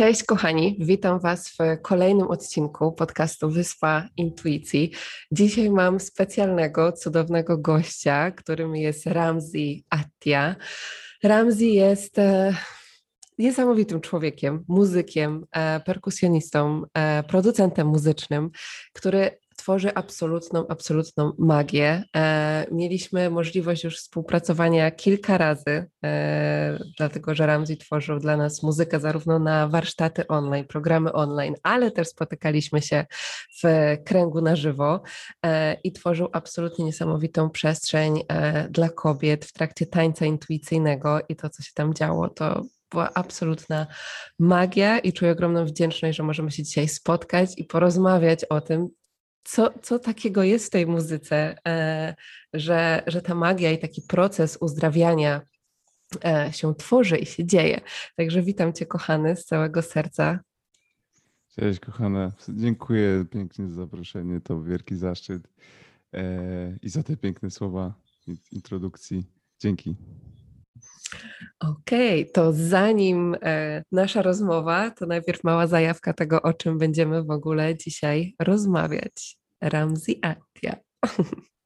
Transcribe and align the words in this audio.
Cześć 0.00 0.24
kochani, 0.24 0.76
witam 0.80 1.20
Was 1.20 1.48
w 1.48 1.56
kolejnym 1.82 2.26
odcinku 2.26 2.92
podcastu 2.92 3.50
Wyspa 3.50 4.08
Intuicji. 4.16 4.92
Dzisiaj 5.32 5.70
mam 5.70 6.00
specjalnego, 6.00 6.92
cudownego 6.92 7.58
gościa, 7.58 8.30
którym 8.30 8.76
jest 8.76 9.06
Ramzi 9.06 9.84
Attia. 9.90 10.56
Ramzi 11.22 11.74
jest 11.74 12.18
e, 12.18 12.54
niesamowitym 13.38 14.00
człowiekiem, 14.00 14.64
muzykiem, 14.68 15.46
e, 15.52 15.80
perkusjonistą, 15.80 16.82
e, 16.94 17.22
producentem 17.22 17.86
muzycznym, 17.86 18.50
który 18.92 19.38
tworzy 19.60 19.94
absolutną, 19.94 20.66
absolutną 20.68 21.32
magię. 21.38 22.04
E, 22.16 22.66
mieliśmy 22.72 23.30
możliwość 23.30 23.84
już 23.84 23.96
współpracowania 23.96 24.90
kilka 24.90 25.38
razy, 25.38 25.90
e, 26.04 26.78
dlatego 26.98 27.34
że 27.34 27.46
Ramzi 27.46 27.76
tworzył 27.76 28.18
dla 28.18 28.36
nas 28.36 28.62
muzykę 28.62 29.00
zarówno 29.00 29.38
na 29.38 29.68
warsztaty 29.68 30.26
online, 30.26 30.64
programy 30.64 31.12
online, 31.12 31.54
ale 31.62 31.90
też 31.90 32.08
spotykaliśmy 32.08 32.82
się 32.82 33.06
w 33.62 33.96
kręgu 34.04 34.40
na 34.40 34.56
żywo 34.56 35.02
e, 35.46 35.74
i 35.84 35.92
tworzył 35.92 36.28
absolutnie 36.32 36.84
niesamowitą 36.84 37.50
przestrzeń 37.50 38.20
dla 38.70 38.88
kobiet 38.88 39.44
w 39.44 39.52
trakcie 39.52 39.86
tańca 39.86 40.26
intuicyjnego 40.26 41.18
i 41.28 41.36
to, 41.36 41.50
co 41.50 41.62
się 41.62 41.70
tam 41.74 41.94
działo, 41.94 42.28
to 42.28 42.62
była 42.90 43.10
absolutna 43.14 43.86
magia 44.38 44.98
i 44.98 45.12
czuję 45.12 45.32
ogromną 45.32 45.64
wdzięczność, 45.64 46.16
że 46.16 46.22
możemy 46.22 46.50
się 46.50 46.62
dzisiaj 46.62 46.88
spotkać 46.88 47.50
i 47.56 47.64
porozmawiać 47.64 48.44
o 48.44 48.60
tym, 48.60 48.88
co, 49.44 49.74
co 49.82 49.98
takiego 49.98 50.42
jest 50.42 50.66
w 50.66 50.70
tej 50.70 50.86
muzyce, 50.86 51.56
e, 51.68 52.14
że, 52.52 53.02
że 53.06 53.22
ta 53.22 53.34
magia 53.34 53.72
i 53.72 53.78
taki 53.78 54.02
proces 54.02 54.58
uzdrawiania 54.60 55.40
e, 56.24 56.52
się 56.52 56.74
tworzy 56.74 57.16
i 57.16 57.26
się 57.26 57.44
dzieje. 57.44 57.80
Także 58.16 58.42
witam 58.42 58.72
Cię, 58.72 58.86
kochany, 58.86 59.36
z 59.36 59.44
całego 59.44 59.82
serca. 59.82 60.40
Cześć, 61.56 61.80
kochana. 61.80 62.32
Dziękuję 62.48 63.24
pięknie 63.30 63.68
za 63.68 63.74
zaproszenie. 63.74 64.40
To 64.40 64.62
wielki 64.62 64.96
zaszczyt 64.96 65.48
e, 66.14 66.76
i 66.82 66.88
za 66.88 67.02
te 67.02 67.16
piękne 67.16 67.50
słowa 67.50 67.94
introdukcji. 68.52 69.26
Dzięki. 69.60 69.96
Okej, 71.60 72.20
okay, 72.22 72.32
to 72.32 72.52
zanim 72.52 73.36
e, 73.42 73.82
nasza 73.92 74.22
rozmowa, 74.22 74.90
to 74.90 75.06
najpierw 75.06 75.44
mała 75.44 75.66
zajawka 75.66 76.12
tego, 76.12 76.42
o 76.42 76.52
czym 76.52 76.78
będziemy 76.78 77.22
w 77.24 77.30
ogóle 77.30 77.76
dzisiaj 77.76 78.34
rozmawiać. 78.38 79.36
Ramzi 79.60 80.20
Atia. 80.22 80.76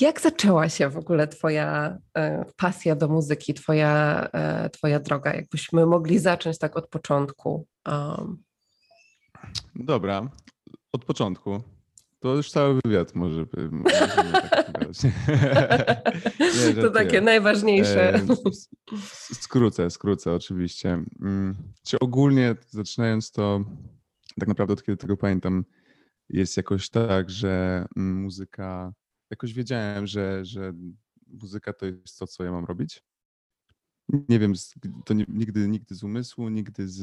Jak 0.00 0.20
zaczęła 0.20 0.68
się 0.68 0.88
w 0.88 0.96
ogóle 0.96 1.28
Twoja 1.28 1.98
e, 2.16 2.44
pasja 2.56 2.96
do 2.96 3.08
muzyki, 3.08 3.54
Twoja, 3.54 4.28
e, 4.32 4.70
twoja 4.70 5.00
droga? 5.00 5.34
Jakbyśmy 5.34 5.86
mogli 5.86 6.18
zacząć 6.18 6.58
tak 6.58 6.76
od 6.76 6.88
początku. 6.88 7.66
Um. 7.88 8.42
Dobra, 9.74 10.30
od 10.92 11.04
początku. 11.04 11.62
To 12.20 12.34
już 12.34 12.50
cały 12.50 12.80
wywiad 12.84 13.14
może 13.14 13.46
by. 13.46 13.70
Tak 14.72 14.88
to 16.82 16.90
takie 16.90 17.20
najważniejsze. 17.20 18.14
E, 18.14 18.26
skrócę, 19.32 19.90
skrócę 19.90 20.32
oczywiście. 20.32 21.04
Mm, 21.22 21.56
czy 21.82 21.98
ogólnie 21.98 22.54
zaczynając 22.68 23.32
to, 23.32 23.64
tak 24.40 24.48
naprawdę 24.48 24.72
od 24.72 24.82
kiedy 24.82 24.96
tego 24.96 25.16
pamiętam, 25.16 25.64
jest 26.28 26.56
jakoś 26.56 26.90
tak, 26.90 27.30
że 27.30 27.86
muzyka 27.96 28.92
jakoś 29.30 29.52
wiedziałem, 29.52 30.06
że, 30.06 30.44
że 30.44 30.72
muzyka 31.26 31.72
to 31.72 31.86
jest 31.86 32.18
to, 32.18 32.26
co 32.26 32.44
ja 32.44 32.52
mam 32.52 32.64
robić. 32.64 33.02
Nie 34.28 34.38
wiem, 34.38 34.52
to 35.04 35.14
nie, 35.14 35.24
nigdy, 35.28 35.68
nigdy 35.68 35.94
z 35.94 36.02
umysłu, 36.02 36.48
nigdy, 36.48 36.88
z, 36.88 37.02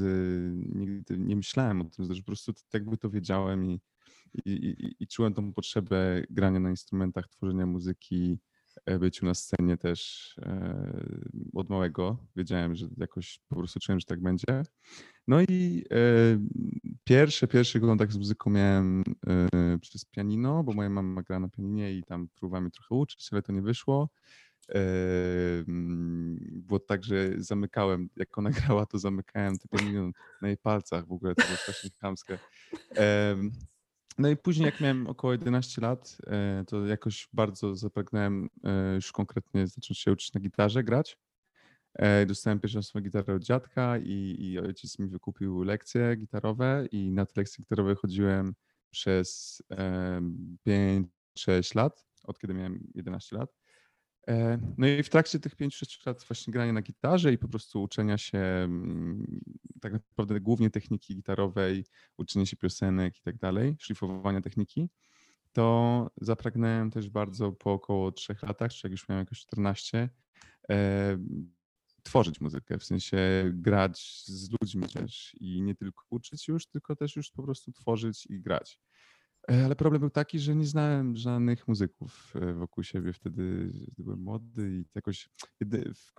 nigdy 0.75 1.17
nie 1.17 1.35
myślałem 1.35 1.81
o 1.81 1.85
tym, 1.85 2.13
że 2.13 2.21
po 2.21 2.25
prostu 2.25 2.53
jakby 2.73 2.97
to 2.97 3.09
wiedziałem 3.09 3.65
i, 3.65 3.81
i, 4.45 4.51
i, 4.51 4.95
i 4.99 5.07
czułem 5.07 5.33
tą 5.33 5.53
potrzebę 5.53 6.23
grania 6.29 6.59
na 6.59 6.69
instrumentach, 6.69 7.27
tworzenia 7.27 7.65
muzyki, 7.65 8.39
e, 8.85 8.99
byciu 8.99 9.25
na 9.25 9.33
scenie 9.33 9.77
też 9.77 10.33
e, 10.41 11.05
od 11.53 11.69
małego. 11.69 12.17
Wiedziałem, 12.35 12.75
że 12.75 12.87
jakoś 12.97 13.39
po 13.47 13.55
prostu 13.55 13.79
czułem, 13.79 13.99
że 13.99 14.05
tak 14.05 14.21
będzie. 14.21 14.63
No 15.27 15.41
i 15.41 15.83
e, 15.91 15.97
pierwszy, 17.03 17.47
pierwszy 17.47 17.79
kontakt 17.79 18.11
z 18.11 18.17
muzyką 18.17 18.49
miałem 18.49 19.03
e, 19.27 19.77
przez 19.81 20.05
pianino, 20.05 20.63
bo 20.63 20.73
moja 20.73 20.89
mama 20.89 21.23
grała 21.23 21.39
na 21.39 21.49
pianinie 21.49 21.93
i 21.93 22.03
tam 22.03 22.27
próbowała 22.35 22.61
mnie 22.61 22.71
trochę 22.71 22.95
uczyć, 22.95 23.29
ale 23.31 23.41
to 23.41 23.51
nie 23.51 23.61
wyszło. 23.61 24.09
Mm, 25.67 26.37
było 26.51 26.79
tak, 26.79 27.03
że 27.03 27.29
zamykałem, 27.37 28.09
jak 28.15 28.37
ona 28.37 28.49
grała, 28.67 28.85
to 28.85 28.99
zamykałem 28.99 29.57
te 29.57 29.67
pianino 29.67 30.11
na 30.41 30.47
jej 30.47 30.57
palcach, 30.57 31.07
w 31.07 31.11
ogóle 31.11 31.35
to 31.35 31.43
było 31.43 31.57
strasznie 31.57 31.89
chamskie. 32.01 32.39
No 34.17 34.29
i 34.29 34.37
później, 34.37 34.65
jak 34.65 34.81
miałem 34.81 35.07
około 35.07 35.33
11 35.33 35.81
lat, 35.81 36.17
to 36.67 36.85
jakoś 36.85 37.29
bardzo 37.33 37.75
zapragnąłem 37.75 38.49
już 38.95 39.11
konkretnie 39.11 39.67
zacząć 39.67 39.99
się 39.99 40.11
uczyć 40.11 40.33
na 40.33 40.41
gitarze 40.41 40.83
grać. 40.83 41.17
E, 41.95 42.25
dostałem 42.25 42.59
pierwszą 42.59 42.81
swoją 42.81 43.03
gitarę 43.03 43.35
od 43.35 43.43
dziadka 43.43 43.97
i, 43.97 44.35
i 44.39 44.59
ojciec 44.59 44.99
mi 44.99 45.07
wykupił 45.07 45.63
lekcje 45.63 46.15
gitarowe 46.15 46.87
i 46.91 47.11
na 47.11 47.25
te 47.25 47.33
lekcje 47.35 47.63
gitarowe 47.63 47.95
chodziłem 47.95 48.53
przez 48.89 49.61
5-6 51.37 51.75
lat, 51.75 52.05
od 52.23 52.39
kiedy 52.39 52.53
miałem 52.53 52.87
11 52.95 53.37
lat. 53.37 53.55
E, 54.27 54.59
no 54.77 54.87
i 54.87 55.03
w 55.03 55.09
trakcie 55.09 55.39
tych 55.39 55.55
5-6 55.55 56.07
lat 56.07 56.23
właśnie 56.23 56.53
grania 56.53 56.73
na 56.73 56.81
gitarze 56.81 57.33
i 57.33 57.37
po 57.37 57.47
prostu 57.47 57.83
uczenia 57.83 58.17
się 58.17 58.37
mm, 58.37 59.41
tak 59.81 59.93
naprawdę 59.93 60.39
głównie 60.39 60.69
techniki 60.69 61.15
gitarowej, 61.15 61.85
uczenia 62.17 62.45
się 62.45 62.57
piosenek 62.57 63.17
i 63.17 63.21
tak 63.21 63.37
dalej, 63.37 63.75
szlifowania 63.79 64.41
techniki, 64.41 64.89
to 65.51 66.11
zapragnąłem 66.21 66.91
też 66.91 67.09
bardzo 67.09 67.51
po 67.51 67.73
około 67.73 68.11
3 68.11 68.35
latach, 68.41 68.71
czy 68.71 68.87
jak 68.87 68.91
już 68.91 69.09
miałem 69.09 69.21
jakoś 69.21 69.39
14, 69.39 70.09
tworzyć 72.03 72.41
muzykę, 72.41 72.77
w 72.77 72.83
sensie 72.83 73.17
grać 73.53 74.23
z 74.25 74.51
ludźmi 74.61 74.87
też 74.87 75.35
i 75.39 75.61
nie 75.61 75.75
tylko 75.75 76.03
uczyć 76.09 76.47
już, 76.47 76.67
tylko 76.67 76.95
też 76.95 77.15
już 77.15 77.31
po 77.31 77.43
prostu 77.43 77.71
tworzyć 77.71 78.25
i 78.25 78.39
grać. 78.39 78.79
E, 79.51 79.65
ale 79.65 79.75
problem 79.75 79.99
był 79.99 80.09
taki, 80.09 80.39
że 80.39 80.55
nie 80.55 80.65
znałem 80.65 81.15
żadnych 81.15 81.67
muzyków 81.67 82.33
e, 82.35 82.53
wokół 82.53 82.83
siebie 82.83 83.13
wtedy, 83.13 83.71
byłem 83.97 84.19
młody 84.19 84.71
i 84.71 84.85
jakoś 84.95 85.29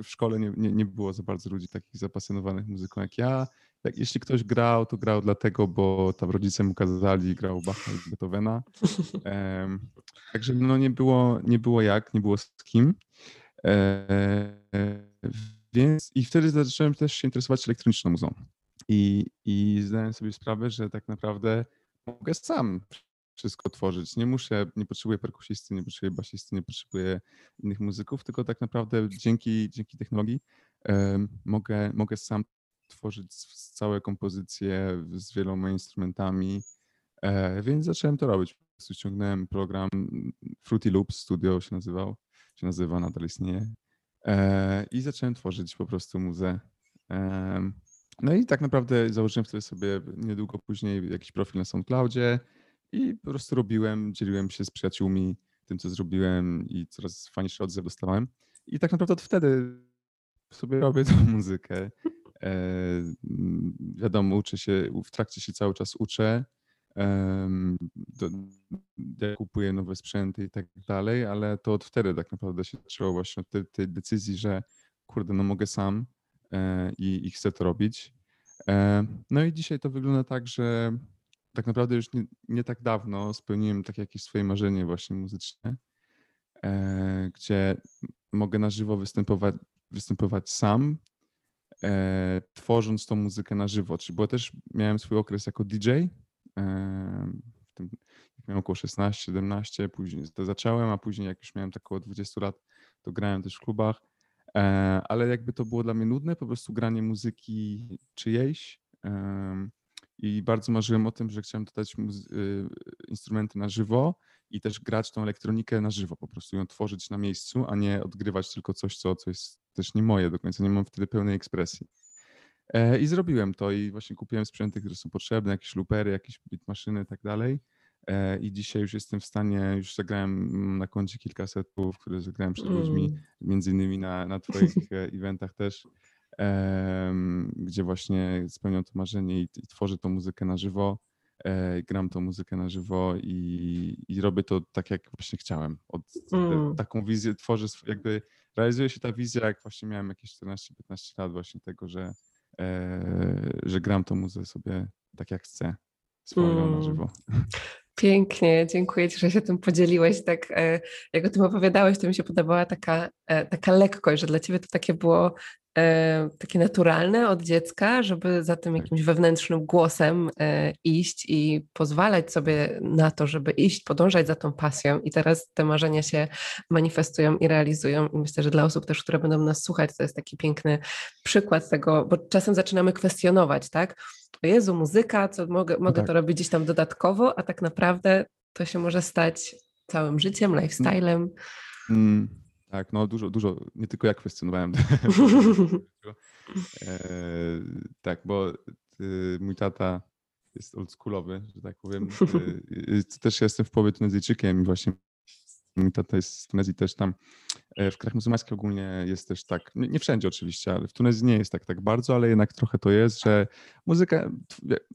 w 0.02 0.08
szkole 0.08 0.40
nie, 0.40 0.52
nie, 0.56 0.72
nie 0.72 0.84
było 0.84 1.12
za 1.12 1.22
bardzo 1.22 1.50
ludzi 1.50 1.68
takich 1.68 1.96
zapasjonowanych 1.96 2.66
muzyką 2.66 3.00
jak 3.00 3.18
ja. 3.18 3.46
Jak, 3.84 3.98
jeśli 3.98 4.20
ktoś 4.20 4.44
grał, 4.44 4.86
to 4.86 4.96
grał 4.96 5.22
dlatego, 5.22 5.68
bo 5.68 6.12
tam 6.12 6.30
rodzice 6.30 6.64
mu 6.64 6.74
kazali, 6.74 7.34
grał 7.34 7.60
Bacha 7.62 7.92
i 7.92 8.10
Beethovena. 8.10 8.62
Um, 9.24 9.80
także 10.32 10.54
no 10.54 10.78
nie 10.78 10.90
było, 10.90 11.40
nie 11.44 11.58
było 11.58 11.82
jak, 11.82 12.14
nie 12.14 12.20
było 12.20 12.36
z 12.36 12.54
kim. 12.64 12.94
E, 13.64 14.56
więc 15.74 16.10
i 16.14 16.24
wtedy 16.24 16.50
zacząłem 16.50 16.94
też 16.94 17.12
się 17.12 17.28
interesować 17.28 17.68
elektroniczną 17.68 18.10
muzą. 18.10 18.34
I, 18.88 19.26
I 19.44 19.82
zdałem 19.82 20.12
sobie 20.12 20.32
sprawę, 20.32 20.70
że 20.70 20.90
tak 20.90 21.08
naprawdę 21.08 21.64
mogę 22.06 22.34
sam 22.34 22.80
wszystko 23.34 23.70
tworzyć. 23.70 24.16
Nie 24.16 24.26
muszę, 24.26 24.66
nie 24.76 24.86
potrzebuję 24.86 25.18
perkusisty, 25.18 25.74
nie 25.74 25.82
potrzebuję 25.82 26.10
basisty, 26.16 26.54
nie 26.56 26.62
potrzebuję 26.62 27.20
innych 27.62 27.80
muzyków, 27.80 28.24
tylko 28.24 28.44
tak 28.44 28.60
naprawdę 28.60 29.08
dzięki, 29.08 29.70
dzięki 29.70 29.98
technologii 29.98 30.40
mogę, 31.44 31.92
mogę 31.94 32.16
sam 32.16 32.44
tworzyć 32.86 33.32
całe 33.72 34.00
kompozycje 34.00 35.04
z 35.12 35.34
wieloma 35.34 35.70
instrumentami, 35.70 36.62
e, 37.22 37.62
więc 37.62 37.86
zacząłem 37.86 38.16
to 38.16 38.26
robić. 38.26 38.56
Ściągnąłem 38.92 39.46
program 39.46 39.88
Fruity 40.62 40.90
Loops 40.90 41.16
Studio 41.16 41.60
się 41.60 41.74
nazywał, 41.74 42.16
się 42.56 42.66
nazywa, 42.66 43.00
nadal 43.00 43.24
istnieje. 43.24 43.74
E, 44.26 44.86
I 44.90 45.00
zacząłem 45.00 45.34
tworzyć 45.34 45.76
po 45.76 45.86
prostu 45.86 46.20
muzę. 46.20 46.60
No 48.22 48.34
i 48.34 48.46
tak 48.46 48.60
naprawdę 48.60 49.12
założyłem 49.12 49.44
wtedy 49.44 49.62
sobie 49.62 50.00
niedługo 50.16 50.58
później 50.58 51.10
jakiś 51.10 51.32
profil 51.32 51.58
na 51.58 51.64
SoundCloudzie 51.64 52.40
i 52.92 53.14
po 53.14 53.30
prostu 53.30 53.54
robiłem, 53.54 54.14
dzieliłem 54.14 54.50
się 54.50 54.64
z 54.64 54.70
przyjaciółmi 54.70 55.36
tym, 55.66 55.78
co 55.78 55.90
zrobiłem 55.90 56.66
i 56.68 56.86
coraz 56.86 57.28
fajniejszy 57.28 57.64
odzew 57.64 57.84
dostawałem. 57.84 58.28
I 58.66 58.78
tak 58.78 58.92
naprawdę 58.92 59.12
od 59.12 59.22
wtedy 59.22 59.78
sobie 60.52 60.80
robię 60.80 61.04
tą 61.04 61.16
muzykę. 61.36 61.90
E, 62.42 62.50
wiadomo, 63.80 64.36
uczę 64.36 64.58
się, 64.58 64.90
w 65.04 65.10
trakcie 65.10 65.40
się 65.40 65.52
cały 65.52 65.74
czas 65.74 65.96
uczę. 65.98 66.44
Do, 67.94 68.28
ja 69.20 69.36
kupuję 69.36 69.72
nowe 69.72 69.96
sprzęty 69.96 70.44
i 70.44 70.50
tak 70.50 70.66
dalej, 70.76 71.26
ale 71.26 71.58
to 71.58 71.72
od 71.72 71.84
wtedy 71.84 72.14
tak 72.14 72.32
naprawdę 72.32 72.64
się 72.64 72.78
zaczęło 72.78 73.12
właśnie 73.12 73.40
od 73.40 73.50
tej, 73.50 73.66
tej 73.66 73.88
decyzji, 73.88 74.36
że 74.36 74.62
kurde, 75.06 75.34
no 75.34 75.42
mogę 75.42 75.66
sam 75.66 76.06
e, 76.52 76.92
i, 76.98 77.26
i 77.26 77.30
chcę 77.30 77.52
to 77.52 77.64
robić. 77.64 78.14
E, 78.68 79.06
no 79.30 79.44
i 79.44 79.52
dzisiaj 79.52 79.80
to 79.80 79.90
wygląda 79.90 80.24
tak, 80.24 80.48
że 80.48 80.98
tak 81.54 81.66
naprawdę 81.66 81.96
już 81.96 82.12
nie, 82.12 82.24
nie 82.48 82.64
tak 82.64 82.82
dawno 82.82 83.34
spełniłem 83.34 83.82
takie 83.82 84.02
jakieś 84.02 84.22
swoje 84.22 84.44
marzenie 84.44 84.86
właśnie 84.86 85.16
muzyczne, 85.16 85.76
e, 86.64 87.30
gdzie 87.34 87.76
mogę 88.32 88.58
na 88.58 88.70
żywo 88.70 88.96
występować, 88.96 89.54
występować 89.90 90.50
sam, 90.50 90.98
tworząc 92.52 93.06
tą 93.06 93.16
muzykę 93.16 93.54
na 93.54 93.68
żywo. 93.68 93.98
Czyli 93.98 94.16
bo 94.16 94.26
też 94.26 94.52
miałem 94.74 94.98
swój 94.98 95.18
okres 95.18 95.46
jako 95.46 95.64
DJ, 95.64 95.90
w 97.66 97.74
tym, 97.74 97.90
jak 98.38 98.48
miałem 98.48 98.58
około 98.58 98.76
16-17, 98.76 99.88
później 99.88 100.24
to 100.34 100.44
zacząłem, 100.44 100.90
a 100.90 100.98
później 100.98 101.28
jak 101.28 101.40
już 101.40 101.54
miałem 101.54 101.70
tak 101.70 101.82
około 101.86 102.00
20 102.00 102.40
lat, 102.40 102.62
to 103.02 103.12
grałem 103.12 103.42
też 103.42 103.56
w 103.56 103.60
klubach, 103.60 104.02
e, 104.56 104.60
ale 105.08 105.28
jakby 105.28 105.52
to 105.52 105.64
było 105.64 105.82
dla 105.82 105.94
mnie 105.94 106.06
nudne, 106.06 106.36
po 106.36 106.46
prostu 106.46 106.72
granie 106.72 107.02
muzyki 107.02 107.88
czyjejś 108.14 108.80
i 110.18 110.42
bardzo 110.42 110.72
marzyłem 110.72 111.06
o 111.06 111.12
tym, 111.12 111.30
że 111.30 111.42
chciałem 111.42 111.64
dodać 111.64 111.94
y, 112.32 112.68
instrumenty 113.08 113.58
na 113.58 113.68
żywo 113.68 114.14
i 114.50 114.60
też 114.60 114.80
grać 114.80 115.12
tą 115.12 115.22
elektronikę 115.22 115.80
na 115.80 115.90
żywo, 115.90 116.16
po 116.16 116.28
prostu 116.28 116.56
ją 116.56 116.66
tworzyć 116.66 117.10
na 117.10 117.18
miejscu, 117.18 117.64
a 117.68 117.76
nie 117.76 118.02
odgrywać 118.02 118.54
tylko 118.54 118.74
coś, 118.74 118.96
co, 118.96 119.16
co 119.16 119.30
jest 119.30 119.60
też 119.72 119.94
nie 119.94 120.02
moje 120.02 120.30
do 120.30 120.38
końca, 120.38 120.62
nie 120.62 120.70
mam 120.70 120.84
wtedy 120.84 121.06
pełnej 121.06 121.34
ekspresji. 121.34 121.86
E, 122.72 122.98
I 122.98 123.06
zrobiłem 123.06 123.54
to 123.54 123.70
i 123.70 123.90
właśnie 123.90 124.16
kupiłem 124.16 124.46
sprzęty, 124.46 124.80
które 124.80 124.94
są 124.94 125.10
potrzebne, 125.10 125.52
jakieś 125.52 125.76
loopery, 125.76 126.10
jakieś 126.10 126.40
maszyny 126.66 127.02
i 127.02 127.06
tak 127.06 127.20
dalej. 127.22 127.60
E, 128.06 128.38
I 128.38 128.52
dzisiaj 128.52 128.82
już 128.82 128.94
jestem 128.94 129.20
w 129.20 129.24
stanie, 129.24 129.74
już 129.76 129.94
zagrałem 129.94 130.78
na 130.78 130.86
koncie 130.86 131.18
kilka 131.18 131.46
setów, 131.46 131.98
które 131.98 132.20
zagrałem 132.20 132.54
przed 132.54 132.66
ludźmi, 132.66 133.04
mm. 133.04 133.20
między 133.40 133.70
innymi 133.70 133.98
na, 133.98 134.26
na 134.26 134.40
Twoich 134.40 134.74
e, 134.92 134.96
eventach 135.18 135.54
też, 135.54 135.88
gdzie 137.56 137.82
właśnie 137.82 138.44
spełniam 138.48 138.84
to 138.84 138.92
marzenie 138.94 139.40
i, 139.40 139.48
i 139.56 139.66
tworzę 139.66 139.98
tą 139.98 140.08
muzykę 140.08 140.44
na 140.44 140.56
żywo. 140.56 140.98
Gram 141.86 142.08
tą 142.08 142.20
muzykę 142.20 142.56
na 142.56 142.68
żywo 142.68 143.14
i, 143.16 144.04
i 144.08 144.20
robię 144.20 144.42
to 144.42 144.60
tak, 144.72 144.90
jak 144.90 145.10
właśnie 145.18 145.38
chciałem. 145.38 145.78
Od, 145.88 146.02
mm. 146.32 146.76
Taką 146.76 147.04
wizję 147.04 147.34
tworzę, 147.34 147.66
jakby 147.86 148.22
realizuje 148.56 148.88
się 148.88 149.00
ta 149.00 149.12
wizja, 149.12 149.46
jak 149.46 149.62
właśnie 149.62 149.88
miałem 149.88 150.08
jakieś 150.08 150.38
14-15 150.38 151.18
lat 151.18 151.32
właśnie 151.32 151.60
tego, 151.60 151.88
że 151.88 152.00
E, 152.00 152.14
że 153.62 153.80
gram 153.80 154.04
tą 154.04 154.14
muzę 154.14 154.44
sobie 154.44 154.86
tak 155.16 155.30
jak 155.30 155.42
chcę, 155.42 155.74
swoją 156.24 156.50
mm. 156.50 156.74
na 156.74 156.82
żywo. 156.82 157.10
Pięknie, 157.96 158.66
dziękuję 158.70 159.08
Ci, 159.08 159.18
że 159.18 159.30
się 159.30 159.40
tym 159.40 159.58
podzieliłeś. 159.58 160.24
Tak 160.24 160.50
e, 160.50 160.80
jak 161.12 161.24
o 161.24 161.30
tym 161.30 161.42
opowiadałeś, 161.42 161.98
to 161.98 162.08
mi 162.08 162.14
się 162.14 162.24
podobała 162.24 162.66
taka, 162.66 163.08
e, 163.26 163.46
taka 163.46 163.72
lekkość, 163.72 164.20
że 164.20 164.26
dla 164.26 164.40
Ciebie 164.40 164.58
to 164.58 164.66
takie 164.70 164.94
było 164.94 165.34
E, 165.34 165.63
takie 166.38 166.58
naturalne 166.58 167.28
od 167.28 167.42
dziecka, 167.42 168.02
żeby 168.02 168.44
za 168.44 168.56
tym 168.56 168.74
tak. 168.74 168.82
jakimś 168.82 169.02
wewnętrznym 169.02 169.66
głosem 169.66 170.30
e, 170.40 170.72
iść 170.84 171.26
i 171.28 171.66
pozwalać 171.72 172.32
sobie 172.32 172.78
na 172.82 173.10
to, 173.10 173.26
żeby 173.26 173.50
iść, 173.50 173.84
podążać 173.84 174.26
za 174.26 174.34
tą 174.34 174.52
pasją. 174.52 175.00
I 175.00 175.10
teraz 175.10 175.50
te 175.54 175.64
marzenia 175.64 176.02
się 176.02 176.28
manifestują 176.70 177.36
i 177.36 177.48
realizują. 177.48 178.08
I 178.08 178.18
myślę, 178.18 178.42
że 178.42 178.50
dla 178.50 178.64
osób 178.64 178.86
też, 178.86 179.02
które 179.02 179.18
będą 179.18 179.38
nas 179.38 179.62
słuchać, 179.62 179.90
to 179.96 180.02
jest 180.02 180.16
taki 180.16 180.36
piękny 180.36 180.78
przykład 181.24 181.70
tego, 181.70 182.04
bo 182.04 182.16
czasem 182.16 182.54
zaczynamy 182.54 182.92
kwestionować, 182.92 183.70
tak? 183.70 184.02
O 184.42 184.46
Jezu, 184.46 184.74
muzyka, 184.74 185.28
co 185.28 185.46
mogę, 185.46 185.76
mogę 185.78 185.96
tak. 185.96 186.06
to 186.06 186.12
robić 186.12 186.36
gdzieś 186.36 186.48
tam 186.48 186.64
dodatkowo, 186.64 187.38
a 187.38 187.42
tak 187.42 187.62
naprawdę 187.62 188.24
to 188.52 188.64
się 188.64 188.78
może 188.78 189.02
stać 189.02 189.54
całym 189.86 190.20
życiem, 190.20 190.52
mm. 190.52 190.64
lifestylem. 190.64 191.30
Mm. 191.90 192.43
Tak, 192.74 192.92
no 192.92 193.06
dużo, 193.06 193.30
dużo, 193.30 193.66
nie 193.74 193.86
tylko 193.86 194.06
ja 194.06 194.14
kwestionowałem. 194.14 194.72
e, 196.82 197.00
tak, 198.02 198.20
bo 198.24 198.52
y, 199.00 199.38
mój 199.40 199.54
tata 199.56 200.02
jest 200.54 200.74
oldschoolowy, 200.74 201.42
że 201.54 201.60
tak 201.60 201.76
powiem. 201.78 202.08
Y, 202.88 203.04
też 203.20 203.40
jestem 203.40 203.66
w 203.66 203.70
połowie 203.70 203.92
Tunezyjczykiem 203.92 204.62
i 204.62 204.64
właśnie 204.64 204.92
mój 205.76 205.92
tata 205.92 206.16
jest 206.16 206.40
z 206.40 206.46
Tunezji 206.46 206.74
też 206.74 206.94
tam. 206.94 207.14
E, 207.76 207.90
w 207.90 207.98
krajach 207.98 208.14
muzułmańskich 208.14 208.52
ogólnie 208.52 209.04
jest 209.06 209.28
też 209.28 209.44
tak, 209.44 209.70
nie, 209.74 209.88
nie, 209.88 209.98
wszędzie 209.98 210.28
oczywiście, 210.28 210.74
ale 210.74 210.88
w 210.88 210.92
Tunezji 210.92 211.26
nie 211.26 211.38
jest 211.38 211.52
tak 211.52 211.64
tak 211.64 211.80
bardzo, 211.80 212.14
ale 212.14 212.28
jednak 212.28 212.52
trochę 212.52 212.78
to 212.78 212.90
jest, 212.90 213.20
że 213.20 213.46
muzyka, 213.86 214.30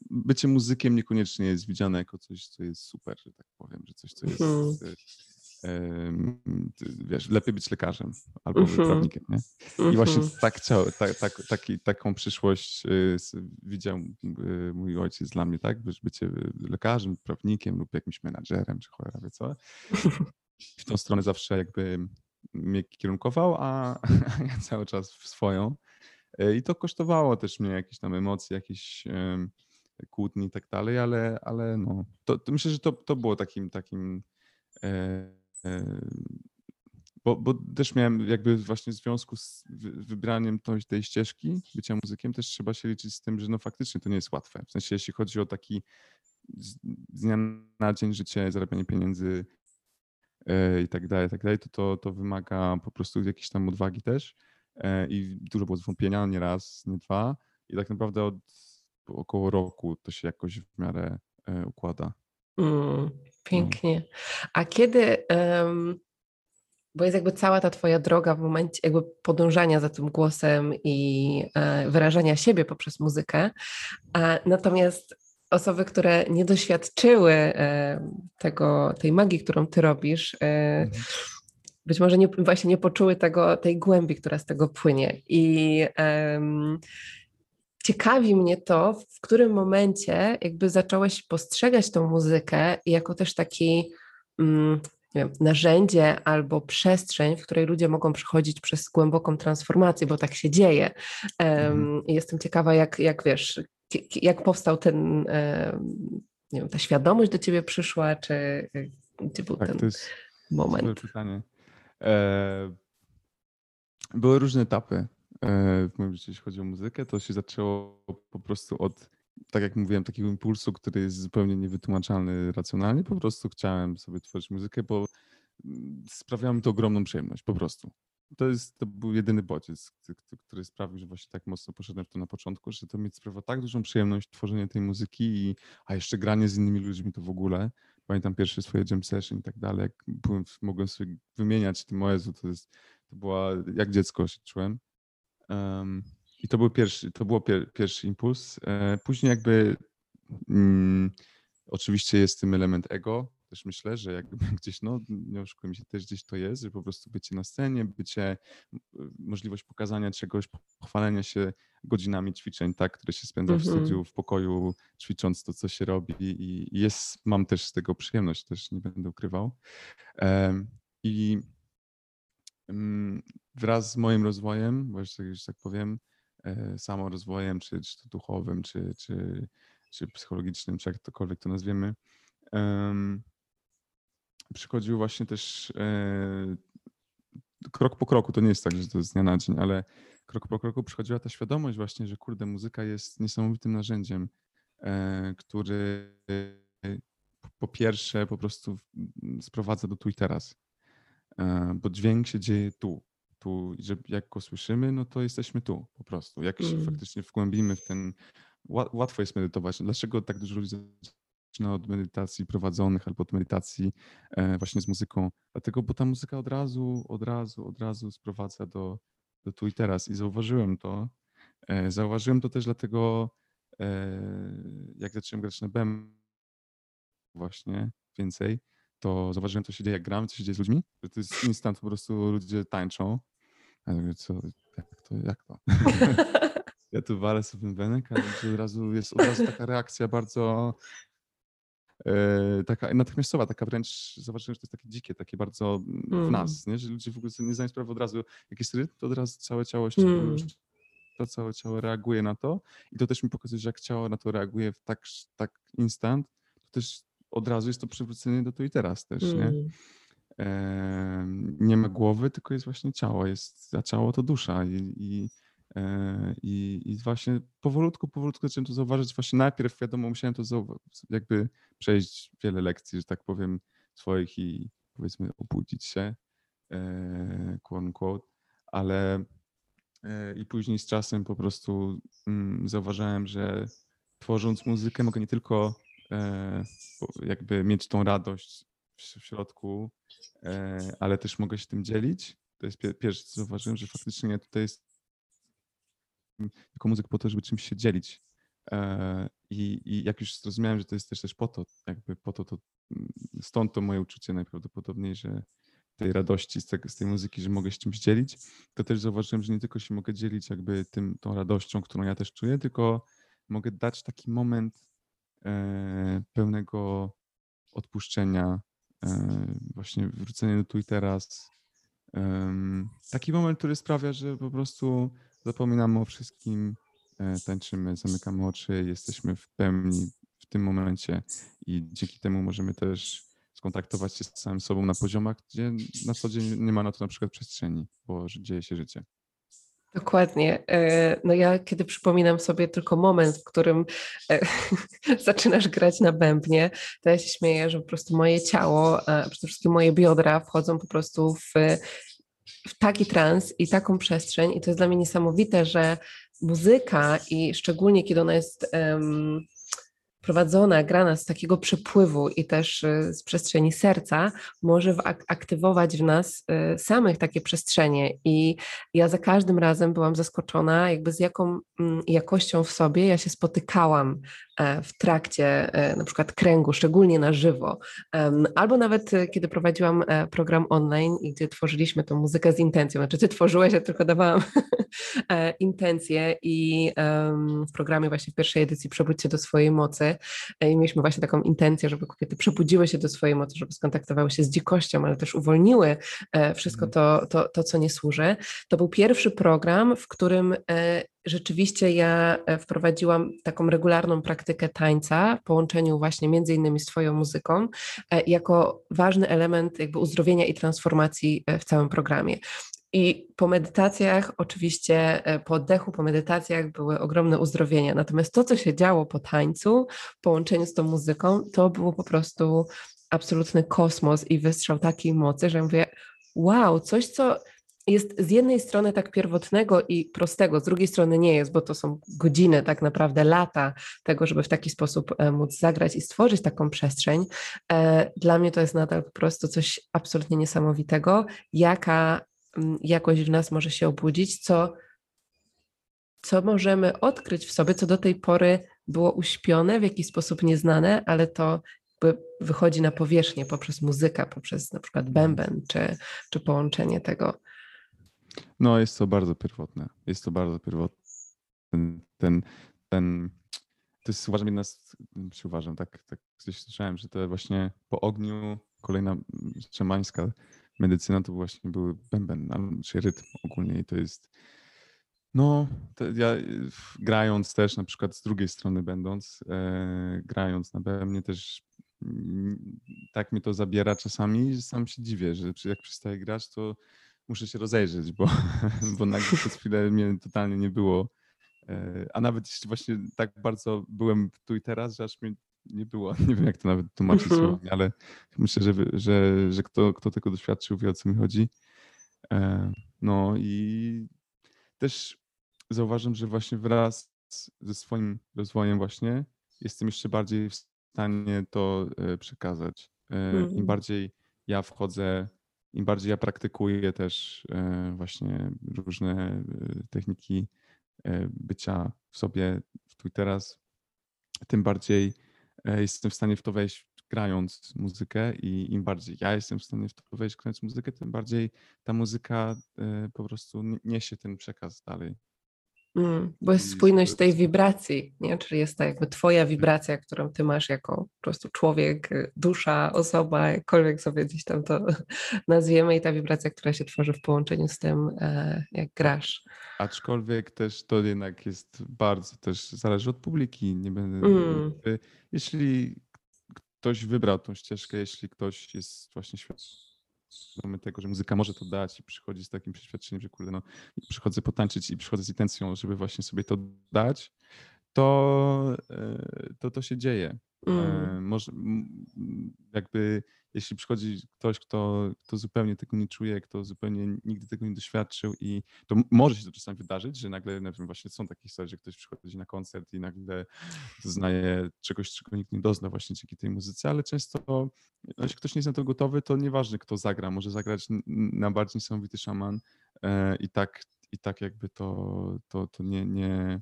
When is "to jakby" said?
270.34-271.50, 301.48-302.16, 538.78-539.08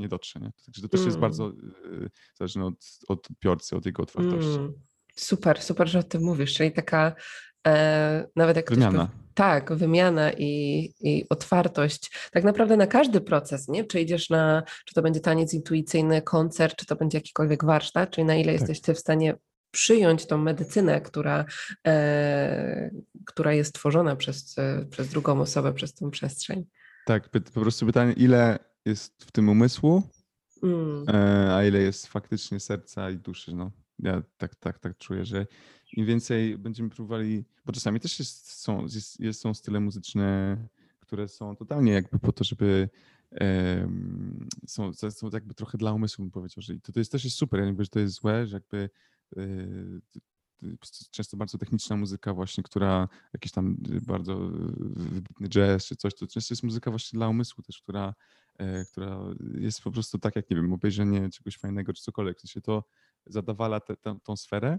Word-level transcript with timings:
nie 0.00 0.08
dotrze. 0.08 0.40
Nie? 0.40 0.50
Także 0.66 0.82
to 0.82 0.88
też 0.88 1.00
mm. 1.00 1.08
jest 1.08 1.18
bardzo 1.18 1.48
y, 1.48 2.10
zależne 2.34 2.66
od, 2.66 2.74
od 3.08 3.30
odbiorcy, 3.30 3.76
od 3.76 3.86
jego 3.86 4.02
otwartości. 4.02 4.58
Mm. 4.58 4.72
Super, 5.16 5.62
super, 5.62 5.88
że 5.88 5.98
o 5.98 6.02
tym 6.02 6.22
mówisz, 6.22 6.54
czyli 6.54 6.72
taka 6.72 7.14
e, 7.66 8.26
nawet 8.36 8.56
jak 8.56 8.70
wymiana. 8.70 9.06
Ktoś, 9.06 9.20
tak, 9.34 9.72
wymiana 9.72 10.32
i, 10.32 10.94
i 11.00 11.26
otwartość 11.28 12.10
tak 12.32 12.44
naprawdę 12.44 12.76
na 12.76 12.86
każdy 12.86 13.20
proces, 13.20 13.68
nie? 13.68 13.84
Czy 13.84 14.00
idziesz 14.00 14.30
na, 14.30 14.62
czy 14.84 14.94
to 14.94 15.02
będzie 15.02 15.20
taniec 15.20 15.54
intuicyjny, 15.54 16.22
koncert, 16.22 16.76
czy 16.76 16.86
to 16.86 16.96
będzie 16.96 17.18
jakikolwiek 17.18 17.64
warsztat, 17.64 18.10
czyli 18.10 18.24
na 18.24 18.36
ile 18.36 18.52
tak. 18.52 18.60
jesteś 18.60 18.80
ty 18.80 18.94
w 18.94 18.98
stanie 18.98 19.34
przyjąć 19.70 20.26
tą 20.26 20.38
medycynę, 20.38 21.00
która, 21.00 21.44
e, 21.86 22.90
która 23.26 23.52
jest 23.52 23.74
tworzona 23.74 24.16
przez, 24.16 24.56
przez 24.90 25.08
drugą 25.08 25.40
osobę, 25.40 25.72
przez 25.72 25.94
tą 25.94 26.10
przestrzeń. 26.10 26.64
Tak, 27.06 27.28
po 27.54 27.60
prostu 27.60 27.86
pytanie, 27.86 28.12
ile 28.12 28.58
jest 28.84 29.24
w 29.24 29.32
tym 29.32 29.48
umysłu, 29.48 30.02
mm. 30.62 31.04
e, 31.08 31.54
a 31.54 31.64
ile 31.64 31.78
jest 31.78 32.06
faktycznie 32.06 32.60
serca 32.60 33.10
i 33.10 33.18
duszy. 33.18 33.54
No 33.54 33.70
ja 33.98 34.22
tak, 34.36 34.54
tak, 34.54 34.78
tak 34.78 34.98
czuję, 34.98 35.24
że 35.24 35.46
im 35.92 36.06
więcej 36.06 36.58
będziemy 36.58 36.90
próbowali, 36.90 37.44
bo 37.66 37.72
czasami 37.72 38.00
też 38.00 38.18
jest, 38.18 38.52
są, 38.52 38.82
jest, 38.82 39.20
jest, 39.20 39.40
są 39.40 39.54
style 39.54 39.80
muzyczne, 39.80 40.56
które 41.00 41.28
są 41.28 41.56
totalnie 41.56 41.92
jakby 41.92 42.18
po 42.18 42.32
to, 42.32 42.44
żeby 42.44 42.88
um, 43.40 44.48
są, 44.66 44.92
są 44.92 45.30
jakby 45.32 45.54
trochę 45.54 45.78
dla 45.78 45.92
umysłu, 45.92 46.24
bym 46.24 46.30
powiedział, 46.30 46.62
że 46.62 46.74
to, 46.80 46.92
to 46.92 47.00
jest 47.00 47.12
też 47.12 47.24
jest 47.24 47.36
super, 47.36 47.60
ja 47.60 47.66
nie 47.66 47.72
mówię, 47.72 47.84
że 47.84 47.90
to 47.90 48.00
jest 48.00 48.14
złe, 48.14 48.46
że 48.46 48.56
jakby 48.56 48.90
y, 49.38 50.00
często 51.10 51.36
bardzo 51.36 51.58
techniczna 51.58 51.96
muzyka 51.96 52.34
właśnie, 52.34 52.62
która 52.62 53.08
jakiś 53.32 53.52
tam 53.52 53.76
bardzo 54.06 54.36
wybitny 54.96 55.48
jazz 55.48 55.86
czy 55.86 55.96
coś, 55.96 56.14
to 56.14 56.26
często 56.26 56.52
jest 56.52 56.62
muzyka 56.62 56.90
właśnie 56.90 57.16
dla 57.16 57.28
umysłu 57.28 57.62
też, 57.62 57.82
która, 57.82 58.14
która 58.92 59.20
jest 59.54 59.82
po 59.82 59.90
prostu 59.90 60.18
tak 60.18 60.36
jak, 60.36 60.50
nie 60.50 60.56
wiem, 60.56 60.72
obejrzenie 60.72 61.30
czegoś 61.30 61.56
fajnego 61.58 61.92
czy 61.92 62.02
cokolwiek, 62.02 62.38
w 62.38 62.40
sensie 62.40 62.60
to 62.60 62.84
zadawala 63.26 63.80
tę 63.80 63.96
tą 64.22 64.36
sferę. 64.36 64.78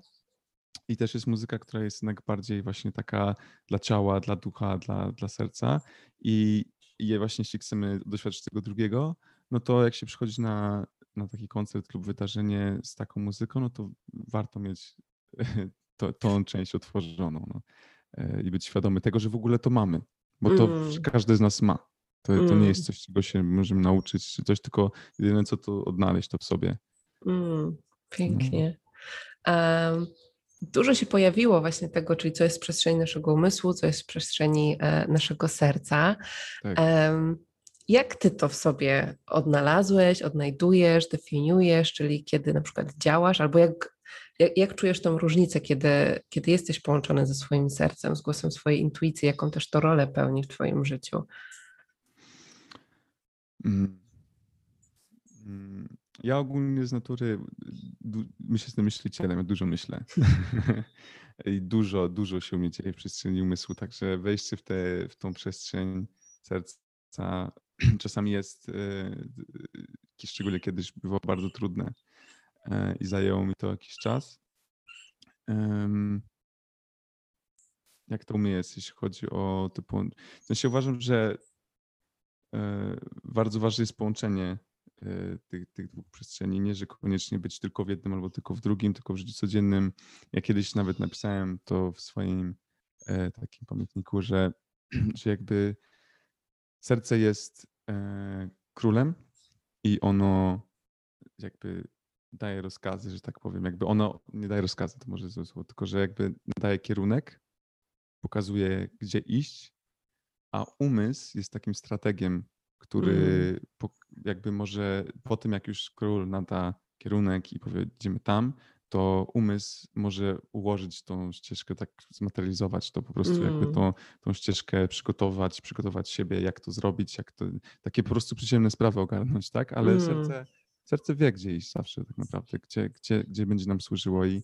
I 0.87 0.97
też 0.97 1.13
jest 1.13 1.27
muzyka, 1.27 1.59
która 1.59 1.83
jest 1.83 2.01
jednak 2.01 2.21
bardziej 2.27 2.63
właśnie 2.63 2.91
taka 2.91 3.35
dla 3.67 3.79
ciała, 3.79 4.19
dla 4.19 4.35
ducha, 4.35 4.77
dla, 4.77 5.11
dla 5.11 5.27
serca. 5.27 5.81
I, 6.19 6.65
I 6.99 7.17
właśnie 7.17 7.41
jeśli 7.41 7.59
chcemy 7.59 7.99
doświadczyć 8.05 8.43
tego 8.43 8.61
drugiego, 8.61 9.15
no 9.51 9.59
to 9.59 9.83
jak 9.83 9.95
się 9.95 10.05
przychodzi 10.05 10.41
na, 10.41 10.87
na 11.15 11.27
taki 11.27 11.47
koncert 11.47 11.93
lub 11.93 12.05
wydarzenie 12.05 12.79
z 12.83 12.95
taką 12.95 13.21
muzyką, 13.21 13.59
no 13.59 13.69
to 13.69 13.89
warto 14.13 14.59
mieć 14.59 14.95
to, 15.97 16.13
tą 16.13 16.45
część 16.45 16.75
otworzoną 16.75 17.45
no. 17.47 17.61
E, 18.13 18.41
i 18.41 18.51
być 18.51 18.65
świadomy 18.65 19.01
tego, 19.01 19.19
że 19.19 19.29
w 19.29 19.35
ogóle 19.35 19.59
to 19.59 19.69
mamy, 19.69 20.01
bo 20.41 20.57
to 20.57 20.65
mm. 20.65 21.01
każdy 21.01 21.35
z 21.35 21.41
nas 21.41 21.61
ma. 21.61 21.90
To, 22.21 22.33
to 22.33 22.55
nie 22.55 22.67
jest 22.67 22.79
mm. 22.79 22.85
coś, 22.85 23.01
czego 23.01 23.21
się 23.21 23.43
możemy 23.43 23.81
nauczyć, 23.81 24.33
czy 24.33 24.43
coś, 24.43 24.61
tylko 24.61 24.91
jedyne 25.19 25.43
co 25.43 25.57
to 25.57 25.85
odnaleźć 25.85 26.29
to 26.29 26.37
w 26.37 26.43
sobie. 26.43 26.77
Mm. 27.25 27.77
Pięknie. 28.09 28.77
Um, 29.47 30.07
dużo 30.61 30.95
się 30.95 31.05
pojawiło 31.05 31.61
właśnie 31.61 31.89
tego, 31.89 32.15
czyli 32.15 32.33
co 32.33 32.43
jest 32.43 32.57
w 32.57 32.59
przestrzeni 32.59 32.99
naszego 32.99 33.33
umysłu, 33.33 33.73
co 33.73 33.85
jest 33.87 34.01
w 34.01 34.05
przestrzeni 34.05 34.77
e, 34.79 35.07
naszego 35.07 35.47
serca. 35.47 36.15
Tak. 36.63 36.79
Um, 36.79 37.37
jak 37.87 38.15
ty 38.15 38.31
to 38.31 38.49
w 38.49 38.55
sobie 38.55 39.15
odnalazłeś, 39.27 40.21
odnajdujesz, 40.21 41.07
definiujesz, 41.07 41.93
czyli 41.93 42.23
kiedy 42.23 42.53
na 42.53 42.61
przykład 42.61 42.93
działasz, 42.97 43.41
albo 43.41 43.59
jak, 43.59 43.97
jak, 44.39 44.57
jak, 44.57 44.75
czujesz 44.75 45.01
tą 45.01 45.17
różnicę, 45.17 45.61
kiedy, 45.61 46.19
kiedy 46.29 46.51
jesteś 46.51 46.79
połączony 46.79 47.25
ze 47.27 47.33
swoim 47.33 47.69
sercem, 47.69 48.15
z 48.15 48.21
głosem 48.21 48.51
swojej 48.51 48.79
intuicji, 48.79 49.25
jaką 49.25 49.51
też 49.51 49.69
to 49.69 49.79
rolę 49.79 50.07
pełni 50.07 50.43
w 50.43 50.47
twoim 50.47 50.85
życiu? 50.85 51.23
Mm. 53.65 53.99
Mm. 55.45 55.97
Ja 56.23 56.37
ogólnie 56.37 56.85
z 56.85 56.91
natury 56.91 57.39
myślę, 58.39 58.65
jestem 58.65 58.85
myślicielem, 58.85 59.37
ja 59.37 59.43
dużo 59.43 59.65
myślę. 59.65 60.03
I 61.45 61.61
dużo, 61.61 62.09
dużo 62.09 62.41
się 62.41 62.55
u 62.55 62.59
mnie 62.59 62.71
dzieje 62.71 62.93
w 62.93 62.95
przestrzeni 62.95 63.41
umysłu, 63.41 63.75
także 63.75 64.17
wejście 64.17 64.57
w, 64.57 64.63
te, 64.63 65.09
w 65.09 65.15
tą 65.15 65.33
przestrzeń 65.33 66.07
serca 66.41 67.51
czasami 67.99 68.31
jest, 68.31 68.69
e, 68.69 69.15
szczególnie 70.25 70.59
kiedyś 70.59 70.91
było 70.91 71.19
bardzo 71.25 71.49
trudne 71.49 71.93
e, 72.65 72.95
i 72.99 73.05
zajęło 73.05 73.45
mi 73.45 73.53
to 73.57 73.67
jakiś 73.71 73.97
czas. 73.97 74.41
Jak 78.07 78.25
to 78.25 78.33
u 78.33 78.37
mnie 78.37 78.51
jest, 78.51 78.77
jeśli 78.77 78.93
chodzi 78.95 79.29
o 79.29 79.71
typu... 79.73 80.03
W 80.41 80.45
sensie 80.45 80.67
uważam, 80.67 81.01
że 81.01 81.37
bardzo 83.23 83.59
ważne 83.59 83.81
jest 83.81 83.97
połączenie 83.97 84.57
e, 85.01 85.37
tych, 85.47 85.71
tych 85.71 85.89
dwóch 85.89 86.09
przestrzeni, 86.11 86.59
nie, 86.59 86.75
że 86.75 86.85
koniecznie 86.85 87.39
być 87.39 87.59
tylko 87.59 87.85
w 87.85 87.89
jednym 87.89 88.13
albo 88.13 88.29
tylko 88.29 88.55
w 88.55 88.61
drugim, 88.61 88.93
tylko 88.93 89.13
w 89.13 89.17
życiu 89.17 89.33
codziennym. 89.33 89.91
Ja 90.33 90.41
kiedyś 90.41 90.75
nawet 90.75 90.99
napisałem 90.99 91.59
to 91.63 91.91
w 91.91 92.01
swoim 92.01 92.55
e, 93.07 93.31
takim 93.31 93.65
pamiętniku, 93.67 94.21
że, 94.21 94.53
że 95.19 95.29
jakby 95.29 95.75
serce 96.79 97.19
jest 97.19 97.67
e, 97.89 98.49
królem 98.73 99.13
i 99.83 99.99
ono 99.99 100.61
jakby 101.39 101.87
daje 102.33 102.61
rozkazy, 102.61 103.11
że 103.11 103.21
tak 103.21 103.39
powiem. 103.39 103.65
Jakby 103.65 103.85
ono 103.85 104.19
nie 104.33 104.47
daje 104.47 104.61
rozkazy, 104.61 104.99
to 104.99 105.05
może 105.07 105.29
złe 105.29 105.45
słowo, 105.45 105.63
tylko 105.63 105.85
że 105.85 105.99
jakby 105.99 106.35
daje 106.59 106.79
kierunek, 106.79 107.41
pokazuje 108.21 108.89
gdzie 108.99 109.19
iść, 109.19 109.73
a 110.51 110.65
umysł 110.79 111.37
jest 111.37 111.51
takim 111.51 111.75
strategiem, 111.75 112.43
który 112.77 113.13
mm. 113.49 113.59
po, 113.77 113.89
jakby 114.25 114.51
może 114.51 115.05
po 115.23 115.37
tym, 115.37 115.51
jak 115.51 115.67
już 115.67 115.91
król 115.95 116.29
nada 116.29 116.73
kierunek 116.97 117.53
i 117.53 117.59
powie, 117.59 117.85
idziemy 117.99 118.19
tam, 118.19 118.53
to 118.89 119.27
umysł 119.33 119.87
może 119.95 120.37
ułożyć 120.51 121.03
tą 121.03 121.31
ścieżkę, 121.31 121.75
tak 121.75 121.89
zmaterializować 122.09 122.91
to 122.91 123.01
po 123.01 123.13
prostu, 123.13 123.35
mm. 123.35 123.45
jakby 123.45 123.73
tą, 123.73 123.93
tą 124.21 124.33
ścieżkę 124.33 124.87
przygotować, 124.87 125.61
przygotować 125.61 126.09
siebie, 126.09 126.41
jak 126.41 126.59
to 126.59 126.71
zrobić, 126.71 127.17
jak 127.17 127.31
to, 127.31 127.45
takie 127.81 128.03
po 128.03 128.09
prostu 128.09 128.35
przyziemne 128.35 128.71
sprawy 128.71 128.99
ogarnąć, 128.99 129.49
tak? 129.49 129.73
Ale 129.73 129.91
mm. 129.91 130.01
serce, 130.05 130.45
serce 130.83 131.15
wie, 131.15 131.31
gdzie 131.31 131.55
iść 131.55 131.71
zawsze 131.71 132.05
tak 132.05 132.17
naprawdę, 132.17 132.59
gdzie, 132.59 132.89
gdzie, 132.89 133.23
gdzie 133.23 133.45
będzie 133.45 133.65
nam 133.65 133.81
służyło 133.81 134.25
i 134.25 134.41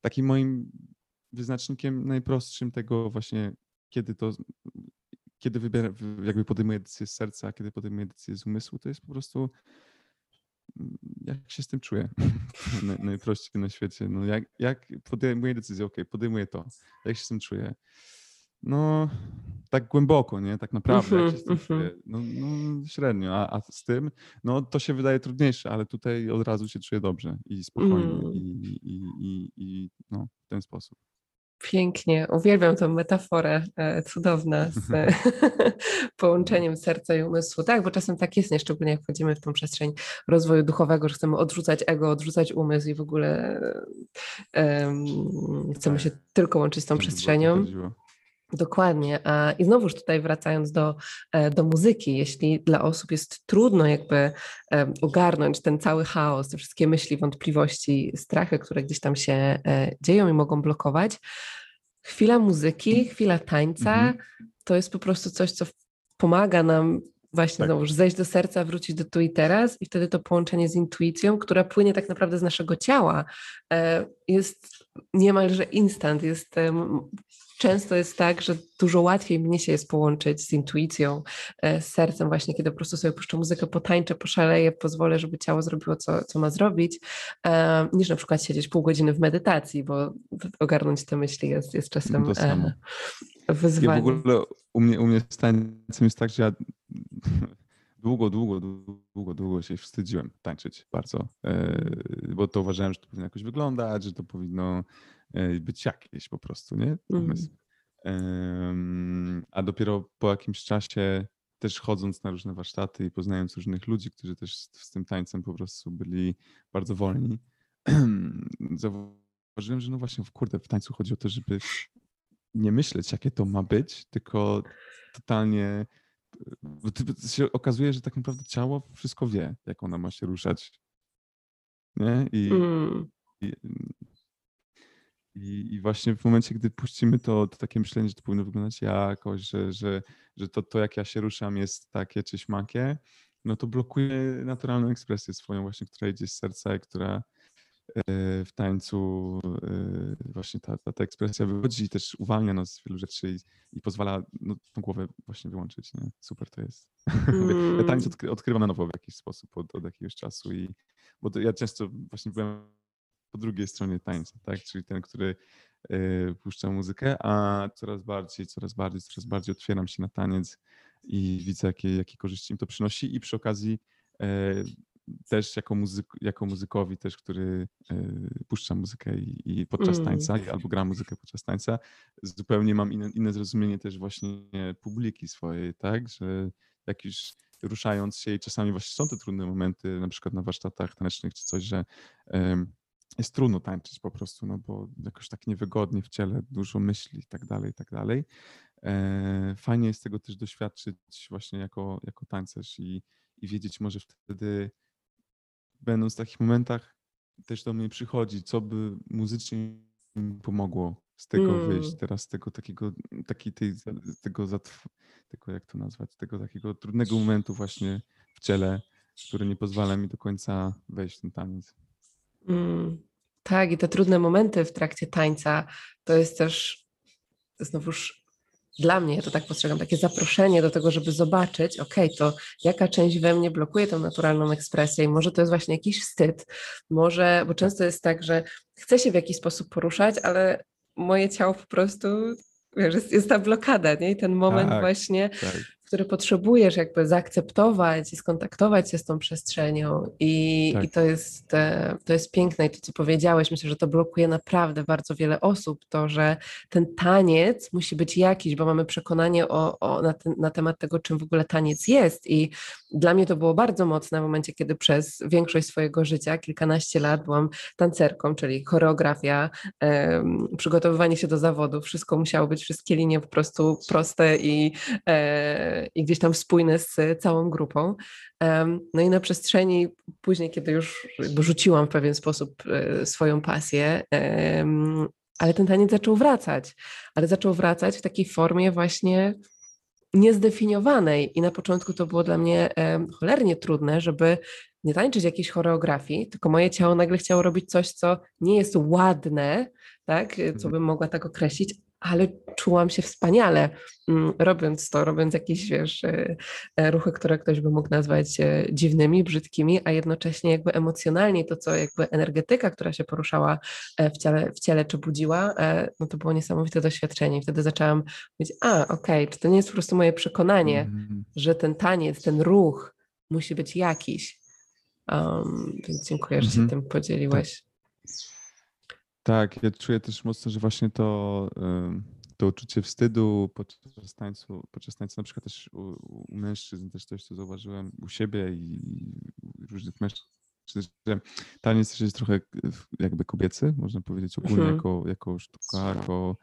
takim 0.00 0.26
moim 0.26 0.70
wyznacznikiem 1.32 2.08
najprostszym 2.08 2.70
tego 2.70 3.10
właśnie, 3.10 3.52
kiedy 3.88 4.14
to 4.14 4.32
kiedy 5.38 5.60
wybiera, 5.60 5.90
jakby 6.22 6.44
podejmuję 6.44 6.80
decyzję 6.80 7.06
z 7.06 7.12
serca, 7.12 7.48
a 7.48 7.52
kiedy 7.52 7.72
podejmuję 7.72 8.06
decyzję 8.06 8.36
z 8.36 8.46
umysłu, 8.46 8.78
to 8.78 8.88
jest 8.88 9.00
po 9.00 9.12
prostu 9.12 9.50
mm, 10.80 10.98
jak 11.20 11.38
się 11.48 11.62
z 11.62 11.66
tym 11.66 11.80
czuję. 11.80 12.08
Najprościej 12.98 13.62
na 13.62 13.68
świecie. 13.68 14.08
No 14.08 14.24
jak, 14.24 14.44
jak 14.58 14.86
podejmuję 15.04 15.54
decyzję, 15.54 15.86
ok, 15.86 15.96
podejmuję 16.10 16.46
to. 16.46 16.64
Jak 17.04 17.16
się 17.16 17.24
z 17.24 17.28
tym 17.28 17.40
czuję? 17.40 17.74
No, 18.62 19.10
tak 19.70 19.88
głęboko, 19.88 20.40
nie? 20.40 20.58
Tak 20.58 20.72
naprawdę, 20.72 21.16
jak 21.16 21.32
się 21.32 21.38
z 21.38 21.44
tym 21.44 21.52
mhm, 21.52 21.66
czuję? 21.66 21.90
Mhm. 21.90 22.02
No, 22.06 22.20
no 22.46 22.86
średnio, 22.86 23.36
a, 23.36 23.56
a, 23.56 23.60
z 23.70 23.84
tym, 23.84 24.10
no 24.44 24.62
to 24.62 24.78
się 24.78 24.94
wydaje 24.94 25.20
trudniejsze, 25.20 25.70
ale 25.70 25.86
tutaj 25.86 26.30
od 26.30 26.48
razu 26.48 26.68
się 26.68 26.80
czuję 26.80 27.00
dobrze 27.00 27.38
i 27.44 27.64
spokojnie 27.64 28.12
mm. 28.12 28.32
i, 28.32 28.78
i, 28.82 29.02
i, 29.20 29.52
i 29.56 29.90
no, 30.10 30.26
w 30.46 30.48
ten 30.48 30.62
sposób. 30.62 30.98
Pięknie, 31.62 32.26
uwielbiam 32.32 32.76
tę 32.76 32.88
metaforę, 32.88 33.64
e, 33.76 34.02
cudowna 34.02 34.70
z 34.70 35.12
połączeniem 36.16 36.76
serca 36.76 37.14
i 37.14 37.22
umysłu. 37.22 37.64
Tak, 37.64 37.82
bo 37.82 37.90
czasem 37.90 38.16
tak 38.16 38.36
jest, 38.36 38.50
nie 38.50 38.58
szczególnie 38.58 38.92
jak 38.92 39.02
wchodzimy 39.02 39.34
w 39.34 39.40
tą 39.40 39.52
przestrzeń 39.52 39.92
rozwoju 40.28 40.62
duchowego, 40.62 41.08
że 41.08 41.14
chcemy 41.14 41.36
odrzucać 41.36 41.84
ego, 41.86 42.10
odrzucać 42.10 42.52
umysł 42.52 42.88
i 42.88 42.94
w 42.94 43.00
ogóle 43.00 43.60
um, 44.56 45.04
chcemy 45.74 45.98
się 45.98 46.10
tylko 46.32 46.58
łączyć 46.58 46.84
z 46.84 46.86
tą 46.86 46.98
przestrzenią. 46.98 47.66
Dokładnie. 48.52 49.20
I 49.58 49.64
znowuż 49.64 49.94
tutaj 49.94 50.20
wracając 50.20 50.72
do, 50.72 50.96
e, 51.32 51.50
do 51.50 51.64
muzyki, 51.64 52.16
jeśli 52.16 52.60
dla 52.60 52.82
osób 52.82 53.10
jest 53.10 53.46
trudno 53.46 53.86
jakby 53.86 54.32
ogarnąć 55.02 55.62
ten 55.62 55.78
cały 55.78 56.04
chaos, 56.04 56.48
te 56.48 56.56
wszystkie 56.56 56.88
myśli, 56.88 57.16
wątpliwości, 57.16 58.12
strachy, 58.16 58.58
które 58.58 58.82
gdzieś 58.82 59.00
tam 59.00 59.16
się 59.16 59.32
e, 59.32 59.96
dzieją 60.00 60.28
i 60.28 60.32
mogą 60.32 60.62
blokować, 60.62 61.18
chwila 62.02 62.38
muzyki, 62.38 63.04
chwila 63.04 63.38
tańca 63.38 63.94
mhm. 63.94 64.18
to 64.64 64.76
jest 64.76 64.92
po 64.92 64.98
prostu 64.98 65.30
coś, 65.30 65.52
co 65.52 65.66
pomaga 66.16 66.62
nam 66.62 67.00
właśnie 67.32 67.58
tak. 67.58 67.66
znowuż 67.66 67.92
zejść 67.92 68.16
do 68.16 68.24
serca, 68.24 68.64
wrócić 68.64 68.96
do 68.96 69.04
tu 69.04 69.20
i 69.20 69.32
teraz 69.32 69.76
i 69.80 69.86
wtedy 69.86 70.08
to 70.08 70.18
połączenie 70.18 70.68
z 70.68 70.74
intuicją, 70.74 71.38
która 71.38 71.64
płynie 71.64 71.92
tak 71.92 72.08
naprawdę 72.08 72.38
z 72.38 72.42
naszego 72.42 72.76
ciała, 72.76 73.24
e, 73.72 74.06
jest 74.28 74.84
niemalże 75.14 75.64
instant, 75.64 76.22
jest 76.22 76.54
często 77.58 77.94
jest 77.94 78.18
tak, 78.18 78.42
że 78.42 78.56
dużo 78.80 79.00
łatwiej 79.00 79.40
mnie 79.40 79.58
się 79.58 79.72
jest 79.72 79.88
połączyć 79.88 80.42
z 80.42 80.52
intuicją, 80.52 81.22
e, 81.62 81.82
z 81.82 81.88
sercem 81.88 82.28
właśnie, 82.28 82.54
kiedy 82.54 82.70
po 82.70 82.76
prostu 82.76 82.96
sobie 82.96 83.12
puszczę 83.12 83.36
muzykę, 83.36 83.66
potańczę, 83.66 84.14
poszaleję, 84.14 84.72
pozwolę, 84.72 85.18
żeby 85.18 85.38
ciało 85.38 85.62
zrobiło, 85.62 85.96
co, 85.96 86.24
co 86.24 86.38
ma 86.38 86.50
zrobić, 86.50 87.00
e, 87.46 87.88
niż 87.92 88.08
na 88.08 88.16
przykład 88.16 88.42
siedzieć 88.42 88.68
pół 88.68 88.82
godziny 88.82 89.12
w 89.12 89.20
medytacji, 89.20 89.84
bo 89.84 90.12
ogarnąć 90.60 91.04
te 91.04 91.16
myśli 91.16 91.48
jest, 91.48 91.74
jest 91.74 91.90
czasem 91.90 92.24
to 92.24 92.34
samo. 92.34 92.70
wyzwanie. 93.48 93.98
Ja 93.98 94.02
w 94.02 94.06
ogóle 94.06 94.42
u 94.72 94.80
mnie, 94.80 95.00
u 95.00 95.06
mnie 95.06 95.20
z 95.30 95.36
tańcem 95.36 96.04
jest 96.04 96.18
tak, 96.18 96.30
że 96.30 96.42
ja 96.42 96.52
długo, 98.04 98.30
długo, 98.30 98.60
długo, 99.14 99.34
długo 99.34 99.62
się 99.62 99.76
wstydziłem 99.76 100.30
tańczyć 100.42 100.86
bardzo, 100.92 101.28
e, 101.44 102.34
bo 102.34 102.48
to 102.48 102.60
uważałem, 102.60 102.94
że 102.94 103.00
to 103.00 103.06
powinno 103.06 103.24
jakoś 103.24 103.42
wyglądać, 103.42 104.04
że 104.04 104.12
to 104.12 104.24
powinno 104.24 104.84
E, 105.17 105.17
być 105.60 105.84
jakieś 105.84 106.28
po 106.28 106.38
prostu, 106.38 106.76
nie? 106.76 106.96
Mm. 108.04 109.46
A 109.50 109.62
dopiero 109.62 110.10
po 110.18 110.30
jakimś 110.30 110.64
czasie 110.64 111.26
też 111.58 111.80
chodząc 111.80 112.22
na 112.22 112.30
różne 112.30 112.54
warsztaty 112.54 113.04
i 113.04 113.10
poznając 113.10 113.56
różnych 113.56 113.86
ludzi, 113.86 114.10
którzy 114.10 114.36
też 114.36 114.56
z, 114.56 114.90
tym 114.90 115.04
tańcem 115.04 115.42
po 115.42 115.54
prostu 115.54 115.90
byli 115.90 116.36
bardzo 116.72 116.94
wolni, 116.94 117.38
zauważyłem, 118.76 119.80
że 119.80 119.90
no 119.90 119.98
właśnie, 119.98 120.24
w 120.24 120.30
kurde, 120.30 120.58
w 120.58 120.68
tańcu 120.68 120.94
chodzi 120.94 121.14
o 121.14 121.16
to, 121.16 121.28
żeby 121.28 121.58
nie 122.54 122.72
myśleć, 122.72 123.12
jakie 123.12 123.30
to 123.30 123.44
ma 123.44 123.62
być, 123.62 124.04
tylko 124.04 124.62
totalnie 125.14 125.86
bo 126.62 126.90
się 127.28 127.52
okazuje, 127.52 127.92
że 127.92 128.00
tak 128.00 128.16
naprawdę 128.16 128.44
ciało 128.44 128.88
wszystko 128.94 129.26
wie, 129.26 129.56
jak 129.66 129.82
ona 129.82 129.98
ma 129.98 130.10
się 130.10 130.26
ruszać. 130.26 130.72
Nie? 131.96 132.26
I, 132.32 132.50
mm. 132.50 133.10
i 133.40 133.52
i, 135.42 135.74
I, 135.74 135.80
właśnie 135.80 136.16
w 136.16 136.24
momencie, 136.24 136.54
gdy 136.54 136.70
puścimy 136.70 137.18
to, 137.18 137.46
to 137.46 137.56
takie 137.56 137.80
myślenie, 137.80 138.08
że 138.08 138.14
to 138.14 138.22
powinno 138.22 138.44
wyglądać 138.44 138.82
jakoś, 138.82 139.40
że, 139.42 139.72
że, 139.72 140.02
że 140.36 140.48
to, 140.48 140.62
to, 140.62 140.78
jak 140.78 140.96
ja 140.96 141.04
się 141.04 141.20
ruszam, 141.20 141.56
jest 141.56 141.90
takie 141.90 142.22
czy 142.22 142.38
śmakie, 142.38 142.98
no 143.44 143.56
to 143.56 143.66
blokuje 143.66 144.42
naturalną 144.44 144.90
ekspresję 144.90 145.34
swoją 145.34 145.62
właśnie, 145.62 145.86
która 145.86 146.10
idzie 146.10 146.26
z 146.26 146.32
serca 146.32 146.76
i 146.76 146.80
która 146.80 147.22
e, 147.94 148.02
w 148.44 148.52
tańcu 148.54 149.40
e, 149.62 150.16
właśnie 150.32 150.60
ta, 150.60 150.78
ta, 150.78 150.92
ta 150.92 151.04
ekspresja 151.04 151.46
wychodzi 151.46 151.84
i 151.84 151.88
też 151.88 152.16
uwalnia 152.18 152.54
nas 152.54 152.72
z 152.74 152.82
wielu 152.86 152.98
rzeczy 152.98 153.30
i, 153.30 153.36
i 153.72 153.80
pozwala 153.80 154.22
no, 154.40 154.56
tą 154.72 154.82
głowę 154.82 155.08
właśnie 155.26 155.50
wyłączyć. 155.50 155.94
Nie? 155.94 156.10
Super 156.20 156.50
to 156.50 156.60
jest. 156.60 156.88
Mm. 157.28 157.78
Ja 157.78 157.84
tańc 157.84 158.06
odkry, 158.06 158.30
odkrywam 158.30 158.60
na 158.60 158.66
nowo 158.66 158.86
w 158.86 158.90
jakiś 158.94 159.14
sposób 159.14 159.56
od, 159.56 159.74
od 159.74 159.84
jakiegoś 159.84 160.14
czasu 160.14 160.52
i 160.52 160.68
bo 161.22 161.30
to 161.30 161.40
ja 161.40 161.52
często 161.52 161.88
właśnie 162.10 162.32
byłem 162.32 162.77
po 163.30 163.38
drugiej 163.38 163.66
stronie 163.66 164.00
tańca, 164.00 164.38
tak? 164.42 164.60
Czyli 164.60 164.84
ten, 164.84 165.02
który 165.02 165.36
y, 165.92 166.34
puszcza 166.42 166.70
muzykę, 166.70 167.16
a 167.26 167.68
coraz 167.74 168.02
bardziej, 168.02 168.46
coraz 168.46 168.74
bardziej, 168.74 169.00
coraz 169.00 169.26
bardziej 169.26 169.52
otwieram 169.52 169.88
się 169.88 170.02
na 170.02 170.08
taniec 170.08 170.58
i 171.04 171.42
widzę, 171.44 171.66
jakie, 171.66 171.96
jakie 171.96 172.16
korzyści 172.16 172.52
im 172.52 172.58
to 172.58 172.66
przynosi 172.66 173.14
i 173.16 173.20
przy 173.20 173.36
okazji 173.36 173.78
e, 174.20 174.54
też 175.28 175.56
jako, 175.56 175.74
muzyk, 175.74 176.06
jako 176.20 176.46
muzykowi 176.46 176.98
też, 176.98 177.16
który 177.16 177.68
e, 177.90 177.96
puszcza 178.48 178.74
muzykę 178.74 179.18
i, 179.18 179.60
i 179.60 179.66
podczas 179.66 179.96
mm. 179.98 180.04
tańca 180.04 180.34
albo 180.52 180.68
gra 180.68 180.84
muzykę 180.84 181.16
podczas 181.16 181.42
tańca, 181.42 181.78
zupełnie 182.22 182.74
mam 182.74 182.92
inne, 182.92 183.10
inne 183.14 183.32
zrozumienie 183.32 183.78
też 183.78 183.98
właśnie 183.98 184.28
publiki 184.80 185.28
swojej, 185.28 185.74
tak, 185.74 186.08
że 186.08 186.50
jak 186.86 187.04
już 187.04 187.32
ruszając 187.62 188.18
się 188.18 188.34
i 188.34 188.38
czasami 188.38 188.72
właśnie 188.72 188.94
są 188.94 189.08
te 189.08 189.16
trudne 189.16 189.46
momenty, 189.46 190.00
na 190.00 190.08
przykład 190.08 190.34
na 190.34 190.42
warsztatach 190.42 190.94
tanecznych 190.94 191.34
czy 191.34 191.44
coś, 191.44 191.64
że 191.64 191.84
jest 193.18 193.34
trudno 193.34 193.60
tańczyć 193.60 194.00
po 194.00 194.10
prostu, 194.10 194.46
no 194.46 194.58
bo 194.58 194.88
jakoś 195.04 195.28
tak 195.28 195.46
niewygodnie 195.46 196.02
w 196.02 196.08
ciele, 196.08 196.42
dużo 196.50 196.78
myśli 196.78 197.20
i 197.20 197.26
tak 197.26 197.44
dalej, 197.46 197.70
i 197.70 197.74
tak 197.74 197.90
dalej. 197.90 198.24
E, 198.82 199.54
fajnie 199.58 199.88
jest 199.88 200.02
tego 200.02 200.18
też 200.18 200.36
doświadczyć 200.36 201.26
właśnie 201.30 201.58
jako, 201.58 202.00
jako 202.04 202.26
tańcerz 202.26 202.78
i, 202.78 203.02
i 203.36 203.48
wiedzieć 203.48 203.80
może 203.80 204.00
wtedy, 204.00 204.70
będąc 205.80 206.14
w 206.14 206.16
takich 206.16 206.40
momentach, 206.40 206.96
też 207.46 207.62
do 207.62 207.72
mnie 207.72 207.88
przychodzi, 207.88 208.42
co 208.42 208.60
by 208.60 208.96
muzycznie 209.10 209.58
mi 210.16 210.40
pomogło 210.42 211.08
z 211.16 211.28
tego 211.28 211.54
mm. 211.54 211.68
wyjść, 211.68 211.96
teraz 211.96 212.22
z 212.22 212.28
tego 212.28 212.50
takiego, 212.50 212.92
taki 213.26 213.52
tej, 213.52 213.74
tego, 214.22 214.46
tego, 215.28 215.52
jak 215.52 215.66
to 215.66 215.78
nazwać, 215.78 216.16
tego 216.16 216.38
takiego 216.38 216.74
trudnego 216.74 217.18
momentu 217.18 217.54
właśnie 217.54 218.02
w 218.34 218.40
ciele, 218.40 218.82
który 219.28 219.46
nie 219.46 219.56
pozwala 219.56 219.96
mi 219.96 220.08
do 220.08 220.16
końca 220.16 220.74
wejść 220.88 221.18
w 221.18 221.20
ten 221.20 221.30
taniec. 221.30 221.74
Mm. 222.48 223.07
Tak, 223.48 223.72
i 223.72 223.78
te 223.78 223.88
trudne 223.88 224.18
momenty 224.18 224.64
w 224.64 224.72
trakcie 224.72 225.06
tańca 225.06 225.66
to 226.04 226.16
jest 226.16 226.38
też 226.38 226.84
znowuż 227.60 228.24
dla 228.78 229.00
mnie, 229.00 229.22
to 229.22 229.30
tak 229.30 229.46
postrzegam, 229.46 229.78
takie 229.78 229.96
zaproszenie 229.96 230.62
do 230.62 230.70
tego, 230.70 230.90
żeby 230.90 231.12
zobaczyć, 231.12 231.80
ok, 231.80 231.94
to 232.18 232.36
jaka 232.64 232.88
część 232.88 233.18
we 233.18 233.34
mnie 233.34 233.50
blokuje 233.50 233.86
tę 233.86 233.98
naturalną 233.98 234.52
ekspresję 234.52 235.04
i 235.04 235.08
może 235.08 235.32
to 235.32 235.40
jest 235.40 235.50
właśnie 235.50 235.74
jakiś 235.74 236.02
wstyd, 236.02 236.46
może, 236.90 237.44
bo 237.46 237.54
często 237.54 237.84
jest 237.84 238.02
tak, 238.02 238.22
że 238.22 238.42
chcę 238.78 238.98
się 238.98 239.10
w 239.10 239.14
jakiś 239.14 239.36
sposób 239.36 239.68
poruszać, 239.68 240.14
ale 240.22 240.64
moje 240.96 241.28
ciało 241.28 241.54
po 241.54 241.66
prostu, 241.66 242.08
wiesz, 242.76 242.94
jest, 242.94 243.12
jest 243.12 243.28
ta 243.28 243.38
blokada, 243.38 243.94
nie? 243.94 244.10
I 244.10 244.16
ten 244.16 244.32
moment 244.32 244.68
tak, 244.68 244.80
właśnie, 244.80 245.30
tak. 245.40 245.77
Który 245.88 246.04
potrzebujesz 246.04 246.76
jakby 246.76 247.06
zaakceptować 247.06 248.12
i 248.12 248.16
skontaktować 248.16 248.90
się 248.90 248.98
z 248.98 249.04
tą 249.04 249.18
przestrzenią. 249.18 250.10
I, 250.20 250.70
tak. 250.74 250.84
i 250.84 250.90
to, 250.90 251.00
jest, 251.00 251.54
e, 251.54 251.96
to 252.04 252.12
jest 252.12 252.32
piękne. 252.32 252.66
I 252.66 252.70
to, 252.70 252.78
co 252.82 252.92
powiedziałeś, 252.92 253.50
myślę, 253.50 253.70
że 253.70 253.76
to 253.76 253.86
blokuje 253.86 254.28
naprawdę 254.28 254.84
bardzo 254.84 255.14
wiele 255.14 255.40
osób, 255.40 255.80
to, 255.88 256.08
że 256.08 256.36
ten 256.68 256.94
taniec 256.94 257.72
musi 257.72 257.96
być 257.96 258.16
jakiś, 258.16 258.56
bo 258.56 258.64
mamy 258.64 258.84
przekonanie 258.84 259.48
o, 259.48 259.78
o, 259.78 260.02
na, 260.02 260.12
ten, 260.12 260.34
na 260.38 260.50
temat 260.50 260.78
tego, 260.78 260.98
czym 260.98 261.18
w 261.18 261.22
ogóle 261.22 261.44
taniec 261.44 261.88
jest. 261.88 262.26
I 262.26 262.50
dla 262.92 263.14
mnie 263.14 263.26
to 263.26 263.36
było 263.36 263.54
bardzo 263.54 263.86
mocne 263.86 264.20
w 264.20 264.22
momencie, 264.22 264.52
kiedy 264.52 264.74
przez 264.74 265.22
większość 265.26 265.66
swojego 265.68 266.04
życia, 266.04 266.38
kilkanaście 266.38 267.00
lat 267.00 267.24
byłam 267.24 267.48
tancerką, 267.76 268.34
czyli 268.34 268.64
choreografia, 268.64 269.50
um, 269.82 270.48
przygotowywanie 270.56 271.16
się 271.16 271.26
do 271.26 271.38
zawodu, 271.38 271.80
wszystko 271.80 272.18
musiało 272.18 272.48
być, 272.48 272.62
wszystkie 272.62 272.96
linie 272.96 273.20
po 273.20 273.28
prostu 273.28 273.78
proste 273.88 274.36
i, 274.36 274.72
e, 275.08 275.77
i 275.94 276.04
gdzieś 276.04 276.18
tam 276.18 276.34
spójne 276.34 276.78
z 276.78 276.96
całą 277.18 277.50
grupą. 277.50 277.94
No 278.94 279.02
i 279.02 279.10
na 279.10 279.20
przestrzeni 279.20 279.88
później, 280.20 280.50
kiedy 280.50 280.72
już 280.72 281.08
rzuciłam 281.38 281.86
w 281.86 281.90
pewien 281.90 282.14
sposób 282.14 282.62
e, 282.66 283.06
swoją 283.06 283.40
pasję, 283.40 284.02
ale 285.38 285.54
ten 285.54 285.66
taniec 285.66 285.90
zaczął 285.90 286.16
wracać, 286.16 286.76
ale 287.14 287.26
zaczął 287.26 287.54
wracać 287.54 287.96
w 287.96 288.02
takiej 288.02 288.24
formie 288.24 288.72
właśnie 288.72 289.34
niezdefiniowanej 290.14 291.38
i 291.38 291.40
na 291.40 291.50
początku 291.50 291.92
to 291.92 292.06
było 292.06 292.24
dla 292.24 292.38
mnie 292.38 292.68
cholernie 293.20 293.56
trudne, 293.56 294.00
żeby 294.00 294.38
nie 294.84 294.94
tańczyć 294.94 295.24
jakiejś 295.24 295.50
choreografii, 295.50 296.28
tylko 296.28 296.48
moje 296.48 296.70
ciało 296.70 296.94
nagle 296.94 297.18
chciało 297.18 297.42
robić 297.42 297.70
coś, 297.70 297.92
co 297.92 298.20
nie 298.40 298.56
jest 298.56 298.76
ładne, 298.76 299.70
tak, 300.04 300.34
co 300.36 300.42
mhm. 300.42 300.70
bym 300.70 300.82
mogła 300.82 301.08
tak 301.08 301.26
określić, 301.26 301.74
ale 302.00 302.28
czułam 302.56 302.90
się 302.90 303.02
wspaniale 303.02 303.70
mm, 304.08 304.32
robiąc 304.38 304.90
to, 304.90 305.04
robiąc 305.04 305.34
jakieś, 305.34 305.70
wiesz, 305.70 306.04
e, 306.04 306.36
e, 306.76 306.90
ruchy, 306.90 307.12
które 307.12 307.38
ktoś 307.38 307.60
by 307.60 307.70
mógł 307.70 307.88
nazwać 307.90 308.40
e, 308.40 308.66
dziwnymi, 308.72 309.24
brzydkimi, 309.24 309.80
a 309.84 309.90
jednocześnie 309.90 310.50
jakby 310.50 310.72
emocjonalnie 310.72 311.44
to, 311.44 311.56
co 311.56 311.76
jakby 311.76 312.10
energetyka, 312.10 312.70
która 312.70 312.92
się 312.92 313.04
poruszała 313.04 313.58
w 314.14 314.18
ciele, 314.18 314.52
w 314.52 314.60
ciele 314.60 314.84
czy 314.84 314.98
budziła, 314.98 315.54
no 316.00 316.06
to 316.06 316.16
było 316.16 316.32
niesamowite 316.32 316.80
doświadczenie. 316.80 317.38
I 317.38 317.42
wtedy 317.42 317.62
zaczęłam 317.62 318.02
mówić, 318.38 318.56
a 318.60 318.82
okej, 318.82 319.24
okay, 319.24 319.26
czy 319.26 319.38
to 319.38 319.48
nie 319.48 319.56
jest 319.56 319.68
po 319.68 319.72
prostu 319.72 319.96
moje 319.96 320.12
przekonanie, 320.12 320.80
mm. 320.80 321.24
że 321.36 321.54
ten 321.54 321.74
taniec, 321.74 322.22
ten 322.22 322.40
ruch 322.40 322.94
musi 323.30 323.54
być 323.54 323.76
jakiś. 323.76 324.40
Um, 325.12 325.80
więc 325.88 326.08
dziękuję, 326.08 326.42
że 326.42 326.50
się 326.50 326.56
mm 326.56 326.66
-hmm. 326.66 326.70
tym 326.70 326.82
podzieliłeś. 326.82 327.67
Tak, 329.28 329.62
ja 329.62 329.70
czuję 329.70 330.00
też 330.00 330.24
mocno, 330.24 330.50
że 330.50 330.60
właśnie 330.60 330.90
to, 330.90 331.50
to 332.36 332.46
uczucie 332.46 332.82
wstydu 332.82 333.50
podczas 333.54 334.14
tańcu, 334.14 334.66
podczas 334.70 334.96
tańca 334.96 335.14
na 335.16 335.22
przykład 335.22 335.44
też 335.44 335.70
u, 335.72 335.80
u 336.08 336.36
mężczyzn, 336.36 336.90
też 336.90 337.04
coś, 337.04 337.24
co 337.24 337.34
zauważyłem 337.34 337.92
u 338.02 338.08
siebie 338.08 338.48
i 338.52 338.80
różnych 339.70 340.00
mężczyzn, 340.00 340.28
że 341.06 341.20
taniec 341.60 341.90
też 341.90 342.00
jest 342.00 342.16
trochę 342.16 342.40
jakby 342.98 343.24
kobiecy, 343.24 343.74
można 343.78 344.00
powiedzieć 344.00 344.38
ogólnie 344.38 344.56
mhm. 344.56 344.76
jako, 344.76 345.04
jako 345.06 345.38
sztuka, 345.38 345.94
jako 345.94 346.36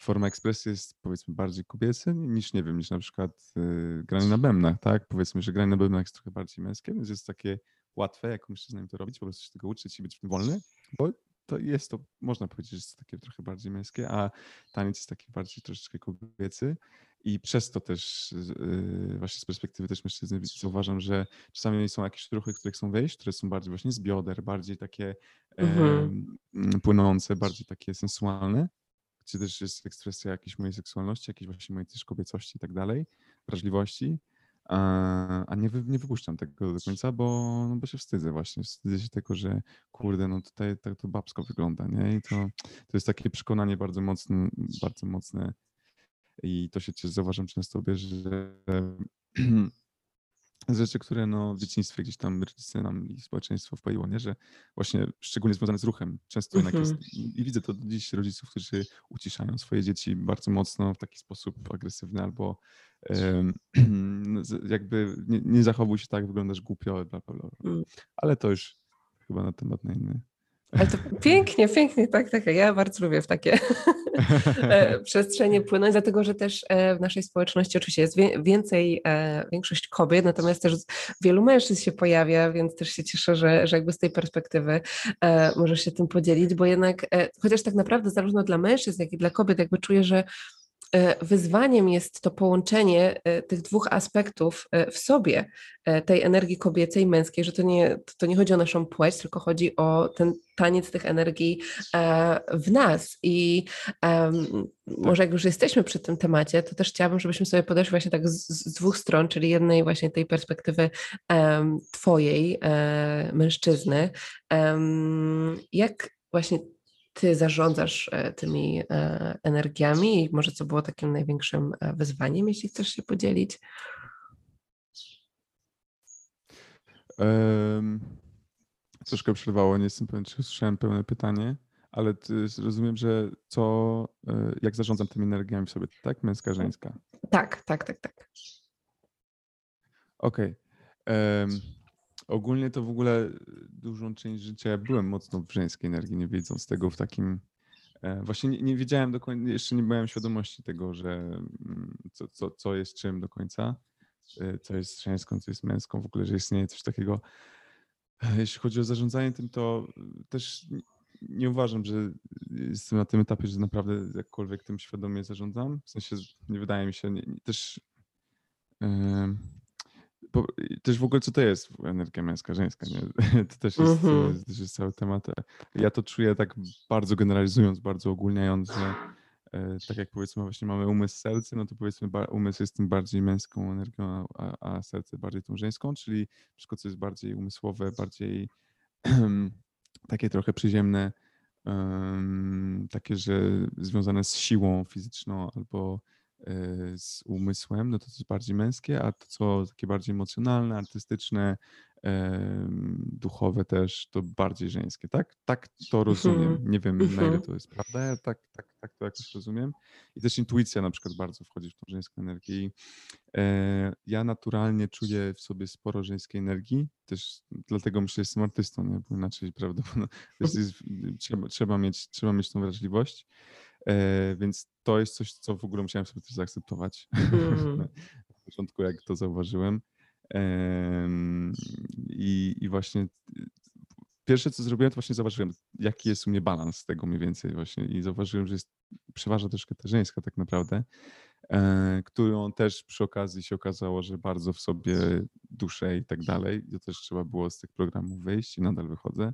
forma 0.00 0.26
ekspresji 0.26 0.70
jest 0.70 1.00
powiedzmy 1.02 1.34
bardziej 1.34 1.64
kobiecy 1.64 2.14
niż, 2.14 2.52
nie 2.52 2.62
wiem, 2.62 2.78
niż 2.78 2.90
na 2.90 2.98
przykład 2.98 3.52
y, 3.56 4.04
granie 4.04 4.26
na 4.26 4.38
bębnach, 4.38 4.80
tak? 4.80 5.08
Powiedzmy, 5.08 5.42
że 5.42 5.52
granie 5.52 5.70
na 5.70 5.76
bębnach 5.76 6.02
jest 6.02 6.14
trochę 6.14 6.30
bardziej 6.30 6.64
męskie, 6.64 6.94
więc 6.94 7.08
jest 7.08 7.26
takie 7.26 7.58
łatwe 7.96 8.28
jako 8.28 8.46
mężczyznom 8.48 8.88
to 8.88 8.96
robić, 8.96 9.18
po 9.18 9.26
prostu 9.26 9.44
się 9.44 9.50
tego 9.50 9.68
uczyć 9.68 10.00
i 10.00 10.02
być 10.02 10.20
wolny, 10.22 10.60
bo 10.98 11.10
to 11.50 11.58
jest 11.58 11.90
to, 11.90 11.98
można 12.20 12.48
powiedzieć, 12.48 12.70
że 12.70 12.76
jest 12.76 12.98
takie 12.98 13.18
trochę 13.18 13.42
bardziej 13.42 13.72
męskie, 13.72 14.08
a 14.10 14.30
taniec 14.72 14.96
jest 14.96 15.08
taki 15.08 15.32
bardziej 15.32 15.62
troszeczkę 15.62 15.98
kobiecy. 15.98 16.76
I 17.24 17.40
przez 17.40 17.70
to 17.70 17.80
też 17.80 18.34
yy, 18.58 19.18
właśnie 19.18 19.40
z 19.40 19.44
perspektywy 19.44 19.88
też 19.88 20.04
mężczyzny 20.04 20.40
zauważam, 20.60 21.00
że 21.00 21.26
czasami 21.52 21.88
są 21.88 22.04
jakieś 22.04 22.32
ruchy, 22.32 22.54
które 22.54 22.72
chcą 22.72 22.90
wejść, 22.90 23.16
które 23.16 23.32
są 23.32 23.48
bardziej 23.48 23.68
właśnie 23.68 23.92
z 23.92 24.00
bioder, 24.00 24.42
bardziej 24.42 24.76
takie 24.76 25.14
mhm. 25.56 26.38
yy, 26.54 26.80
płynące, 26.80 27.36
bardziej 27.36 27.66
takie 27.66 27.94
sensualne, 27.94 28.68
gdzie 29.26 29.38
też 29.38 29.60
jest 29.60 29.86
ekspresja 29.86 30.30
jakiejś 30.30 30.58
mojej 30.58 30.72
seksualności, 30.72 31.30
jakiejś 31.30 31.46
właśnie 31.46 31.72
mojej 31.74 31.86
też 31.86 32.04
kobiecości 32.04 32.56
i 32.56 32.60
tak 32.60 32.72
dalej, 32.72 33.06
wrażliwości 33.48 34.18
a 35.46 35.54
nie, 35.56 35.70
nie 35.86 35.98
wypuszczam 35.98 36.36
tego 36.36 36.72
do 36.72 36.80
końca, 36.80 37.12
bo, 37.12 37.66
no 37.68 37.76
bo 37.76 37.86
się 37.86 37.98
wstydzę 37.98 38.32
właśnie. 38.32 38.62
Wstydzę 38.62 38.98
się 38.98 39.08
tego, 39.08 39.34
że 39.34 39.62
kurde, 39.90 40.28
no 40.28 40.40
tutaj 40.42 40.78
tak 40.78 40.96
to 40.96 41.08
babsko 41.08 41.42
wygląda, 41.42 41.86
nie? 41.86 42.16
I 42.16 42.22
to, 42.22 42.36
to 42.86 42.96
jest 42.96 43.06
takie 43.06 43.30
przekonanie 43.30 43.76
bardzo 43.76 44.00
mocne, 44.00 44.48
bardzo 44.82 45.06
mocne 45.06 45.54
i 46.42 46.70
to 46.70 46.80
się 46.80 46.92
zauważam 47.04 47.46
często, 47.46 47.82
że 47.94 48.54
rzeczy, 50.68 50.98
które 50.98 51.26
no, 51.26 51.54
w 51.54 51.58
dzieciństwie 51.58 52.02
gdzieś 52.02 52.16
tam 52.16 52.42
rodzice 52.42 52.82
nam 52.82 53.08
i 53.08 53.20
społeczeństwo 53.20 53.76
wpaiło, 53.76 54.06
nie? 54.06 54.20
że 54.20 54.36
właśnie 54.74 55.06
szczególnie 55.20 55.54
związane 55.54 55.78
z 55.78 55.84
ruchem, 55.84 56.18
często 56.28 56.58
jednak 56.58 56.74
jest, 56.74 56.92
mhm. 56.92 57.08
i 57.12 57.44
widzę 57.44 57.60
to 57.60 57.74
dziś 57.74 58.12
rodziców, 58.12 58.50
którzy 58.50 58.86
uciszają 59.10 59.58
swoje 59.58 59.82
dzieci 59.82 60.16
bardzo 60.16 60.50
mocno 60.50 60.94
w 60.94 60.98
taki 60.98 61.18
sposób 61.18 61.74
agresywny 61.74 62.22
albo 62.22 62.58
jakby 64.68 65.14
nie, 65.28 65.40
nie, 65.44 65.62
zachowuj 65.62 65.98
się 65.98 66.06
tak, 66.06 66.26
wyglądasz 66.26 66.60
głupio, 66.60 66.92
bla, 66.92 67.20
bla, 67.26 67.34
bla. 67.34 67.50
Mm. 67.64 67.84
Ale 68.16 68.36
to 68.36 68.50
już 68.50 68.76
chyba 69.26 69.42
na 69.42 69.52
temat 69.52 69.84
na 69.84 69.94
inny 69.94 70.20
ale 70.72 70.86
to 70.86 70.98
pięknie, 71.20 71.68
pięknie, 71.68 72.08
tak, 72.08 72.30
tak. 72.30 72.46
Ja 72.46 72.74
bardzo 72.74 73.04
lubię 73.04 73.22
w 73.22 73.26
takie 73.26 73.58
e, 74.62 75.00
przestrzenie 75.00 75.60
płynąć, 75.60 75.92
dlatego 75.92 76.24
że 76.24 76.34
też 76.34 76.64
e, 76.68 76.96
w 76.96 77.00
naszej 77.00 77.22
społeczności 77.22 77.78
oczywiście 77.78 78.02
jest 78.02 78.16
więcej, 78.42 79.00
e, 79.06 79.44
większość 79.52 79.88
kobiet, 79.88 80.24
natomiast 80.24 80.62
też 80.62 80.74
wielu 81.22 81.42
mężczyzn 81.42 81.82
się 81.82 81.92
pojawia, 81.92 82.52
więc 82.52 82.76
też 82.76 82.90
się 82.90 83.04
cieszę, 83.04 83.36
że, 83.36 83.66
że 83.66 83.76
jakby 83.76 83.92
z 83.92 83.98
tej 83.98 84.10
perspektywy 84.10 84.80
możesz 85.56 85.84
się 85.84 85.92
tym 85.92 86.08
podzielić, 86.08 86.54
bo 86.54 86.66
jednak, 86.66 87.06
chociaż 87.42 87.62
tak 87.62 87.74
naprawdę 87.74 88.10
zarówno 88.10 88.42
dla 88.42 88.58
mężczyzn, 88.58 89.02
jak 89.02 89.12
i 89.12 89.16
dla 89.16 89.30
kobiet 89.30 89.58
jakby 89.58 89.78
czuję, 89.78 90.04
że 90.04 90.24
wyzwaniem 91.22 91.88
jest 91.88 92.20
to 92.20 92.30
połączenie 92.30 93.20
e, 93.24 93.42
tych 93.42 93.62
dwóch 93.62 93.88
aspektów 93.90 94.66
e, 94.72 94.90
w 94.90 94.98
sobie, 94.98 95.50
tej 96.06 96.22
energii 96.22 96.58
kobiecej 96.58 97.02
i 97.02 97.06
męskiej, 97.06 97.44
że 97.44 97.52
to 97.52 97.62
nie, 97.62 97.98
to 98.18 98.26
nie 98.26 98.36
chodzi 98.36 98.52
o 98.52 98.56
naszą 98.56 98.86
płeć, 98.86 99.16
tylko 99.16 99.40
chodzi 99.40 99.76
o 99.76 100.08
ten 100.08 100.32
taniec 100.56 100.90
tych 100.90 101.06
energii 101.06 101.60
w 102.52 102.70
nas. 102.70 103.18
I 103.22 103.64
um, 104.02 104.66
może 104.86 105.22
jak 105.22 105.32
już 105.32 105.44
jesteśmy 105.44 105.84
przy 105.84 105.98
tym 105.98 106.16
temacie, 106.16 106.62
to 106.62 106.74
też 106.74 106.88
chciałabym, 106.88 107.20
żebyśmy 107.20 107.46
sobie 107.46 107.62
podeszli 107.62 107.90
właśnie 107.90 108.10
tak 108.10 108.28
z, 108.28 108.48
z 108.48 108.72
dwóch 108.72 108.98
stron, 108.98 109.28
czyli 109.28 109.48
jednej 109.48 109.82
właśnie 109.82 110.10
tej 110.10 110.26
perspektywy 110.26 110.90
twojej, 111.92 112.58
um, 112.62 113.36
mężczyzny. 113.36 114.10
jak 115.72 116.10
właśnie 116.32 116.58
ty 117.20 117.34
zarządzasz 117.34 118.10
e, 118.12 118.32
tymi 118.32 118.82
e, 118.90 119.38
energiami 119.42 120.24
i 120.24 120.30
może 120.32 120.52
co 120.52 120.64
było 120.64 120.82
takim 120.82 121.12
największym 121.12 121.72
e, 121.80 121.92
wyzwaniem, 121.92 122.48
jeśli 122.48 122.68
chcesz 122.68 122.88
się 122.88 123.02
podzielić? 123.02 123.58
Um, 127.18 128.00
troszkę 129.06 129.34
przerwało, 129.34 129.78
nie 129.78 129.84
jestem 129.84 130.06
pewien, 130.06 130.24
czy 130.24 130.36
usłyszałem 130.40 130.78
pełne 130.78 131.04
pytanie, 131.04 131.56
ale 131.92 132.14
rozumiem, 132.62 132.96
że 132.96 133.30
co, 133.48 134.08
jak 134.62 134.76
zarządzam 134.76 135.06
tymi 135.06 135.24
energiami 135.24 135.66
w 135.66 135.70
sobie, 135.70 135.86
tak? 136.02 136.22
Męska, 136.22 136.54
żeńska? 136.54 136.98
Tak, 137.30 137.62
tak, 137.62 137.84
tak, 137.84 138.00
tak. 138.00 138.30
Okej. 140.18 140.56
Okay. 141.06 141.16
Um, 141.42 141.60
Ogólnie 142.30 142.70
to 142.70 142.82
w 142.82 142.90
ogóle 142.90 143.30
dużą 143.68 144.14
część 144.14 144.42
życia 144.42 144.78
byłem 144.78 145.08
mocno 145.08 145.40
w 145.40 145.52
żeńskiej 145.52 145.88
energii, 145.88 146.16
nie 146.16 146.28
wiedząc 146.28 146.66
tego 146.66 146.90
w 146.90 146.96
takim. 146.96 147.40
E, 148.02 148.22
właśnie 148.22 148.50
nie, 148.50 148.62
nie 148.62 148.76
wiedziałem 148.76 149.20
końca, 149.20 149.52
jeszcze 149.52 149.76
nie 149.76 149.82
miałem 149.82 150.08
świadomości 150.08 150.62
tego, 150.62 150.94
że 150.94 151.12
mm, 151.14 151.98
co, 152.12 152.28
co, 152.28 152.50
co 152.50 152.74
jest 152.74 152.94
czym 152.94 153.20
do 153.20 153.28
końca, 153.28 153.76
e, 154.40 154.58
co 154.58 154.76
jest 154.76 155.02
żeńską, 155.02 155.40
co 155.40 155.50
jest 155.50 155.64
męską, 155.64 156.02
w 156.02 156.06
ogóle, 156.06 156.26
że 156.26 156.36
istnieje 156.36 156.66
coś 156.66 156.82
takiego. 156.82 157.20
E, 158.22 158.36
jeśli 158.38 158.60
chodzi 158.60 158.80
o 158.80 158.84
zarządzanie 158.84 159.32
tym, 159.32 159.48
to 159.48 159.88
też 160.28 160.66
nie 161.22 161.50
uważam, 161.50 161.84
że 161.84 162.12
jestem 162.50 162.98
na 162.98 163.04
tym 163.04 163.20
etapie, 163.20 163.48
że 163.48 163.60
naprawdę 163.60 163.94
jakkolwiek 164.14 164.62
tym 164.62 164.78
świadomie 164.78 165.24
zarządzam. 165.24 165.80
W 165.84 165.90
sensie 165.90 166.16
nie 166.48 166.60
wydaje 166.60 166.86
mi 166.86 166.94
się, 166.94 167.10
nie, 167.10 167.22
też. 167.44 167.80
Yy, 168.80 168.88
też 170.82 170.98
w 170.98 171.04
ogóle 171.04 171.20
co 171.20 171.32
to 171.32 171.40
jest 171.40 171.68
energia 171.84 172.22
męska, 172.22 172.54
żeńska, 172.54 172.86
nie? 172.86 173.00
To 173.44 173.56
też 173.58 173.78
jest, 173.78 174.02
to 174.02 174.32
też 174.46 174.58
jest 174.58 174.74
cały 174.74 174.92
temat. 174.92 175.26
Ja 175.74 175.90
to 175.90 176.02
czuję 176.02 176.34
tak 176.34 176.54
bardzo 176.88 177.16
generalizując, 177.16 177.78
bardzo 177.78 178.10
ogólniając, 178.10 178.72
że 178.74 178.94
e, 179.52 179.76
tak 179.88 179.96
jak 179.96 180.10
powiedzmy 180.10 180.42
właśnie 180.42 180.68
mamy 180.68 180.86
umysł, 180.86 181.16
serce, 181.16 181.56
no 181.56 181.66
to 181.66 181.74
powiedzmy 181.74 182.08
umysł 182.30 182.62
jest 182.62 182.76
tym 182.76 182.88
bardziej 182.88 183.22
męską 183.22 183.72
energią, 183.72 184.26
a, 184.34 184.74
a 184.74 184.82
serce 184.82 185.18
bardziej 185.18 185.42
tą 185.42 185.56
żeńską, 185.56 185.94
czyli 185.94 186.28
wszystko 186.54 186.76
co 186.76 186.88
jest 186.88 186.98
bardziej 186.98 187.34
umysłowe, 187.34 187.92
bardziej 187.92 188.48
takie 190.08 190.30
trochę 190.30 190.52
przyziemne, 190.52 191.12
um, 191.64 192.86
takie, 192.90 193.16
że 193.16 193.40
związane 193.78 194.24
z 194.24 194.34
siłą 194.34 194.84
fizyczną 194.84 195.50
albo 195.56 196.00
z 196.96 197.22
umysłem, 197.24 197.90
no 197.90 197.98
to 197.98 198.04
jest 198.06 198.26
bardziej 198.26 198.56
męskie, 198.56 199.02
a 199.02 199.12
to 199.12 199.26
co 199.28 199.64
takie 199.66 199.86
bardziej 199.86 200.12
emocjonalne, 200.12 200.76
artystyczne, 200.76 201.56
duchowe 203.12 203.64
też, 203.64 204.08
to 204.10 204.22
bardziej 204.22 204.70
żeńskie, 204.70 205.08
tak? 205.08 205.34
Tak 205.44 205.68
to 205.90 206.04
rozumiem. 206.04 206.58
Nie 206.72 206.80
wiem, 206.80 206.98
na 206.98 207.04
ile 207.04 207.22
Mhm. 207.22 207.42
to 207.42 207.54
jest 207.54 207.68
prawda, 207.68 208.00
ja 208.00 208.16
tak, 208.16 208.38
tak, 208.56 208.66
tak 208.80 208.94
to 208.94 209.04
jakoś 209.04 209.34
rozumiem. 209.34 209.72
I 210.16 210.20
też 210.20 210.38
intuicja 210.38 210.82
na 210.82 210.90
przykład 210.90 211.14
bardzo 211.16 211.44
wchodzi 211.44 211.70
w 211.70 211.74
tą 211.74 211.84
żeńską 211.88 212.22
energię. 212.22 212.54
I, 212.54 212.70
e, 213.36 213.92
ja 214.06 214.24
naturalnie 214.24 214.88
czuję 214.88 215.34
w 215.34 215.40
sobie 215.40 215.66
sporo 215.66 216.04
żeńskiej 216.04 216.38
energii, 216.38 216.88
też 217.06 217.42
dlatego 217.50 218.00
myślę, 218.00 218.14
że 218.14 218.20
jestem 218.20 218.42
artystą, 218.42 218.84
nie? 218.84 219.00
bo 219.08 219.16
inaczej, 219.16 219.52
bo 219.60 219.82
no, 219.96 220.06
jest, 220.40 220.56
trzeba, 221.18 221.48
trzeba, 221.48 221.78
mieć, 221.78 222.10
trzeba 222.10 222.32
mieć 222.32 222.52
tą 222.52 222.60
wrażliwość. 222.60 223.26
E, 223.86 224.36
więc 224.36 224.66
to 224.82 225.00
jest 225.00 225.14
coś, 225.14 225.32
co 225.32 225.56
w 225.56 225.64
ogóle 225.64 225.82
musiałem 225.82 226.06
sobie 226.06 226.20
też 226.20 226.30
zaakceptować. 226.30 227.08
Mm. 227.12 227.76
Na 228.28 228.34
początku, 228.44 228.82
jak 228.82 229.02
to 229.02 229.16
zauważyłem. 229.16 229.80
Em, 230.34 231.52
I, 232.08 232.54
I 232.60 232.68
właśnie 232.68 233.06
pierwsze, 234.24 234.50
co 234.50 234.62
zrobiłem, 234.62 234.90
to 234.90 234.94
właśnie 234.94 235.14
zauważyłem, 235.14 235.52
jaki 235.78 236.08
jest 236.08 236.26
u 236.26 236.30
mnie 236.30 236.40
balans 236.40 236.84
tego 236.84 237.06
mniej 237.06 237.20
więcej 237.20 237.52
właśnie 237.54 237.84
i 237.84 238.02
zauważyłem, 238.02 238.46
że 238.46 238.54
jest 238.54 238.70
przeważa 239.14 239.48
troszkę 239.48 239.74
ta 239.74 239.88
żeńska 239.88 240.20
tak 240.20 240.36
naprawdę, 240.36 240.84
e, 241.50 242.02
którą 242.04 242.52
też 242.52 242.84
przy 242.84 243.04
okazji 243.04 243.42
się 243.42 243.54
okazało, 243.54 244.02
że 244.02 244.18
bardzo 244.18 244.52
w 244.52 244.60
sobie 244.60 244.96
duszę 245.50 245.96
i 245.96 246.04
tak 246.04 246.22
dalej. 246.22 246.62
I 246.68 246.72
to 246.72 246.78
też 246.78 246.96
trzeba 246.96 247.24
było 247.24 247.50
z 247.50 247.58
tych 247.58 247.72
programów 247.72 248.20
wyjść 248.20 248.58
i 248.58 248.62
nadal 248.62 248.88
wychodzę. 248.88 249.32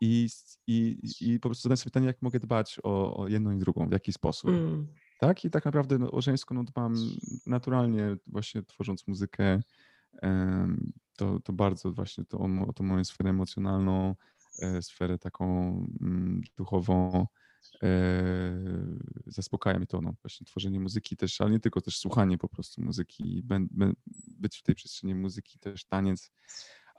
I, 0.00 0.28
i, 0.66 0.98
i 1.20 1.40
po 1.40 1.48
prostu 1.48 1.62
zadałem 1.62 1.76
sobie 1.76 1.90
pytanie, 1.90 2.06
jak 2.06 2.22
mogę 2.22 2.40
dbać 2.40 2.78
o, 2.82 3.16
o 3.16 3.28
jedną 3.28 3.50
i 3.50 3.58
drugą, 3.58 3.88
w 3.88 3.92
jaki 3.92 4.12
sposób. 4.12 4.50
Mm. 4.50 4.86
Tak, 5.20 5.44
i 5.44 5.50
tak 5.50 5.64
naprawdę 5.64 5.98
no, 5.98 6.20
żeńską 6.20 6.54
no, 6.54 6.64
dbam 6.64 6.94
naturalnie, 7.46 8.16
właśnie 8.26 8.62
tworząc 8.62 9.06
muzykę. 9.06 9.60
To, 11.16 11.40
to 11.40 11.52
bardzo 11.52 11.92
właśnie 11.92 12.24
to, 12.24 12.38
o 12.68 12.72
tą 12.72 12.84
moją 12.84 13.04
sferę 13.04 13.30
emocjonalną, 13.30 14.14
e, 14.62 14.82
sferę 14.82 15.18
taką 15.18 15.70
mm, 16.00 16.42
duchową. 16.56 17.26
e, 17.82 17.88
Zaspokaja 19.26 19.78
mnie 19.78 19.86
to, 19.86 20.00
no, 20.00 20.14
właśnie 20.22 20.46
tworzenie 20.46 20.80
muzyki 20.80 21.16
też, 21.16 21.40
ale 21.40 21.50
nie 21.50 21.60
tylko, 21.60 21.80
też 21.80 21.98
słuchanie 21.98 22.38
po 22.38 22.48
prostu 22.48 22.82
muzyki, 22.82 23.42
bę- 23.46 23.68
bę- 23.76 23.94
być 24.26 24.58
w 24.58 24.62
tej 24.62 24.74
przestrzeni 24.74 25.14
muzyki, 25.14 25.58
też 25.58 25.84
taniec. 25.84 26.32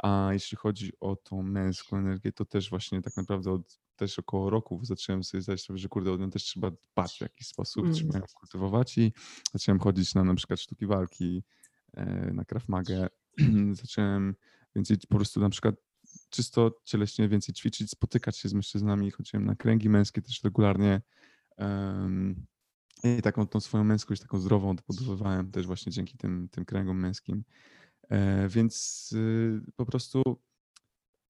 A 0.04 0.30
jeśli 0.34 0.58
chodzi 0.58 0.92
o 1.00 1.16
tą 1.16 1.44
męską 1.44 1.98
energię, 1.98 2.32
to 2.32 2.46
też 2.46 2.70
właśnie 2.70 3.02
tak 3.02 3.18
naprawdę 3.18 3.52
od 3.52 3.80
też 3.96 4.20
około 4.20 4.50
roku 4.50 4.80
zacząłem 4.84 5.24
sobie 5.24 5.42
zdać 5.42 5.62
sprawę, 5.62 5.78
że 5.78 5.88
kurde, 5.88 6.12
o 6.12 6.18
nią 6.18 6.30
też 6.30 6.44
trzeba 6.44 6.72
dbać 6.72 7.18
w 7.18 7.22
jakiś 7.22 7.48
sposób, 7.48 7.84
Mm. 7.84 7.96
trzeba 7.96 8.20
ją 8.20 8.26
kultywować 8.34 8.98
i 8.98 9.14
zacząłem 9.54 9.80
chodzić 9.80 10.16
na 10.16 10.24
na 10.24 10.36
przykład 10.36 10.60
sztuki 10.60 10.86
walki, 10.86 11.44
e, 11.94 12.34
na 12.34 12.46
Krav 12.46 12.64
Magę. 12.68 13.08
Zacząłem 13.82 14.36
więcej 14.76 14.98
po 15.10 15.16
prostu 15.16 15.40
na 15.40 15.50
przykład 15.50 15.76
czysto 16.30 16.72
cieleśnie 16.84 17.30
więcej 17.30 17.56
ćwiczyć, 17.56 17.92
spotykać 17.92 18.38
się 18.38 18.50
z 18.50 18.54
mężczyznami, 18.54 19.12
chodziłem 19.12 19.46
na 19.46 19.56
kręgi 19.56 19.90
męskie 19.90 20.22
też 20.22 20.44
regularnie. 20.44 21.02
em, 21.58 22.46
I 23.04 23.22
taką 23.22 23.48
tą 23.48 23.60
swoją 23.60 23.84
męskość, 23.84 24.22
taką 24.22 24.40
zdrową 24.40 24.70
odbudowywałem 24.70 25.52
też 25.52 25.68
właśnie 25.68 25.92
dzięki 25.92 26.18
tym, 26.18 26.50
tym 26.52 26.66
kręgom 26.66 27.00
męskim. 27.00 27.44
E, 28.10 28.48
Więc 28.50 29.10
y, 29.14 29.62
po 29.76 29.86
prostu 29.86 30.24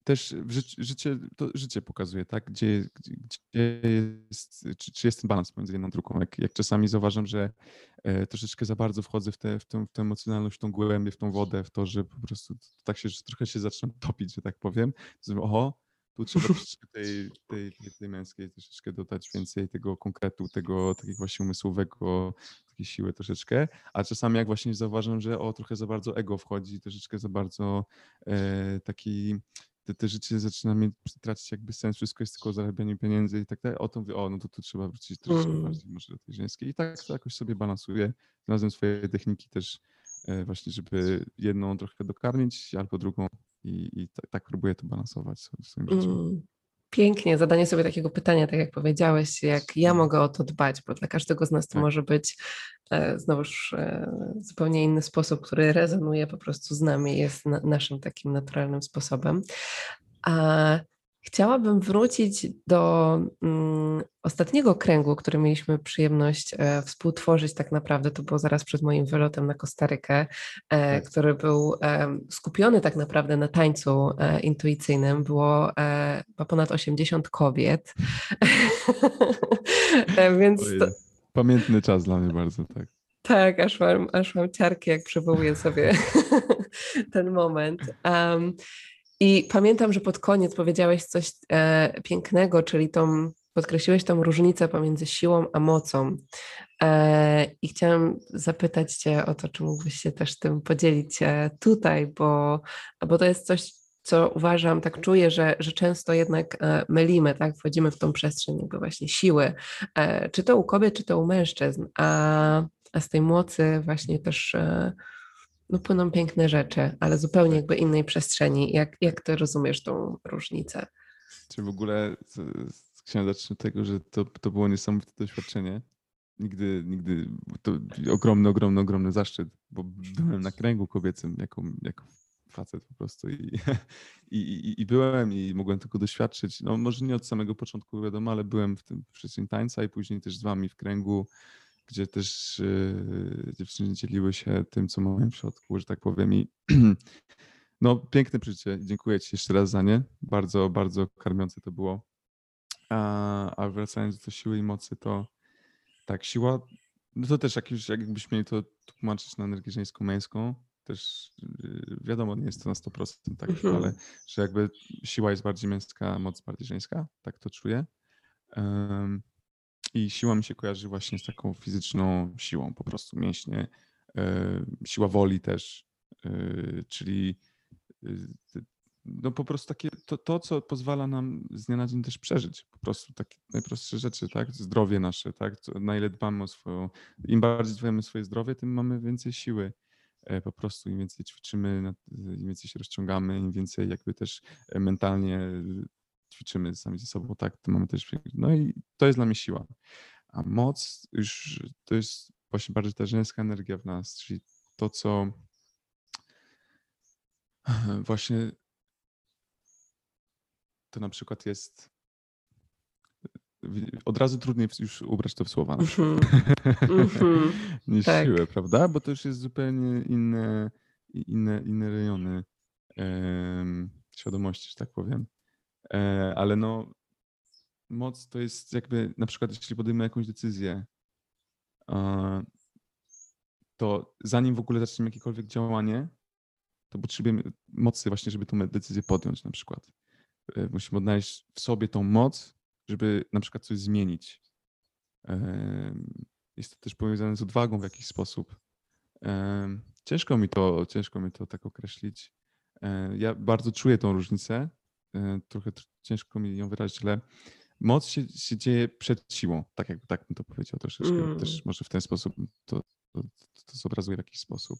też 0.08 0.34
życie, 0.78 1.18
to 1.36 1.48
życie 1.54 1.82
pokazuje, 1.82 2.24
tak, 2.24 2.44
gdzie, 2.44 2.88
gdzie, 2.94 3.80
jest, 4.30 4.68
czy, 4.78 4.92
czy 4.92 5.06
jest 5.06 5.20
ten 5.20 5.28
balans 5.28 5.52
pomiędzy 5.52 5.72
jedną 5.72 5.90
drugą. 5.90 6.20
Jak, 6.20 6.38
jak 6.38 6.52
czasami 6.52 6.88
zauważam, 6.88 7.26
że 7.26 7.52
e, 8.02 8.26
troszeczkę 8.26 8.64
za 8.64 8.76
bardzo 8.76 9.02
wchodzę 9.02 9.32
w, 9.32 9.38
tę 9.38 9.58
w, 9.58 9.64
tę, 9.64 9.86
w 9.86 9.92
tę 9.92 10.02
emocjonalność, 10.02 10.56
w 10.56 10.60
tą 10.60 10.72
głębię, 10.72 11.10
w 11.10 11.16
tą 11.16 11.32
wodę, 11.32 11.64
w 11.64 11.70
to, 11.70 11.86
że 11.86 12.04
po 12.04 12.20
prostu 12.20 12.54
tak 12.84 12.98
się, 12.98 13.08
trochę 13.26 13.46
się 13.46 13.60
zaczynam 13.60 13.96
topić, 14.08 14.34
że 14.34 14.42
tak 14.42 14.58
powiem, 14.58 14.92
mówię, 15.28 15.40
oho, 15.40 15.74
tu 16.18 16.24
trzeba 16.24 16.46
troszeczkę 16.46 16.86
tej, 16.86 17.30
tej, 17.48 17.72
tej, 17.72 17.90
tej 17.98 18.08
męskiej 18.08 18.50
troszeczkę 18.50 18.92
dodać 18.92 19.30
więcej 19.34 19.68
tego 19.68 19.96
konkretu, 19.96 20.48
tego 20.48 20.94
takiego 20.94 21.16
właśnie 21.18 21.44
umysłowego, 21.44 22.34
takiej 22.66 22.86
siły 22.86 23.12
troszeczkę, 23.12 23.68
a 23.92 24.04
czasami 24.04 24.36
jak 24.36 24.46
właśnie 24.46 24.74
zauważam, 24.74 25.20
że 25.20 25.38
o, 25.38 25.52
trochę 25.52 25.76
za 25.76 25.86
bardzo 25.86 26.16
ego 26.16 26.38
wchodzi, 26.38 26.80
troszeczkę 26.80 27.18
za 27.18 27.28
bardzo 27.28 27.84
e, 28.26 28.80
taki 28.80 29.36
te, 29.84 29.94
te 29.94 30.08
życie 30.08 30.40
zaczyna 30.40 30.74
mieć, 30.74 30.92
tracić 31.20 31.52
jakby 31.52 31.72
sens, 31.72 31.96
wszystko 31.96 32.22
jest 32.22 32.34
tylko 32.34 32.52
zarabianie 32.52 32.96
pieniędzy 32.96 33.40
i 33.40 33.46
tak 33.46 33.60
dalej. 33.60 33.78
O 33.78 33.88
to 33.88 34.00
mówię, 34.00 34.14
o, 34.14 34.30
no 34.30 34.38
to 34.38 34.48
tu 34.48 34.62
trzeba 34.62 34.88
wrócić 34.88 35.18
troszeczkę 35.18 35.50
Mm. 35.50 35.62
bardziej 35.62 35.90
może 35.90 36.12
do 36.12 36.18
tej 36.18 36.34
żeńskiej. 36.34 36.68
I 36.68 36.74
tak 36.74 37.04
to 37.04 37.12
jakoś 37.12 37.34
sobie 37.34 37.54
balansuję. 37.54 38.12
Znalazłem 38.44 38.70
swoje 38.70 39.08
techniki 39.08 39.48
też 39.48 39.80
e, 40.28 40.44
właśnie, 40.44 40.72
żeby 40.72 41.24
jedną 41.38 41.78
trochę 41.78 42.04
dokarmić, 42.04 42.74
albo 42.74 42.98
drugą 42.98 43.26
i, 43.64 44.02
i 44.02 44.08
tak, 44.08 44.30
tak 44.30 44.44
próbuję 44.44 44.74
to 44.74 44.86
balansować. 44.86 45.50
Mm. 45.78 46.42
Pięknie, 46.90 47.38
zadanie 47.38 47.66
sobie 47.66 47.82
takiego 47.82 48.10
pytania, 48.10 48.46
tak 48.46 48.58
jak 48.58 48.70
powiedziałeś, 48.70 49.42
jak 49.42 49.76
ja 49.76 49.94
mogę 49.94 50.20
o 50.20 50.28
to 50.28 50.44
dbać, 50.44 50.82
bo 50.86 50.94
dla 50.94 51.08
każdego 51.08 51.46
z 51.46 51.50
nas 51.50 51.66
to 51.66 51.72
Tak. 51.72 51.82
może 51.82 52.02
być 52.02 52.36
e, 52.90 53.18
znowuż 53.18 53.72
e, 53.72 54.10
zupełnie 54.40 54.84
inny 54.84 55.02
sposób, 55.02 55.40
który 55.40 55.72
rezonuje 55.72 56.26
po 56.26 56.38
prostu 56.38 56.74
z 56.74 56.80
nami, 56.80 57.18
jest 57.18 57.46
na, 57.46 57.60
naszym 57.60 58.00
takim 58.00 58.32
naturalnym 58.32 58.82
sposobem. 58.82 59.42
A 60.26 60.80
chciałabym 61.28 61.80
wrócić 61.80 62.46
do 62.66 63.14
mm, 63.42 64.02
ostatniego 64.22 64.74
kręgu, 64.74 65.16
który 65.16 65.38
mieliśmy 65.38 65.78
przyjemność 65.78 66.54
e, 66.58 66.82
współtworzyć 66.82 67.54
tak 67.54 67.72
naprawdę, 67.72 68.10
to 68.10 68.22
było 68.22 68.38
zaraz 68.38 68.64
przed 68.64 68.82
moim 68.82 69.06
wylotem 69.06 69.46
na 69.46 69.54
Kostarykę, 69.54 70.26
e, 70.70 71.00
Tak. 71.00 71.10
który 71.10 71.34
był 71.34 71.74
em, 71.80 72.26
skupiony 72.30 72.80
tak 72.80 72.96
naprawdę 72.96 73.36
na 73.36 73.48
tańcu 73.48 74.10
e, 74.18 74.40
intuicyjnym. 74.40 75.24
Było 75.24 75.76
e, 75.76 76.22
ponad 76.48 76.72
80 76.72 77.28
kobiet. 77.28 77.94
E, 80.16 80.36
Więc 80.36 80.60
to. 80.78 80.86
Pamiętny 81.32 81.82
czas 81.82 82.04
dla 82.04 82.18
mnie 82.18 82.34
bardzo, 82.34 82.64
tak. 82.74 82.86
tak, 83.22 83.60
aż 83.60 83.80
mam, 83.80 84.08
aż 84.12 84.34
mam 84.34 84.50
ciarki, 84.50 84.90
jak 84.90 85.04
przywołuję 85.04 85.56
sobie 85.56 85.92
ten 87.12 87.30
moment. 87.30 87.80
Em, 88.02 88.52
I 89.20 89.48
pamiętam, 89.50 89.92
że 89.92 90.00
pod 90.00 90.18
koniec 90.18 90.54
powiedziałeś 90.54 91.04
coś 91.04 91.32
e, 91.52 92.00
pięknego, 92.02 92.62
czyli 92.62 92.90
tą, 92.90 93.30
podkreśliłeś 93.54 94.04
tą 94.04 94.22
różnicę 94.22 94.68
pomiędzy 94.68 95.06
siłą 95.06 95.46
a 95.52 95.60
mocą. 95.60 96.16
E, 96.82 97.46
I 97.62 97.68
chciałam 97.68 98.18
zapytać 98.30 98.96
Cię 98.96 99.26
o 99.26 99.34
to, 99.34 99.48
czy 99.48 99.62
mógłbyś 99.62 99.94
się 99.94 100.12
też 100.12 100.38
tym 100.38 100.60
podzielić 100.62 101.22
e, 101.22 101.50
tutaj, 101.60 102.06
bo, 102.06 102.60
bo 103.06 103.18
to 103.18 103.24
jest 103.24 103.46
coś, 103.46 103.72
co 104.02 104.28
uważam, 104.28 104.80
tak 104.80 105.00
czuję, 105.00 105.30
że, 105.30 105.56
że 105.58 105.72
często 105.72 106.12
jednak 106.12 106.56
e, 106.62 106.84
mylimy, 106.88 107.34
tak? 107.34 107.56
Wchodzimy 107.56 107.90
w 107.90 107.98
tą 107.98 108.12
przestrzeń 108.12 108.58
jakby 108.58 108.78
właśnie 108.78 109.08
siły, 109.08 109.54
e, 109.94 110.30
czy 110.30 110.42
to 110.42 110.56
u 110.56 110.64
kobiet, 110.64 110.96
czy 110.96 111.04
to 111.04 111.18
u 111.18 111.26
mężczyzn, 111.26 111.84
a, 111.98 112.62
a 112.92 113.00
z 113.00 113.08
tej 113.08 113.20
mocy 113.20 113.80
właśnie 113.84 114.18
też 114.18 114.54
e, 114.54 114.92
no, 115.70 115.78
płyną 115.78 116.10
piękne 116.10 116.48
rzeczy, 116.48 116.96
ale 117.00 117.18
zupełnie 117.18 117.56
jakby 117.56 117.76
innej 117.76 118.04
przestrzeni. 118.04 118.72
Jak, 118.72 118.96
jak 119.00 119.20
Ty 119.20 119.36
rozumiesz 119.36 119.82
tą 119.82 120.16
różnicę? 120.24 120.86
Czy 121.54 121.62
w 121.62 121.68
ogóle 121.68 122.16
z- 122.26 122.74
z- 122.74 123.02
chciałem 123.06 123.28
zacząć 123.28 123.52
od 123.52 123.58
tego, 123.58 123.84
że 123.84 124.00
to, 124.00 124.24
to 124.24 124.50
było 124.50 124.68
niesamowite 124.68 125.12
doświadczenie. 125.18 125.82
Nigdy, 126.38 126.82
nigdy, 126.86 127.28
to 127.62 127.72
ogromny, 128.12 128.48
ogromny, 128.48 128.80
ogromny 128.80 129.12
zaszczyt, 129.12 129.48
bo 129.70 129.84
byłem 130.16 130.40
na 130.40 130.52
kręgu 130.52 130.86
kobiecym 130.86 131.36
jako, 131.38 131.62
jako 131.82 132.04
facet 132.50 132.84
po 132.84 132.94
prostu 132.94 133.28
i, 133.30 133.50
i, 134.30 134.38
i, 134.38 134.80
i 134.80 134.86
byłem 134.86 135.32
i 135.32 135.54
mogłem 135.54 135.78
tego 135.78 135.98
doświadczyć, 135.98 136.60
no 136.60 136.76
może 136.76 137.04
nie 137.04 137.14
od 137.16 137.26
samego 137.26 137.54
początku 137.54 138.02
wiadomo, 138.02 138.30
ale 138.30 138.44
byłem 138.44 138.76
w 138.76 138.82
tym 138.82 139.04
przestrzeni 139.12 139.48
tańca 139.48 139.84
i 139.84 139.88
później 139.88 140.20
też 140.20 140.36
z 140.36 140.42
wami 140.42 140.68
w 140.68 140.76
kręgu, 140.76 141.26
gdzie 141.88 142.06
też 142.06 142.58
yy, 142.58 143.52
dziewczyny 143.58 143.94
dzieliły 143.94 144.32
się 144.32 144.64
tym, 144.70 144.88
co 144.88 145.00
mają 145.00 145.30
w 145.30 145.36
środku, 145.36 145.78
że 145.78 145.84
tak 145.84 146.00
powiem 146.00 146.34
i 146.34 146.48
no 147.80 147.96
piękne 147.96 148.38
przeżycie, 148.38 148.78
dziękuję 148.80 149.20
ci 149.20 149.28
jeszcze 149.32 149.54
raz 149.54 149.70
za 149.70 149.82
nie, 149.82 150.02
bardzo, 150.22 150.70
bardzo 150.70 151.06
karmiące 151.06 151.60
to 151.60 151.72
było. 151.72 152.02
A, 152.90 153.56
a 153.56 153.68
wracając 153.68 154.18
do 154.18 154.30
siły 154.30 154.58
i 154.58 154.62
mocy, 154.62 154.96
to 154.96 155.26
tak, 156.06 156.24
siła, 156.24 156.60
no 157.16 157.26
to 157.26 157.38
też 157.38 157.56
jak 157.56 157.70
już, 157.70 157.88
jakbyśmy 157.88 158.36
mieli 158.36 158.44
to 158.44 158.62
tłumaczyć 158.86 159.36
na 159.36 159.44
energię 159.44 159.72
żeńską, 159.72 160.04
męską, 160.04 160.54
też 160.84 161.30
yy, 161.38 161.96
wiadomo, 162.00 162.36
nie 162.36 162.44
jest 162.44 162.62
to 162.62 162.68
na 162.68 162.74
100%, 162.74 163.36
tak, 163.38 163.50
Mhm. 163.50 163.76
ale 163.76 163.92
że 164.26 164.42
jakby 164.42 164.70
siła 165.04 165.30
jest 165.30 165.42
bardziej 165.42 165.70
męska, 165.70 166.18
moc 166.18 166.40
bardziej 166.40 166.66
żeńska, 166.66 167.06
tak 167.22 167.38
to 167.38 167.50
czuję. 167.50 167.84
Em, 168.52 169.22
I 169.94 170.10
siła 170.10 170.34
mi 170.34 170.44
się 170.44 170.54
kojarzy 170.54 170.88
właśnie 170.88 171.18
z 171.18 171.24
taką 171.24 171.54
fizyczną 171.54 172.34
siłą, 172.38 172.74
po 172.74 172.84
prostu 172.84 173.18
mięśnie, 173.18 173.68
e, 174.16 174.64
siła 174.86 175.08
woli 175.08 175.40
też, 175.40 175.86
e, 176.24 176.30
czyli 176.88 177.38
ty- 178.52 178.64
no 179.04 179.30
po 179.30 179.44
prostu 179.44 179.68
takie, 179.68 179.88
to, 180.06 180.18
to, 180.18 180.38
co 180.40 180.62
pozwala 180.62 181.06
nam 181.06 181.44
z 181.50 181.66
dnia 181.66 181.76
na 181.76 181.86
dzień 181.86 182.02
też 182.02 182.18
przeżyć, 182.18 182.66
po 182.70 182.78
prostu 182.78 183.12
takie 183.12 183.38
najprostsze 183.52 183.98
rzeczy, 183.98 184.28
tak, 184.28 184.52
zdrowie 184.52 185.00
nasze, 185.00 185.32
tak, 185.32 185.54
na 185.80 185.96
ile 185.96 186.10
dbamy 186.10 186.42
o 186.44 186.46
swoją, 186.46 186.90
im 187.24 187.40
bardziej 187.40 187.76
dbamy 187.76 187.98
o 187.98 188.02
swoje 188.02 188.24
zdrowie, 188.24 188.54
tym 188.54 188.72
mamy 188.72 189.00
więcej 189.00 189.32
siły, 189.32 189.72
e, 190.22 190.40
po 190.40 190.52
prostu. 190.52 190.90
Im 190.90 190.98
więcej 190.98 191.24
ćwiczymy, 191.24 191.94
im 192.10 192.46
więcej 192.46 192.70
się 192.70 192.78
rozciągamy, 192.78 193.38
im 193.38 193.52
więcej 193.52 193.88
jakby 193.88 194.14
też 194.14 194.42
e, 194.68 194.80
mentalnie 194.80 195.40
ćwiczymy 196.38 196.74
sami 196.74 196.98
ze 196.98 197.06
sobą, 197.06 197.36
tak, 197.36 197.56
to 197.56 197.72
mamy 197.72 197.86
też, 197.86 198.10
no 198.34 198.54
i 198.54 198.74
to 198.96 199.06
jest 199.06 199.18
dla 199.18 199.26
mnie 199.26 199.34
siła. 199.34 199.66
A 200.28 200.42
moc 200.42 201.08
już 201.12 201.60
to 201.84 201.94
jest 201.94 202.32
właśnie 202.50 202.72
bardziej 202.72 202.94
ta 202.94 203.06
żeńska 203.06 203.42
energia 203.42 203.78
w 203.78 203.84
nas, 203.84 204.18
czyli 204.18 204.40
to, 204.76 204.90
co 204.90 205.32
właśnie 208.08 208.52
to 210.90 211.00
na 211.00 211.08
przykład 211.08 211.46
jest 211.46 211.90
od 214.04 214.18
razu 214.18 214.38
trudniej 214.38 214.68
już 214.78 215.02
ubrać 215.02 215.34
to 215.34 215.44
w 215.44 215.48
słowa 215.48 215.76
mm-hmm. 215.76 216.18
Mm-hmm. 216.64 217.52
niż 217.88 218.04
tak. 218.04 218.26
siłę, 218.26 218.46
prawda? 218.46 218.88
Bo 218.88 219.00
to 219.00 219.10
już 219.10 219.24
jest 219.24 219.38
zupełnie 219.38 220.02
inne, 220.02 220.70
inne, 221.14 221.62
inne 221.66 221.90
rejony 221.90 222.44
um, 222.96 223.90
świadomości, 224.16 224.70
że 224.70 224.74
tak 224.74 224.92
powiem. 224.92 225.26
E, 225.94 226.32
ale 226.36 226.56
no 226.56 226.94
moc 227.90 228.28
to 228.28 228.38
jest 228.38 228.72
jakby 228.72 229.14
na 229.18 229.26
przykład 229.26 229.50
jeśli 229.50 229.76
podejmę 229.76 230.04
jakąś 230.04 230.26
decyzję, 230.26 230.86
to 233.76 234.14
zanim 234.24 234.54
w 234.54 234.60
ogóle 234.60 234.80
zaczniemy 234.80 235.08
jakiekolwiek 235.08 235.46
działanie, 235.46 236.08
to 236.88 236.98
potrzebujemy 236.98 237.42
mocy 237.68 238.10
właśnie, 238.10 238.32
żeby 238.32 238.46
tę 238.46 238.68
decyzję 238.68 239.02
podjąć 239.02 239.44
na 239.44 239.50
przykład. 239.50 239.90
E, 240.56 240.68
musimy 240.68 240.98
odnaleźć 240.98 241.46
w 241.54 241.60
sobie 241.60 241.88
tą 241.88 242.02
moc, 242.02 242.58
żeby 242.88 243.24
na 243.32 243.40
przykład 243.40 243.64
coś 243.64 243.78
zmienić. 243.78 244.42
Jest 246.56 246.70
to 246.70 246.76
też 246.80 246.94
powiązane 246.94 247.36
z 247.36 247.42
odwagą 247.42 247.78
w 247.78 247.82
jakiś 247.82 248.06
sposób. 248.06 248.56
Ciężko 250.04 250.38
mi 250.38 250.48
to, 250.48 250.86
ciężko 250.86 251.20
mi 251.20 251.32
to 251.32 251.46
tak 251.46 251.66
określić. 251.66 252.32
E, 252.82 253.16
ja 253.16 253.34
bardzo 253.34 253.72
czuję 253.72 253.98
tą 253.98 254.12
różnicę. 254.12 254.68
E, 255.18 255.40
trochę 255.48 255.72
ciężko 256.02 256.40
mi 256.40 256.56
ją 256.56 256.68
wyrazić, 256.68 257.04
ale 257.04 257.20
moc 257.80 258.06
się, 258.06 258.28
się 258.28 258.56
dzieje 258.56 258.88
przed 258.88 259.32
siłą, 259.32 259.64
tak 259.74 259.88
jakby 259.88 260.06
tak 260.06 260.24
bym 260.28 260.34
to 260.34 260.44
powiedział 260.44 260.78
troszeczkę. 260.80 261.14
Mm. 261.14 261.38
Też 261.38 261.64
może 261.64 261.84
w 261.84 261.88
ten 261.88 262.00
sposób 262.00 262.34
to, 262.64 262.82
to, 263.12 263.22
to 263.66 263.76
zobrazuje 263.76 264.16
w 264.16 264.20
jakiś 264.20 264.40
sposób. 264.40 264.78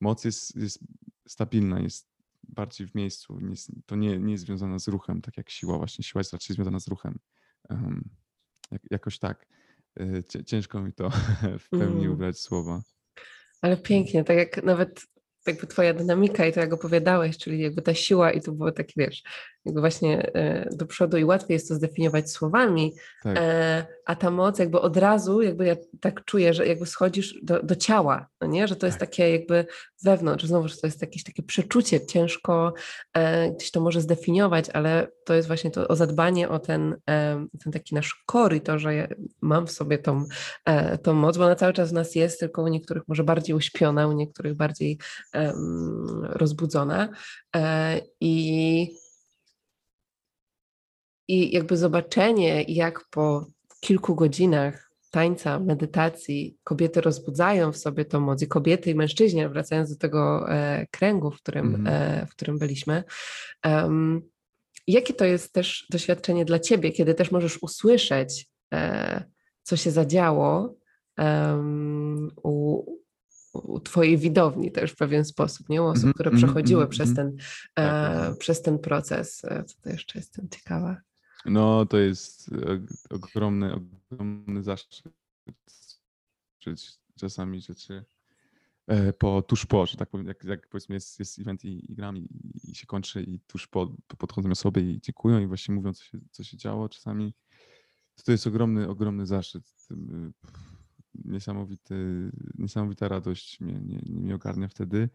Moc 0.00 0.24
jest, 0.24 0.56
jest 0.56 0.78
stabilna, 1.28 1.80
jest 1.80 2.10
bardziej 2.42 2.86
w 2.86 2.94
miejscu. 2.94 3.38
to 3.86 3.96
nie, 3.96 4.18
nie 4.18 4.32
jest 4.32 4.44
związane 4.44 4.80
z 4.80 4.88
ruchem, 4.88 5.20
tak 5.20 5.36
jak 5.36 5.50
siła. 5.50 5.78
Właśnie 5.78 6.04
siła 6.04 6.20
jest 6.20 6.32
raczej 6.32 6.56
związana 6.56 6.80
z 6.80 6.88
ruchem. 6.88 7.18
Jak, 8.70 8.82
jakoś 8.90 9.18
tak. 9.18 9.46
E, 10.00 10.44
ciężko 10.44 10.82
mi 10.82 10.92
to 10.92 11.10
w 11.64 11.68
pełni 11.68 12.00
mm. 12.00 12.12
ubrać 12.12 12.38
słowa. 12.38 12.82
Ale 13.60 13.76
pięknie, 13.76 14.24
tak 14.24 14.36
jak 14.36 14.64
nawet 14.64 15.06
jakby 15.50 15.66
twoja 15.66 15.94
dynamika 15.94 16.46
i 16.46 16.52
to 16.52 16.60
jak 16.60 16.72
opowiadałeś, 16.72 17.38
czyli 17.38 17.60
jakby 17.60 17.82
ta 17.82 17.94
siła 17.94 18.32
i 18.32 18.40
to 18.40 18.52
było 18.52 18.72
takie, 18.72 18.92
wiesz, 18.96 19.22
jakby 19.64 19.80
właśnie 19.80 20.34
e, 20.34 20.68
do 20.72 20.86
przodu 20.86 21.16
i 21.16 21.24
łatwiej 21.24 21.54
jest 21.54 21.68
to 21.68 21.74
zdefiniować 21.74 22.30
słowami, 22.30 22.94
tak. 23.22 23.36
E, 23.38 23.86
a 24.06 24.16
ta 24.16 24.30
moc 24.30 24.58
jakby 24.58 24.80
od 24.80 24.96
razu, 24.96 25.42
jakby 25.42 25.66
ja 25.66 25.76
tak 26.00 26.24
czuję, 26.24 26.54
że 26.54 26.66
jakby 26.66 26.86
schodzisz 26.86 27.34
do, 27.42 27.62
do 27.62 27.76
ciała, 27.76 28.26
no 28.40 28.46
nie? 28.46 28.68
że 28.68 28.76
to 28.76 28.86
jest 28.86 28.98
tak. 28.98 29.08
takie 29.08 29.30
jakby 29.30 29.66
wewnątrz, 30.04 30.44
znowu, 30.44 30.68
że 30.68 30.76
to 30.76 30.86
jest 30.86 31.02
jakieś 31.02 31.24
takie 31.24 31.42
przeczucie, 31.42 32.06
ciężko 32.06 32.74
e, 33.14 33.50
gdzieś 33.50 33.70
to 33.70 33.80
może 33.80 34.00
zdefiniować, 34.00 34.70
ale 34.70 35.08
to 35.24 35.34
jest 35.34 35.48
właśnie 35.48 35.70
to 35.70 35.88
o 35.88 35.96
zadbanie 35.96 36.48
o 36.48 36.58
ten, 36.58 36.96
ten 37.64 37.72
taki 37.72 37.94
nasz 37.94 38.22
kor 38.26 38.54
i 38.54 38.60
to, 38.60 38.78
że 38.78 38.94
ja 38.94 39.08
mam 39.40 39.66
w 39.66 39.70
sobie 39.70 39.98
tą, 39.98 40.24
tą 41.02 41.14
moc, 41.14 41.38
bo 41.38 41.44
ona 41.44 41.54
cały 41.54 41.72
czas 41.72 41.90
w 41.90 41.92
nas 41.92 42.14
jest, 42.14 42.40
tylko 42.40 42.62
u 42.62 42.68
niektórych 42.68 43.02
może 43.08 43.24
bardziej 43.24 43.56
uśpiona, 43.56 44.08
u 44.08 44.12
niektórych 44.12 44.54
bardziej 44.54 44.98
rozbudzona 46.22 47.08
i 48.20 48.90
i 51.30 51.54
jakby 51.54 51.76
zobaczenie, 51.76 52.62
jak 52.62 53.04
po 53.10 53.46
kilku 53.80 54.14
godzinach 54.14 54.90
tańca, 55.10 55.58
medytacji 55.58 56.58
kobiety 56.64 57.00
rozbudzają 57.00 57.72
w 57.72 57.76
sobie 57.76 58.04
tą 58.04 58.20
moc 58.20 58.42
i 58.42 58.48
kobiety 58.48 58.90
i 58.90 58.94
mężczyźni, 58.94 59.48
wracając 59.48 59.90
do 59.90 59.96
tego 59.96 60.50
e, 60.50 60.86
kręgu, 60.90 61.30
w 61.30 61.36
którym, 61.36 61.74
mm. 61.74 61.86
e, 61.86 62.26
w 62.26 62.30
którym 62.30 62.58
byliśmy. 62.58 63.04
Um, 63.64 64.22
jakie 64.86 65.14
to 65.14 65.24
jest 65.24 65.52
też 65.52 65.86
doświadczenie 65.90 66.44
dla 66.44 66.58
ciebie, 66.58 66.92
kiedy 66.92 67.14
też 67.14 67.30
możesz 67.30 67.62
usłyszeć, 67.62 68.48
e, 68.74 69.24
co 69.62 69.76
się 69.76 69.90
zadziało 69.90 70.74
um, 71.18 72.30
u, 72.42 72.84
u 73.52 73.80
twojej 73.80 74.18
widowni 74.18 74.72
też 74.72 74.92
w 74.92 74.96
pewien 74.96 75.24
sposób, 75.24 75.68
nie? 75.68 75.82
U 75.82 75.86
osób, 75.86 76.04
mm, 76.04 76.14
które 76.14 76.30
przechodziły 76.30 76.82
mm, 76.82 76.90
przez, 76.90 77.14
ten, 77.14 77.28
e, 77.28 77.32
tak, 77.74 78.18
tak. 78.18 78.38
przez 78.38 78.62
ten 78.62 78.78
proces. 78.78 79.44
E, 79.44 79.64
co 79.64 79.74
to 79.82 79.90
jeszcze 79.90 80.18
jestem 80.18 80.48
ciekawa. 80.48 80.96
No, 81.44 81.86
to 81.86 81.98
jest 81.98 82.50
ogromny, 83.10 83.74
ogromny 83.74 84.62
zaszczyt 84.62 85.12
czasami 87.16 87.60
rzeczy 87.60 88.04
e, 88.86 89.12
po, 89.12 89.42
tuż 89.42 89.66
po, 89.66 89.86
że 89.86 89.96
tak 89.96 90.10
powiem, 90.10 90.26
jak, 90.26 90.44
jak 90.44 90.68
powiedzmy 90.68 90.94
jest, 90.94 91.18
jest 91.18 91.38
event 91.38 91.64
i, 91.64 91.92
i 91.92 91.94
gram 91.94 92.16
i, 92.16 92.28
i, 92.64 92.74
się 92.74 92.86
kończy 92.86 93.22
i 93.22 93.40
tuż 93.40 93.66
po 93.66 93.96
podchodzą 94.18 94.50
osoby 94.50 94.82
i 94.82 95.00
dziękują 95.00 95.40
i 95.40 95.46
właśnie 95.46 95.74
mówią, 95.74 95.92
co 95.92 96.04
się, 96.04 96.18
co 96.30 96.44
się 96.44 96.56
działo 96.56 96.88
czasami. 96.88 97.34
To, 98.14 98.22
to 98.22 98.32
jest 98.32 98.46
ogromny, 98.46 98.88
ogromny 98.88 99.26
zaszczyt. 99.26 99.64
Y, 99.90 100.32
niesamowity, 101.24 102.30
niesamowita 102.54 103.08
radość 103.08 103.60
mnie, 103.60 103.80
mnie, 103.80 104.02
mnie 104.06 104.34
ogarnia 104.34 104.68
wtedy. 104.68 105.08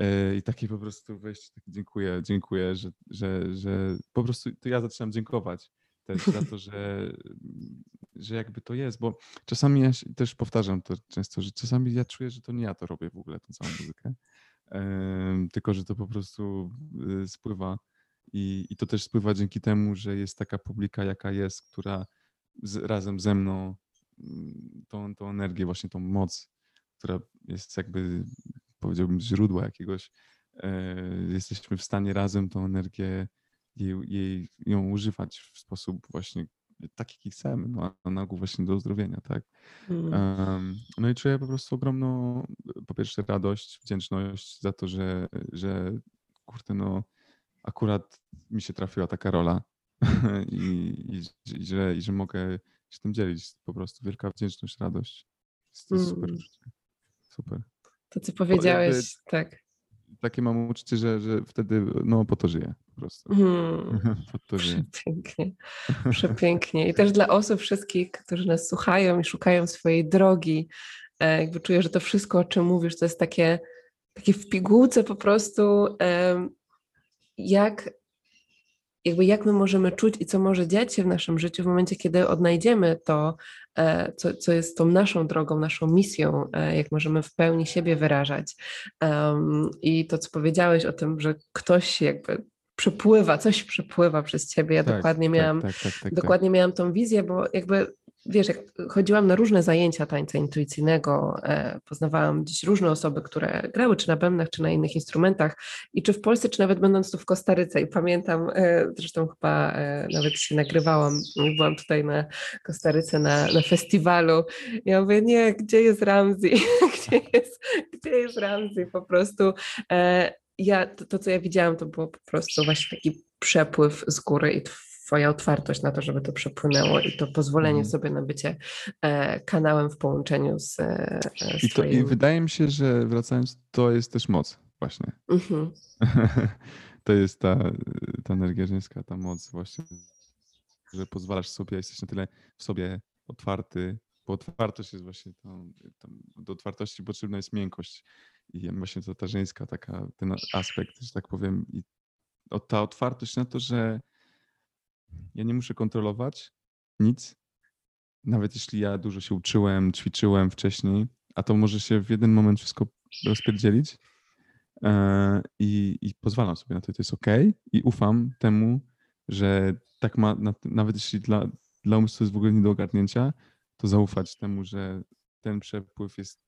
E, 0.00 0.36
I 0.36 0.42
takie 0.42 0.68
po 0.68 0.78
prostu 0.78 1.18
wejście, 1.18 1.60
dziękuję, 1.68 2.20
dziękuję, 2.24 2.76
że, 2.76 2.90
że, 3.10 3.56
że 3.56 3.96
po 4.12 4.24
prostu 4.24 4.56
to 4.56 4.68
ja 4.68 4.80
zaczynam 4.80 5.12
dziękować 5.12 5.70
też 6.04 6.26
za 6.26 6.44
to, 6.44 6.58
że, 6.58 7.12
że 8.16 8.34
jakby 8.34 8.60
to 8.60 8.74
jest, 8.74 8.98
bo 8.98 9.18
czasami 9.44 9.80
ja 9.80 9.90
też 10.16 10.34
powtarzam 10.34 10.82
to 10.82 10.94
często, 11.08 11.42
że 11.42 11.50
czasami 11.50 11.94
ja 11.94 12.04
czuję, 12.04 12.30
że 12.30 12.40
to 12.40 12.52
nie 12.52 12.64
ja 12.64 12.74
to 12.74 12.86
robię 12.86 13.10
w 13.10 13.16
ogóle, 13.16 13.40
tą 13.40 13.52
całą 13.52 13.70
muzykę, 13.70 14.14
tylko 15.52 15.74
że 15.74 15.84
to 15.84 15.94
po 15.94 16.06
prostu 16.06 16.70
y, 17.22 17.28
spływa 17.28 17.78
i, 18.32 18.66
i 18.70 18.76
to 18.76 18.86
też 18.86 19.02
spływa 19.02 19.34
dzięki 19.34 19.60
temu, 19.60 19.94
że 19.94 20.16
jest 20.16 20.38
taka 20.38 20.58
publika, 20.58 21.04
jaka 21.04 21.32
jest, 21.32 21.70
która 21.72 22.06
z, 22.62 22.76
razem 22.76 23.20
ze 23.20 23.34
mną 23.34 23.74
mm, 24.18 24.84
tą, 24.88 25.14
tą 25.14 25.30
energię, 25.30 25.64
właśnie 25.64 25.90
tą 25.90 26.00
moc, 26.00 26.50
która 26.98 27.18
jest 27.44 27.76
jakby 27.76 28.24
powiedziałbym, 28.84 29.20
źródła 29.20 29.64
jakiegoś, 29.64 30.10
e, 30.56 30.96
jesteśmy 31.28 31.76
w 31.76 31.82
stanie 31.82 32.12
razem 32.12 32.48
tą 32.48 32.64
energię, 32.64 33.28
jej, 33.76 33.94
jej, 34.04 34.48
ją 34.66 34.90
używać 34.90 35.38
w 35.54 35.58
sposób 35.58 36.06
właśnie 36.10 36.46
taki, 36.94 37.14
jaki 37.18 37.30
chcemy, 37.30 37.68
no, 37.68 37.94
na 38.04 38.22
ogół 38.22 38.38
właśnie 38.38 38.64
do 38.64 38.74
uzdrowienia, 38.74 39.20
tak? 39.20 39.44
Mm. 39.90 40.80
no 40.98 41.08
i 41.08 41.14
czuję 41.14 41.38
po 41.38 41.46
prostu 41.46 41.74
ogromną, 41.74 42.42
po 42.86 42.94
pierwsze 42.94 43.22
radość, 43.28 43.80
wdzięczność 43.82 44.60
za 44.60 44.72
to, 44.72 44.88
że, 44.88 45.28
że 45.52 45.92
kurde, 46.44 46.74
no 46.74 47.04
akurat 47.62 48.20
mi 48.50 48.62
się 48.62 48.72
trafiła 48.72 49.06
taka 49.06 49.30
rola 49.30 49.62
i, 50.50 50.56
i, 50.56 51.22
i, 51.56 51.64
że, 51.64 51.96
i 51.96 52.00
że 52.00 52.12
mogę 52.12 52.58
się 52.90 53.00
tym 53.00 53.14
dzielić. 53.14 53.56
Po 53.64 53.74
prostu 53.74 54.04
wielka 54.04 54.30
wdzięczność, 54.30 54.78
radość. 54.78 55.28
To 55.88 55.94
jest 55.94 56.08
super 56.08 56.30
mm. 56.30 56.42
Super. 57.22 57.62
To, 58.14 58.20
co 58.20 58.32
powiedziałeś, 58.32 59.16
tak. 59.26 59.64
Takie 60.20 60.42
mam 60.42 60.68
uczucie, 60.68 60.96
że, 60.96 61.20
że 61.20 61.40
wtedy 61.46 61.82
no, 62.04 62.24
po 62.24 62.36
to 62.36 62.48
żyję 62.48 62.74
po 62.94 63.00
prostu. 63.00 63.34
Hmm. 63.34 64.00
po 64.32 64.38
to 64.38 64.58
żyję. 64.58 64.84
Przepięknie. 64.92 65.52
Przepięknie. 66.10 66.88
I 66.88 66.94
też 66.94 67.12
dla 67.12 67.28
osób 67.28 67.60
wszystkich, 67.60 68.10
którzy 68.10 68.46
nas 68.46 68.68
słuchają 68.68 69.20
i 69.20 69.24
szukają 69.24 69.66
swojej 69.66 70.08
drogi, 70.08 70.68
e, 71.20 71.40
jakby 71.40 71.60
czuję, 71.60 71.82
że 71.82 71.88
to 71.88 72.00
wszystko, 72.00 72.38
o 72.38 72.44
czym 72.44 72.64
mówisz, 72.64 72.98
to 72.98 73.04
jest 73.04 73.18
takie, 73.18 73.58
takie 74.12 74.32
w 74.32 74.48
pigułce 74.48 75.04
po 75.04 75.16
prostu, 75.16 75.96
jak 77.38 77.90
jakby 79.04 79.24
jak 79.24 79.46
my 79.46 79.52
możemy 79.52 79.92
czuć 79.92 80.14
i 80.20 80.26
co 80.26 80.38
może 80.38 80.68
dziać 80.68 80.94
się 80.94 81.02
w 81.02 81.06
naszym 81.06 81.38
życiu 81.38 81.62
w 81.62 81.66
momencie, 81.66 81.96
kiedy 81.96 82.28
odnajdziemy 82.28 83.00
to, 83.04 83.36
e, 83.78 84.12
co, 84.12 84.34
co 84.34 84.52
jest 84.52 84.78
tą 84.78 84.86
naszą 84.86 85.26
drogą, 85.26 85.58
naszą 85.58 85.86
misją, 85.86 86.50
e, 86.52 86.76
jak 86.76 86.92
możemy 86.92 87.22
w 87.22 87.34
pełni 87.34 87.66
siebie 87.66 87.96
wyrażać. 87.96 88.56
I 89.82 90.06
to, 90.06 90.18
co 90.18 90.30
powiedziałeś 90.30 90.84
o 90.84 90.92
tym, 90.92 91.20
że 91.20 91.34
ktoś 91.52 92.02
jakby 92.02 92.44
przepływa, 92.76 93.38
coś 93.38 93.64
przepływa 93.64 94.22
przez 94.22 94.48
ciebie. 94.48 94.76
Ja 94.76 94.84
tak, 94.84 94.96
dokładnie 94.96 95.28
tak, 95.28 95.34
miałam, 95.34 95.62
tak, 95.62 95.74
tak, 95.82 95.92
tak, 96.02 96.14
dokładnie 96.14 96.50
miałam 96.50 96.72
tą 96.72 96.92
wizję, 96.92 97.22
bo 97.22 97.44
jakby 97.52 97.94
wiesz, 98.26 98.48
jak 98.48 98.58
chodziłam 98.88 99.26
na 99.26 99.36
różne 99.36 99.62
zajęcia 99.62 100.06
tańca 100.06 100.38
intuicyjnego, 100.38 101.36
e, 101.42 101.80
poznawałam 101.84 102.46
dziś 102.46 102.62
różne 102.62 102.90
osoby, 102.90 103.22
które 103.22 103.70
grały 103.74 103.96
czy 103.96 104.08
na 104.08 104.16
bębnach, 104.16 104.50
czy 104.50 104.62
na 104.62 104.70
innych 104.70 104.94
instrumentach 104.94 105.56
i 105.94 106.02
czy 106.02 106.12
w 106.12 106.20
Polsce, 106.20 106.48
czy 106.48 106.60
nawet 106.60 106.80
będąc 106.80 107.10
tu 107.10 107.18
w 107.18 107.24
Kostaryce 107.24 107.80
i 107.80 107.86
pamiętam, 107.86 108.50
e, 108.54 108.86
zresztą 108.96 109.26
chyba 109.28 109.72
e, 109.72 110.08
nawet 110.12 110.32
się 110.32 110.54
nagrywałam, 110.54 111.20
byłam 111.56 111.76
tutaj 111.76 112.04
na 112.04 112.24
Kostaryce 112.62 113.18
na, 113.18 113.46
na 113.46 113.62
festiwalu 113.62 114.44
ja 114.84 115.02
mówię, 115.02 115.22
nie, 115.22 115.54
gdzie 115.54 115.82
jest 115.82 116.02
Ramsey? 116.02 116.50
gdzie, 116.94 117.20
jest, 117.34 117.64
gdzie 117.92 118.10
jest 118.10 118.38
Ramsey? 118.38 118.86
Po 118.86 119.02
prostu 119.02 119.52
ja, 120.58 120.86
to, 120.86 121.04
to, 121.06 121.18
co 121.18 121.30
ja 121.30 121.40
widziałam, 121.40 121.76
to 121.76 121.86
było 121.86 122.08
po 122.08 122.18
prostu 122.24 122.64
właśnie 122.64 122.98
taki 122.98 123.24
przepływ 123.38 124.04
z 124.06 124.20
góry 124.20 124.52
i 124.52 124.62
Twoja 125.06 125.30
otwartość 125.30 125.82
na 125.82 125.92
to, 125.92 126.02
żeby 126.02 126.20
to 126.20 126.32
przepłynęło 126.32 127.00
i 127.00 127.16
to 127.16 127.26
pozwolenie 127.26 127.78
mm. 127.78 127.84
sobie 127.84 128.10
na 128.10 128.22
bycie 128.22 128.56
e, 129.02 129.40
kanałem 129.40 129.90
w 129.90 129.96
połączeniu 129.96 130.58
z, 130.58 130.80
e, 130.80 131.20
z 131.60 131.64
I, 131.64 131.68
to, 131.68 131.74
twoim... 131.74 131.92
I 131.92 132.04
wydaje 132.04 132.40
mi 132.40 132.50
się, 132.50 132.70
że 132.70 133.06
wracając, 133.06 133.58
to 133.70 133.90
jest 133.90 134.12
też 134.12 134.28
moc 134.28 134.58
właśnie. 134.78 135.12
Mm 135.28 135.42
-hmm. 135.42 135.70
to 137.04 137.12
jest 137.12 137.40
ta, 137.40 137.72
ta 138.24 138.34
energia 138.34 138.66
żeńska, 138.66 139.02
ta 139.02 139.16
moc 139.16 139.50
właśnie, 139.50 139.84
że 140.94 141.06
pozwalasz 141.06 141.48
sobie, 141.48 141.76
jesteś 141.76 142.02
na 142.02 142.08
tyle 142.08 142.28
w 142.56 142.62
sobie 142.62 143.00
otwarty, 143.28 143.98
bo 144.26 144.32
otwartość 144.32 144.92
jest 144.92 145.04
właśnie 145.04 145.32
tą, 145.42 145.72
tą, 145.98 146.08
do 146.36 146.52
otwartości 146.52 147.02
potrzebna 147.02 147.36
jest 147.36 147.52
miękkość 147.52 148.04
i 148.52 148.70
właśnie 148.70 149.02
to 149.02 149.14
ta 149.14 149.26
żeńska 149.26 149.66
taka, 149.66 150.06
ten 150.16 150.34
aspekt, 150.52 150.92
że 151.00 151.12
tak 151.12 151.28
powiem 151.28 151.66
i 151.72 151.82
ta 152.68 152.82
otwartość 152.82 153.36
na 153.36 153.44
to, 153.44 153.60
że 153.60 154.00
ja 155.34 155.44
nie 155.44 155.54
muszę 155.54 155.74
kontrolować 155.74 156.52
nic, 157.00 157.36
nawet 158.24 158.54
jeśli 158.54 158.80
ja 158.80 158.98
dużo 158.98 159.20
się 159.20 159.34
uczyłem, 159.34 159.92
ćwiczyłem 159.92 160.50
wcześniej, 160.50 161.06
a 161.34 161.42
to 161.42 161.54
może 161.54 161.80
się 161.80 162.00
w 162.00 162.10
jeden 162.10 162.32
moment 162.32 162.58
wszystko 162.58 162.86
rozpierdzielić 163.26 163.98
e, 164.84 165.42
i, 165.58 165.98
i 166.00 166.14
pozwalam 166.14 166.56
sobie 166.56 166.74
na 166.74 166.80
to, 166.80 166.92
to 166.92 167.00
jest 167.00 167.14
ok 167.14 167.26
i 167.72 167.82
ufam 167.82 168.30
temu, 168.38 168.80
że 169.28 169.74
tak 170.00 170.18
ma, 170.18 170.36
nawet 170.64 170.96
jeśli 170.96 171.20
dla, 171.20 171.48
dla 171.84 171.98
umysłu 171.98 172.24
jest 172.24 172.32
w 172.32 172.36
ogóle 172.36 172.52
nie 172.52 172.62
do 172.62 172.70
ogarnięcia, 172.70 173.32
to 173.76 173.88
zaufać 173.88 174.38
temu, 174.38 174.64
że 174.64 175.02
ten 175.40 175.60
przepływ 175.60 176.18
jest 176.18 176.40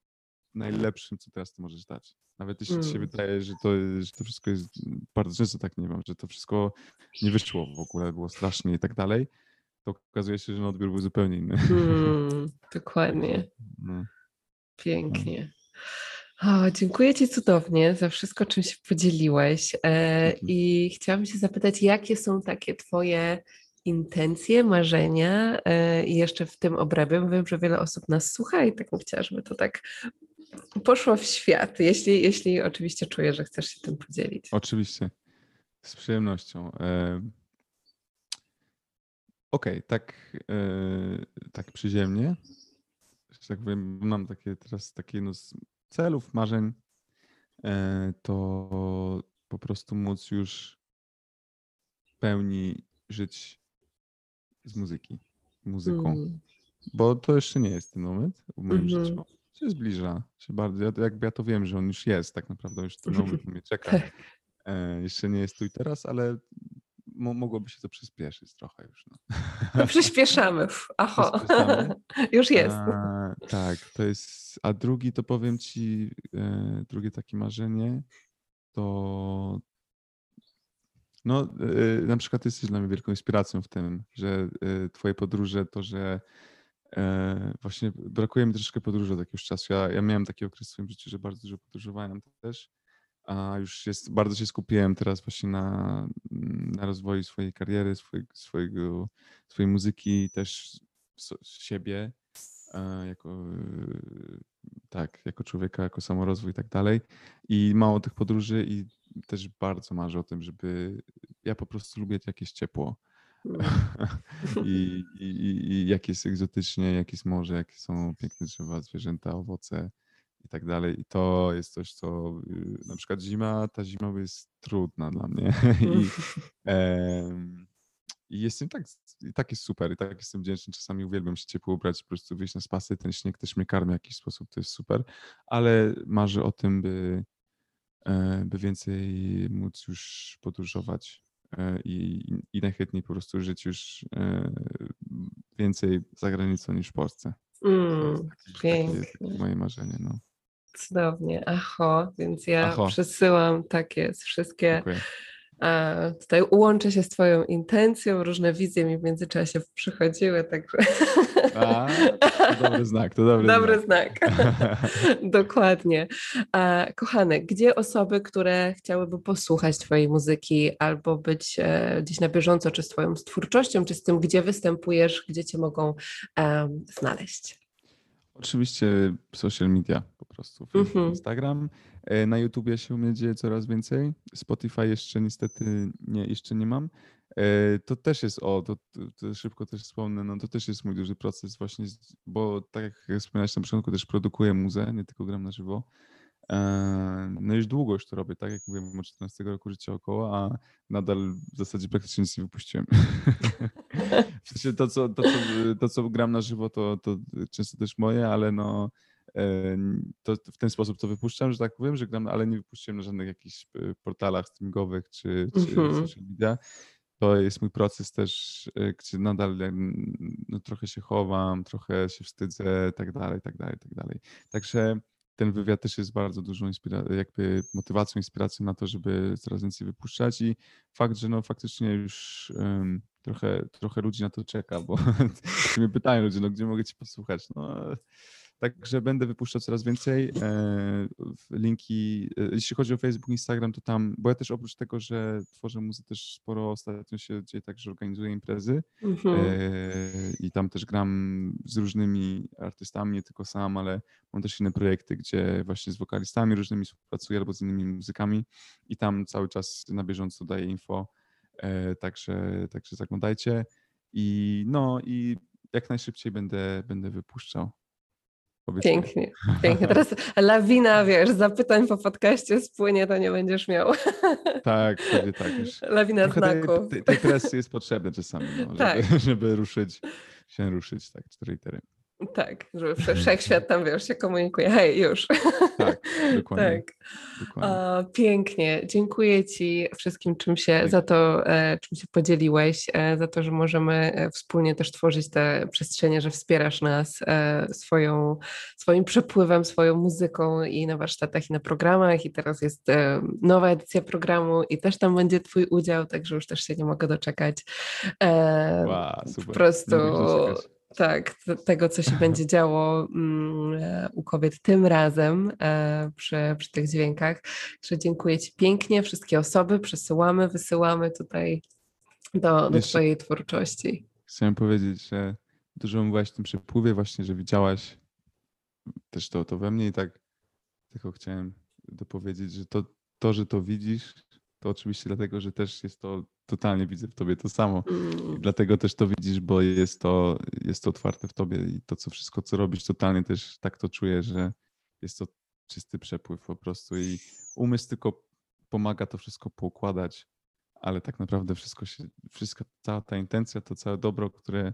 najlepszym, 0.55 1.19
co 1.19 1.31
teraz 1.31 1.53
ty 1.53 1.63
możesz 1.63 1.85
dać. 1.85 2.17
Nawet 2.39 2.61
jeśli 2.61 2.77
ci 2.77 2.83
się 2.83 2.97
mm. 2.97 3.09
wydaje, 3.09 3.43
że 3.43 3.53
to, 3.63 3.69
że 4.01 4.13
to 4.19 4.25
wszystko 4.25 4.51
jest, 4.51 4.69
bardzo 5.15 5.37
często 5.37 5.59
tak 5.59 5.79
nie 5.79 5.89
wiem, 5.89 6.03
że 6.07 6.15
to 6.15 6.27
wszystko 6.27 6.73
nie 7.23 7.31
wyszło 7.31 7.67
w 7.77 7.81
ogóle, 7.81 8.13
było 8.13 8.29
strasznie 8.29 8.75
i 8.75 8.79
tak 8.79 8.95
dalej, 8.95 9.27
to 9.85 9.95
okazuje 10.11 10.39
się, 10.39 10.55
że 10.55 10.63
no 10.63 10.69
odbiór 10.69 10.91
był 10.91 11.01
zupełnie 11.01 11.37
inny. 11.37 11.55
Mm, 11.71 12.51
dokładnie. 12.75 13.45
No. 13.79 14.05
Pięknie. 14.77 15.53
O, 16.43 16.71
dziękuję 16.71 17.15
Ci 17.15 17.29
cudownie 17.29 17.95
za 17.95 18.09
wszystko, 18.09 18.47
czym 18.47 18.63
się 18.63 18.77
podzieliłeś. 18.89 19.77
E, 19.85 20.33
I 20.33 20.91
chciałabym 20.95 21.27
się 21.27 21.39
zapytać, 21.39 21.83
jakie 21.83 22.17
są 22.17 22.43
takie 22.43 22.75
Twoje 22.75 23.43
intencje, 23.85 24.65
marzenia 24.65 25.59
e, 25.65 26.05
i 26.05 26.17
jeszcze 26.17 26.47
w 26.47 26.57
tym 26.57 26.75
obrębie. 26.75 27.29
Wiem, 27.31 27.47
że 27.47 27.59
wiele 27.59 27.79
osób 27.79 28.09
nas 28.09 28.33
słucha 28.33 28.65
i 28.65 28.75
tak 28.75 28.91
bym 28.91 29.01
chciała, 29.01 29.23
żeby 29.23 29.43
to 29.43 29.55
tak 29.55 29.83
poszło 30.85 31.17
w 31.17 31.25
świat, 31.25 31.81
jeśli, 31.81 32.23
jeśli 32.23 32.61
oczywiście 32.63 33.07
czuję, 33.07 33.33
że 33.33 33.45
chcesz 33.45 33.67
się 33.67 33.81
tym 33.81 33.97
podzielić. 33.97 34.49
Oczywiście, 34.53 35.11
z 35.83 35.97
przyjemnością. 35.97 36.73
E, 36.73 37.21
okej, 39.51 39.73
okay, 39.73 39.83
tak, 39.83 40.37
e, 40.51 41.51
tak 41.53 41.73
przyziemnie, 41.73 42.37
że 43.31 43.49
tak 43.49 43.59
powiem, 43.59 43.99
mam 44.03 44.27
takie 44.27 44.57
teraz 44.57 44.93
takie 44.93 45.21
no 45.21 45.35
z 45.35 45.55
celów, 45.89 46.35
marzeń, 46.35 46.73
to 48.23 49.23
po 49.49 49.59
prostu 49.59 49.95
móc 49.95 50.31
już 50.31 50.79
w 52.05 52.15
pełni 52.19 52.85
żyć 53.09 53.61
z 54.65 54.77
muzyki, 54.77 55.19
muzyką. 55.65 56.13
Mm. 56.13 56.41
Bo 56.95 57.15
to 57.15 57.35
jeszcze 57.35 57.61
nie 57.61 57.71
jest 57.71 57.93
ten 57.93 58.03
moment 58.03 58.43
w 58.57 58.63
moim 58.63 58.81
mm 58.81 58.87
-hmm. 58.87 59.05
życiu. 59.05 59.25
Się 59.59 59.71
zbliża 59.71 60.23
się 60.39 60.53
bardzo. 60.53 60.85
Ja, 60.85 60.93
jakby 60.99 61.27
ja 61.27 61.31
to 61.31 61.45
wiem, 61.45 61.67
że 61.67 61.79
on 61.79 61.87
już 61.87 62.07
jest 62.07 62.35
tak 62.35 62.49
naprawdę, 62.49 62.83
już 62.83 62.97
ten 62.97 63.15
moment 63.15 63.45
mnie 63.45 63.63
czeka. 63.71 63.91
Tak. 63.91 64.13
E, 64.65 65.03
jeszcze 65.03 65.29
nie 65.29 65.39
jest 65.39 65.59
tu 65.59 65.65
i 65.65 65.71
teraz, 65.71 66.07
ale 66.07 66.37
mo 67.07 67.35
mogłoby 67.35 67.69
się 67.69 67.81
to 67.81 67.89
przyspieszyć 67.89 68.55
trochę 68.55 68.87
już. 68.87 69.05
No. 69.11 69.37
no 69.75 69.87
przyspieszamy. 69.87 70.67
Aho. 70.97 71.39
Przyspieszamy. 71.39 71.95
już 72.33 72.51
jest. 72.51 72.77
A, 72.77 73.35
tak, 73.49 73.79
to 73.79 74.03
jest. 74.03 74.61
A 74.63 74.73
drugi 74.73 75.13
to 75.13 75.23
powiem 75.23 75.59
ci, 75.59 76.11
e, 76.35 76.85
drugie 76.89 77.11
takie 77.11 77.37
marzenie 77.37 78.03
to 78.73 79.61
no, 81.25 81.49
y, 81.99 82.07
na 82.07 82.17
przykład 82.17 82.45
jesteś 82.45 82.71
dla 82.71 82.81
mnie 82.81 82.89
wielką 82.89 83.13
inspiracją 83.13 83.63
w 83.63 83.69
tym, 83.69 84.05
że 84.13 84.49
y, 84.85 84.91
twoje 84.91 85.15
podróże, 85.15 85.67
to, 85.67 85.83
że 85.83 85.99
e, 85.99 86.21
właśnie 87.63 87.93
brakuje 87.97 88.47
mi 88.47 88.53
troszeczkę 88.53 88.81
podróży 88.81 89.13
od 89.13 89.19
jakiegoś 89.19 89.45
czasu. 89.45 89.73
Ja, 89.73 89.93
ja 89.93 90.03
miałem 90.03 90.25
taki 90.25 90.45
okres 90.45 90.69
w 90.69 90.71
swoim 90.71 90.89
życiu, 90.89 91.11
że 91.11 91.19
bardzo 91.19 91.41
dużo 91.43 91.59
podróżowałem 91.59 92.23
też, 92.41 92.71
a 93.25 93.57
już 93.59 93.87
jest, 93.87 94.13
bardzo 94.13 94.37
się 94.37 94.47
skupiłem 94.47 94.95
teraz 94.95 95.21
właśnie 95.21 95.49
na, 95.49 96.09
na 96.77 96.87
rozwoju 96.87 97.23
swojej 97.23 97.53
kariery, 97.53 97.95
swojego, 97.97 98.29
swojego, 98.35 99.09
swojej 99.49 99.73
muzyki, 99.73 100.31
też 100.31 100.81
siebie 101.43 102.13
e, 102.75 103.07
jako 103.07 103.45
tak, 104.89 105.23
jako 105.25 105.45
człowieka, 105.45 105.83
jako 105.83 106.01
samorozwój 106.01 106.51
i 106.51 106.55
tak 106.55 106.69
dalej. 106.69 107.01
I 107.49 107.73
mało 107.75 108.01
tych 108.01 108.15
podróży 108.15 108.67
i 108.69 108.85
też 109.27 109.49
bardzo 109.49 109.95
marzę 109.95 110.19
o 110.19 110.25
tym, 110.25 110.43
żeby. 110.43 111.03
Ja 111.45 111.55
po 111.55 111.67
prostu 111.67 112.01
lubię 112.01 112.19
jakieś 112.27 112.53
ciepło. 112.53 112.97
I, 114.65 115.05
i, 115.21 115.25
I 115.73 115.87
jak 115.87 116.09
jest 116.09 116.27
egzotycznie, 116.27 116.93
jak 116.93 117.13
jest 117.13 117.25
morze, 117.25 117.55
jakie 117.55 117.77
są 117.77 118.15
piękne 118.17 118.47
drzewa, 118.47 118.83
zwierzęta, 118.83 119.31
owoce 119.31 119.91
i 120.45 120.49
tak 120.49 120.65
dalej. 120.65 121.01
I 121.01 121.05
to 121.05 121.53
jest 121.55 121.73
coś, 121.73 121.93
co 121.93 122.41
y, 122.51 122.79
na 122.87 122.97
przykład 122.97 123.21
zima, 123.21 123.69
ta 123.69 123.85
zima 123.85 124.21
jest 124.21 124.51
trudna 124.61 125.11
dla 125.11 125.29
mnie. 125.29 125.55
I, 125.81 126.09
e, 126.67 127.31
i 128.31 128.41
jestem 128.41 128.69
tak, 128.69 128.83
i 129.23 129.33
tak 129.33 129.51
jest 129.51 129.63
super, 129.63 129.93
i 129.93 129.97
tak 129.97 130.17
jestem 130.17 130.43
wdzięczny. 130.43 130.73
Czasami 130.73 131.05
uwielbiam 131.05 131.37
się 131.37 131.47
ciepło 131.47 131.75
ubrać, 131.75 132.03
po 132.03 132.09
prostu 132.09 132.37
wyjść 132.37 132.55
na 132.55 132.61
spasy, 132.61 132.97
ten 132.97 133.13
śnieg 133.13 133.39
też 133.39 133.57
mnie 133.57 133.67
karmi 133.67 133.89
w 133.89 133.93
jakiś 133.93 134.17
sposób, 134.17 134.49
to 134.51 134.61
jest 134.61 134.71
super, 134.71 135.05
ale 135.47 135.95
marzę 136.07 136.43
o 136.43 136.53
tym, 136.53 136.83
by 136.83 137.25
E, 138.07 138.43
by 138.45 138.59
więcej 138.59 139.01
móc 139.51 139.85
już 139.89 140.39
podróżować 140.41 141.23
i, 141.85 142.25
i 142.53 142.61
najchętniej 142.61 143.03
po 143.03 143.13
prostu 143.13 143.41
żyć 143.41 143.65
już 143.65 144.05
e, 144.17 144.51
więcej 145.59 146.01
za 146.17 146.31
granicą 146.31 146.73
niż 146.73 146.89
w 146.89 146.93
Polsce. 146.93 147.33
Mm, 147.65 148.29
takie, 148.55 148.89
takie 149.21 149.39
moje 149.39 149.57
marzenie. 149.57 149.97
No. 150.01 150.19
Cudownie, 150.79 151.49
aho, 151.49 152.13
więc 152.19 152.47
ja 152.47 152.67
aho. 152.67 152.87
przesyłam 152.87 153.65
tak 153.65 153.97
jest, 153.97 154.23
wszystkie 154.23 154.73
Dziękuję. 154.75 155.01
A 155.61 155.95
tutaj 156.21 156.43
ułączę 156.43 156.93
się 156.93 157.03
z 157.03 157.09
Twoją 157.09 157.45
intencją, 157.45 158.25
różne 158.25 158.53
wizje 158.53 158.85
mi 158.85 158.99
w 158.99 159.03
międzyczasie 159.03 159.61
przychodziły, 159.75 160.45
także. 160.45 160.79
A, 161.57 161.87
to 162.55 162.63
dobry 162.63 162.85
znak, 162.85 163.15
to 163.15 163.27
dobry, 163.27 163.47
dobry 163.47 163.81
znak. 163.81 164.19
znak. 164.35 164.77
Dokładnie. 165.41 166.07
Kochane, 166.97 167.41
gdzie 167.41 167.75
osoby, 167.75 168.21
które 168.21 168.75
chciałyby 168.79 169.19
posłuchać 169.19 169.79
Twojej 169.79 170.09
muzyki 170.09 170.71
albo 170.79 171.19
być 171.19 171.57
e, 171.59 172.03
gdzieś 172.03 172.21
na 172.21 172.29
bieżąco, 172.29 172.71
czy 172.71 172.83
z 172.83 172.89
Twoją 172.89 173.15
twórczością, 173.15 173.85
czy 173.85 173.95
z 173.95 174.03
tym, 174.03 174.21
gdzie 174.21 174.43
występujesz, 174.43 175.25
gdzie 175.29 175.45
Cię 175.45 175.59
mogą 175.59 175.95
e, 176.39 176.69
znaleźć? 177.01 177.67
Oczywiście 178.35 179.15
social 179.35 179.69
media 179.69 180.03
po 180.19 180.25
prostu, 180.25 180.67
Facebook, 180.67 180.97
mm 180.97 181.09
-hmm. 181.09 181.11
Instagram. 181.11 181.71
E, 182.05 182.27
na 182.27 182.39
YouTubie 182.39 182.79
się 182.79 182.95
u 182.95 182.99
mnie 182.99 183.15
dzieje 183.15 183.35
coraz 183.35 183.67
więcej. 183.67 184.13
Spotify 184.35 184.89
jeszcze 184.89 185.21
niestety 185.21 185.65
nie, 186.07 186.25
jeszcze 186.25 186.55
nie 186.55 186.67
mam. 186.67 186.89
E, 187.37 187.79
to 187.79 187.97
też 187.97 188.23
jest, 188.23 188.43
o, 188.43 188.63
to, 188.63 188.77
to, 189.17 189.35
szybko 189.35 189.67
też 189.67 189.83
wspomnę, 189.83 190.25
no 190.25 190.39
to 190.39 190.49
też 190.49 190.69
jest 190.69 190.85
mój 190.85 190.95
duży 190.95 191.17
proces 191.17 191.57
właśnie, 191.57 191.87
bo 192.27 192.61
tak 192.61 192.85
jak 193.09 193.21
wspomniałeś 193.21 193.57
na 193.57 193.63
początku, 193.63 193.91
też 193.93 194.07
produkuję 194.07 194.55
muzę, 194.55 194.93
nie 194.95 195.05
tylko 195.05 195.25
gram 195.25 195.43
na 195.43 195.51
żywo. 195.51 195.83
E, 196.53 197.37
no 197.41 197.55
już 197.55 197.67
długo 197.67 197.93
już 197.93 198.07
to 198.07 198.17
robię, 198.17 198.37
tak 198.37 198.53
jak 198.53 198.61
mówiłem, 198.69 198.91
mam 198.95 199.03
14 199.03 199.45
roku 199.45 199.71
życia 199.71 199.93
około, 199.93 200.37
a 200.37 200.59
nadal 200.91 201.35
w 201.53 201.57
zasadzie 201.57 201.89
praktycznie 201.89 202.23
nic 202.23 202.39
nie 202.39 202.45
wypuściłem. 202.45 202.87
w 204.45 204.49
sensie 204.49 204.73
to, 204.73 204.89
co, 204.89 205.09
to, 205.09 205.23
co, 205.23 205.31
to, 205.81 205.89
co 205.89 206.11
gram 206.11 206.33
na 206.33 206.41
żywo, 206.41 206.71
to, 206.71 206.97
to 206.97 207.19
często 207.51 207.79
też 207.79 207.99
moje, 207.99 208.29
ale 208.29 208.53
no 208.53 208.91
to 210.23 210.37
w 210.37 210.59
ten 210.59 210.71
sposób 210.71 210.99
to 210.99 211.09
wypuszczam, 211.09 211.53
że 211.53 211.59
tak 211.59 211.77
powiem, 211.77 211.97
że 211.97 212.07
gram, 212.07 212.27
ale 212.27 212.47
nie 212.47 212.57
wypuściłem 212.57 212.97
na 212.97 213.03
żadnych 213.03 213.27
jakichś 213.27 213.67
e, 213.75 213.95
portalach 214.03 214.47
streamingowych 214.49 215.11
czy, 215.11 215.51
czy 215.55 215.81
mhm. 215.81 215.95
social 215.95 216.25
media. 216.29 216.59
To 217.19 217.37
jest 217.37 217.61
mój 217.61 217.71
proces 217.71 218.13
też, 218.13 218.67
y, 218.67 218.95
gdzie 218.99 219.19
nadal 219.19 219.59
no, 220.49 220.61
trochę 220.61 220.87
się 220.87 221.01
chowam, 221.01 221.65
trochę 221.65 222.09
się 222.09 222.25
wstydzę, 222.25 222.93
tak 222.93 223.13
dalej, 223.13 223.41
tak 223.41 223.57
dalej, 223.57 223.77
tak 223.79 223.95
dalej. 223.95 224.21
Także 224.51 225.01
ten 225.37 225.53
wywiad 225.53 225.81
też 225.81 225.99
jest 225.99 226.13
bardzo 226.13 226.43
dużą 226.43 226.67
inspira- 226.67 227.13
jakby 227.13 227.63
motywacją, 227.75 228.19
inspiracją 228.19 228.67
na 228.67 228.75
to, 228.75 228.87
żeby 228.87 229.35
coraz 229.39 229.63
więcej 229.63 229.87
wypuszczać 229.87 230.41
i 230.41 230.57
fakt, 230.93 231.17
że 231.17 231.29
no 231.29 231.43
faktycznie 231.43 231.95
już 231.95 232.53
um, 232.57 233.03
trochę, 233.23 233.69
trochę 233.73 234.01
ludzi 234.01 234.23
na 234.23 234.31
to 234.31 234.45
czeka, 234.45 234.81
bo 234.81 234.97
mnie 235.77 235.89
pytają 235.89 236.23
ludzie, 236.23 236.41
no 236.41 236.51
gdzie 236.51 236.67
mogę 236.67 236.85
ci 236.85 236.95
posłuchać? 236.95 237.49
No 237.57 237.87
Także 238.59 239.01
będę 239.01 239.27
wypuszczał 239.27 239.61
coraz 239.61 239.83
więcej. 239.83 240.33
E, 240.43 241.09
linki, 241.51 242.31
e, 242.37 242.49
jeśli 242.53 242.77
chodzi 242.77 242.95
o 242.95 242.97
Facebook, 242.97 243.29
Instagram, 243.29 243.73
to 243.73 243.81
tam, 243.81 244.15
bo 244.19 244.29
ja 244.29 244.35
też 244.35 244.51
oprócz 244.51 244.75
tego, 244.75 245.01
że 245.01 245.41
tworzę 245.53 245.81
muzykę, 245.81 246.09
też 246.09 246.35
sporo 246.35 246.71
ostatnio 246.71 247.19
się 247.19 247.45
dzieje 247.45 247.63
tak, 247.63 247.79
że 247.79 247.91
organizuję 247.91 248.33
imprezy 248.33 248.83
mhm. 249.03 249.37
E, 249.41 249.71
i 250.41 250.51
tam 250.51 250.69
też 250.69 250.85
gram 250.85 251.53
z 251.65 251.77
różnymi 251.77 252.49
artystami, 252.59 253.13
nie 253.13 253.23
tylko 253.23 253.45
sam, 253.45 253.77
ale 253.77 254.01
mam 254.33 254.43
też 254.43 254.61
inne 254.61 254.73
projekty, 254.73 255.17
gdzie 255.17 255.65
właśnie 255.65 255.93
z 255.93 255.97
wokalistami 255.97 256.55
różnymi 256.55 256.85
współpracuję 256.85 257.39
albo 257.39 257.53
z 257.53 257.63
innymi 257.63 257.85
muzykami 257.85 258.45
i 258.87 258.97
tam 258.97 259.27
cały 259.27 259.49
czas 259.49 259.85
na 259.89 260.05
bieżąco 260.05 260.45
daję 260.45 260.65
info, 260.65 261.09
także, 262.01 262.67
także 262.71 262.97
zaglądajcie 262.97 263.65
i 264.13 264.65
no 264.69 265.01
i 265.05 265.37
jak 265.73 265.89
najszybciej 265.89 266.33
będę, 266.33 266.83
będę 266.87 267.11
wypuszczał. 267.11 267.71
Pięknie, 268.83 269.31
pięknie. 269.63 269.89
Teraz 269.89 270.15
lawina, 270.37 271.05
wiesz, 271.05 271.31
zapytań 271.31 271.87
po 271.87 271.97
podcaście 271.97 272.61
spłynie, 272.61 273.07
to 273.07 273.19
nie 273.19 273.31
będziesz 273.31 273.69
miał. 273.69 273.93
Tak, 274.65 275.03
wtedy 275.03 275.33
tak. 275.33 275.59
Już 275.59 275.83
lawina 275.83 276.29
znaku. 276.29 276.79
Tej, 276.79 276.89
tej, 276.89 277.03
tej 277.03 277.17
presji 277.17 277.57
jest 277.57 277.71
potrzebne 277.71 278.13
czasami, 278.13 278.47
no, 278.59 278.65
żeby, 278.65 278.79
tak. 278.79 279.21
żeby 279.21 279.57
ruszyć, 279.57 280.01
się 280.49 280.71
ruszyć, 280.71 281.11
tak, 281.11 281.29
cztery 281.29 281.53
litery. 281.53 281.81
Tak, 282.35 282.65
żeby 282.75 282.95
wszechświat 283.15 283.69
tam, 283.69 283.85
wiesz, 283.85 284.09
się 284.09 284.15
komunikuje. 284.15 284.71
Hej, 284.71 285.01
już. 285.01 285.27
Tak, 285.79 286.01
dokładnie. 286.35 286.83
tak. 286.87 286.97
dokładnie. 287.41 288.13
pięknie. 288.13 288.83
Dziękuję 288.87 289.45
Ci 289.45 289.89
wszystkim 289.99 290.37
czym 290.37 290.57
się, 290.57 290.83
za 290.87 291.03
to, 291.03 291.47
e, 291.47 291.79
czym 291.79 291.99
się 291.99 292.07
podzieliłeś, 292.13 292.87
e, 292.93 293.17
za 293.17 293.29
to, 293.29 293.43
że 293.43 293.51
możemy 293.51 294.13
e, 294.15 294.31
wspólnie 294.31 294.75
też 294.75 294.93
tworzyć 294.93 295.31
te 295.31 295.69
przestrzenie, 295.71 296.21
że 296.21 296.31
wspierasz 296.31 296.81
nas 296.83 297.19
swoją, 297.73 298.39
swoim 298.77 299.05
przepływem, 299.05 299.65
swoją 299.65 299.97
muzyką 299.97 300.63
i 300.63 300.87
na 300.87 300.97
warsztatach, 300.97 301.51
i 301.51 301.53
na 301.53 301.61
programach. 301.61 302.25
I 302.25 302.31
teraz 302.31 302.63
jest 302.63 302.87
nowa 303.43 303.69
edycja 303.71 304.03
programu 304.03 304.63
i 304.63 304.79
też 304.79 304.99
tam 304.99 305.17
będzie 305.17 305.41
Twój 305.41 305.67
udział, 305.71 306.07
także 306.07 306.35
już 306.35 306.47
też 306.47 306.61
się 306.61 306.75
nie 306.75 306.85
mogę 306.85 307.09
doczekać. 307.09 307.65
Wow, 308.87 309.23
super. 309.27 309.47
Po 309.47 309.53
prostu 309.53 309.97
tak, 310.97 311.35
tego, 311.65 311.89
co 311.89 312.03
się 312.03 312.17
będzie 312.21 312.47
działo 312.47 313.09
mm, 313.15 313.83
e, 313.83 314.09
u 314.13 314.23
kobiet 314.23 314.63
tym 314.63 314.87
razem 314.87 315.53
e, 315.61 316.11
przy, 316.17 316.37
przy 316.59 316.71
tych 316.71 316.89
dźwiękach. 316.89 317.43
Także 317.81 317.99
dziękuję 317.99 318.39
Ci 318.39 318.53
pięknie. 318.53 319.03
Wszystkie 319.03 319.39
osoby 319.39 319.79
przesyłamy, 319.79 320.49
wysyłamy 320.49 321.11
tutaj 321.11 321.63
do, 322.35 322.71
do 322.71 322.81
Twojej 322.81 323.17
twórczości. 323.17 324.09
Chciałem 324.25 324.55
powiedzieć, 324.55 325.09
że 325.09 325.37
dużo 325.77 326.03
mówiłaś 326.03 326.31
w 326.31 326.35
tym 326.35 326.45
przepływie 326.45 326.95
właśnie, 326.95 327.25
że 327.25 327.35
widziałaś 327.35 327.99
też 329.11 329.29
to, 329.29 329.45
to 329.45 329.59
we 329.59 329.71
mnie 329.71 329.87
i 329.87 329.93
tak 329.93 330.19
tylko 330.91 331.13
chciałem 331.13 331.55
dopowiedzieć, 331.89 332.53
że 332.53 332.67
to, 332.67 332.85
to, 333.19 333.33
że 333.33 333.47
to 333.47 333.63
widzisz, 333.63 334.15
to 334.59 334.71
oczywiście 334.71 335.11
dlatego, 335.11 335.41
że 335.41 335.53
też 335.53 335.83
jest 335.83 336.01
to 336.01 336.25
totalnie 336.47 336.87
widzę 336.87 337.09
w 337.09 337.15
tobie 337.15 337.37
to 337.37 337.49
samo. 337.49 337.85
Mm. 337.91 338.41
Dlatego 338.41 338.77
też 338.77 338.95
to 338.95 339.07
widzisz, 339.09 339.41
bo 339.41 339.61
jest 339.61 340.01
to, 340.01 340.39
jest 340.65 340.85
to 340.85 340.91
otwarte 340.91 341.29
w 341.29 341.33
tobie 341.33 341.59
i 341.59 341.81
to, 341.81 341.97
co 341.97 342.11
wszystko, 342.11 342.43
co 342.43 342.57
robisz, 342.57 342.85
totalnie 342.85 343.23
też 343.23 343.59
tak 343.59 343.77
to 343.77 343.89
czuję, 343.89 344.23
że 344.23 344.53
jest 345.03 345.19
to 345.19 345.27
czysty 345.67 345.99
przepływ 345.99 346.47
po 346.47 346.57
prostu 346.57 346.97
i 346.97 347.19
umysł 347.57 347.89
tylko 347.89 348.23
pomaga 348.69 349.07
to 349.07 349.19
wszystko 349.19 349.51
poukładać, 349.51 350.29
ale 350.75 351.01
tak 351.01 351.19
naprawdę 351.19 351.55
wszystko 351.55 351.87
się, 351.87 352.05
wszystko, 352.31 352.65
cała 352.83 353.01
ta 353.01 353.17
intencja, 353.17 353.61
to 353.61 353.75
całe 353.75 353.99
dobro, 353.99 354.31
które 354.31 354.73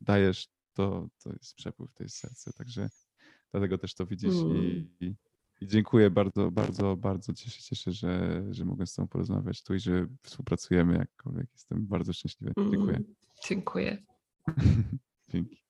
dajesz, 0.00 0.48
to, 0.72 1.08
to 1.22 1.32
jest 1.32 1.54
przepływ, 1.54 1.92
to 1.94 2.02
jest 2.02 2.16
serce, 2.16 2.52
także 2.52 2.90
dlatego 3.52 3.78
też 3.78 3.94
to 3.94 4.06
widzisz 4.06 4.34
mm. 4.34 4.56
i, 4.56 4.90
i 5.00 5.14
i 5.60 5.66
dziękuję 5.66 6.10
bardzo, 6.10 6.50
bardzo, 6.50 6.96
bardzo 6.96 7.34
się 7.34 7.62
cieszę, 7.62 7.92
że, 7.92 8.42
że 8.50 8.64
mogę 8.64 8.86
z 8.86 8.94
Tobą 8.94 9.08
porozmawiać 9.08 9.62
tu 9.62 9.74
i 9.74 9.80
że 9.80 10.06
współpracujemy 10.22 10.98
jakkolwiek. 10.98 11.46
Jestem 11.52 11.86
bardzo 11.86 12.12
szczęśliwy. 12.12 12.52
Dziękuję. 12.58 12.96
Mm, 12.96 13.14
dziękuję. 13.48 14.02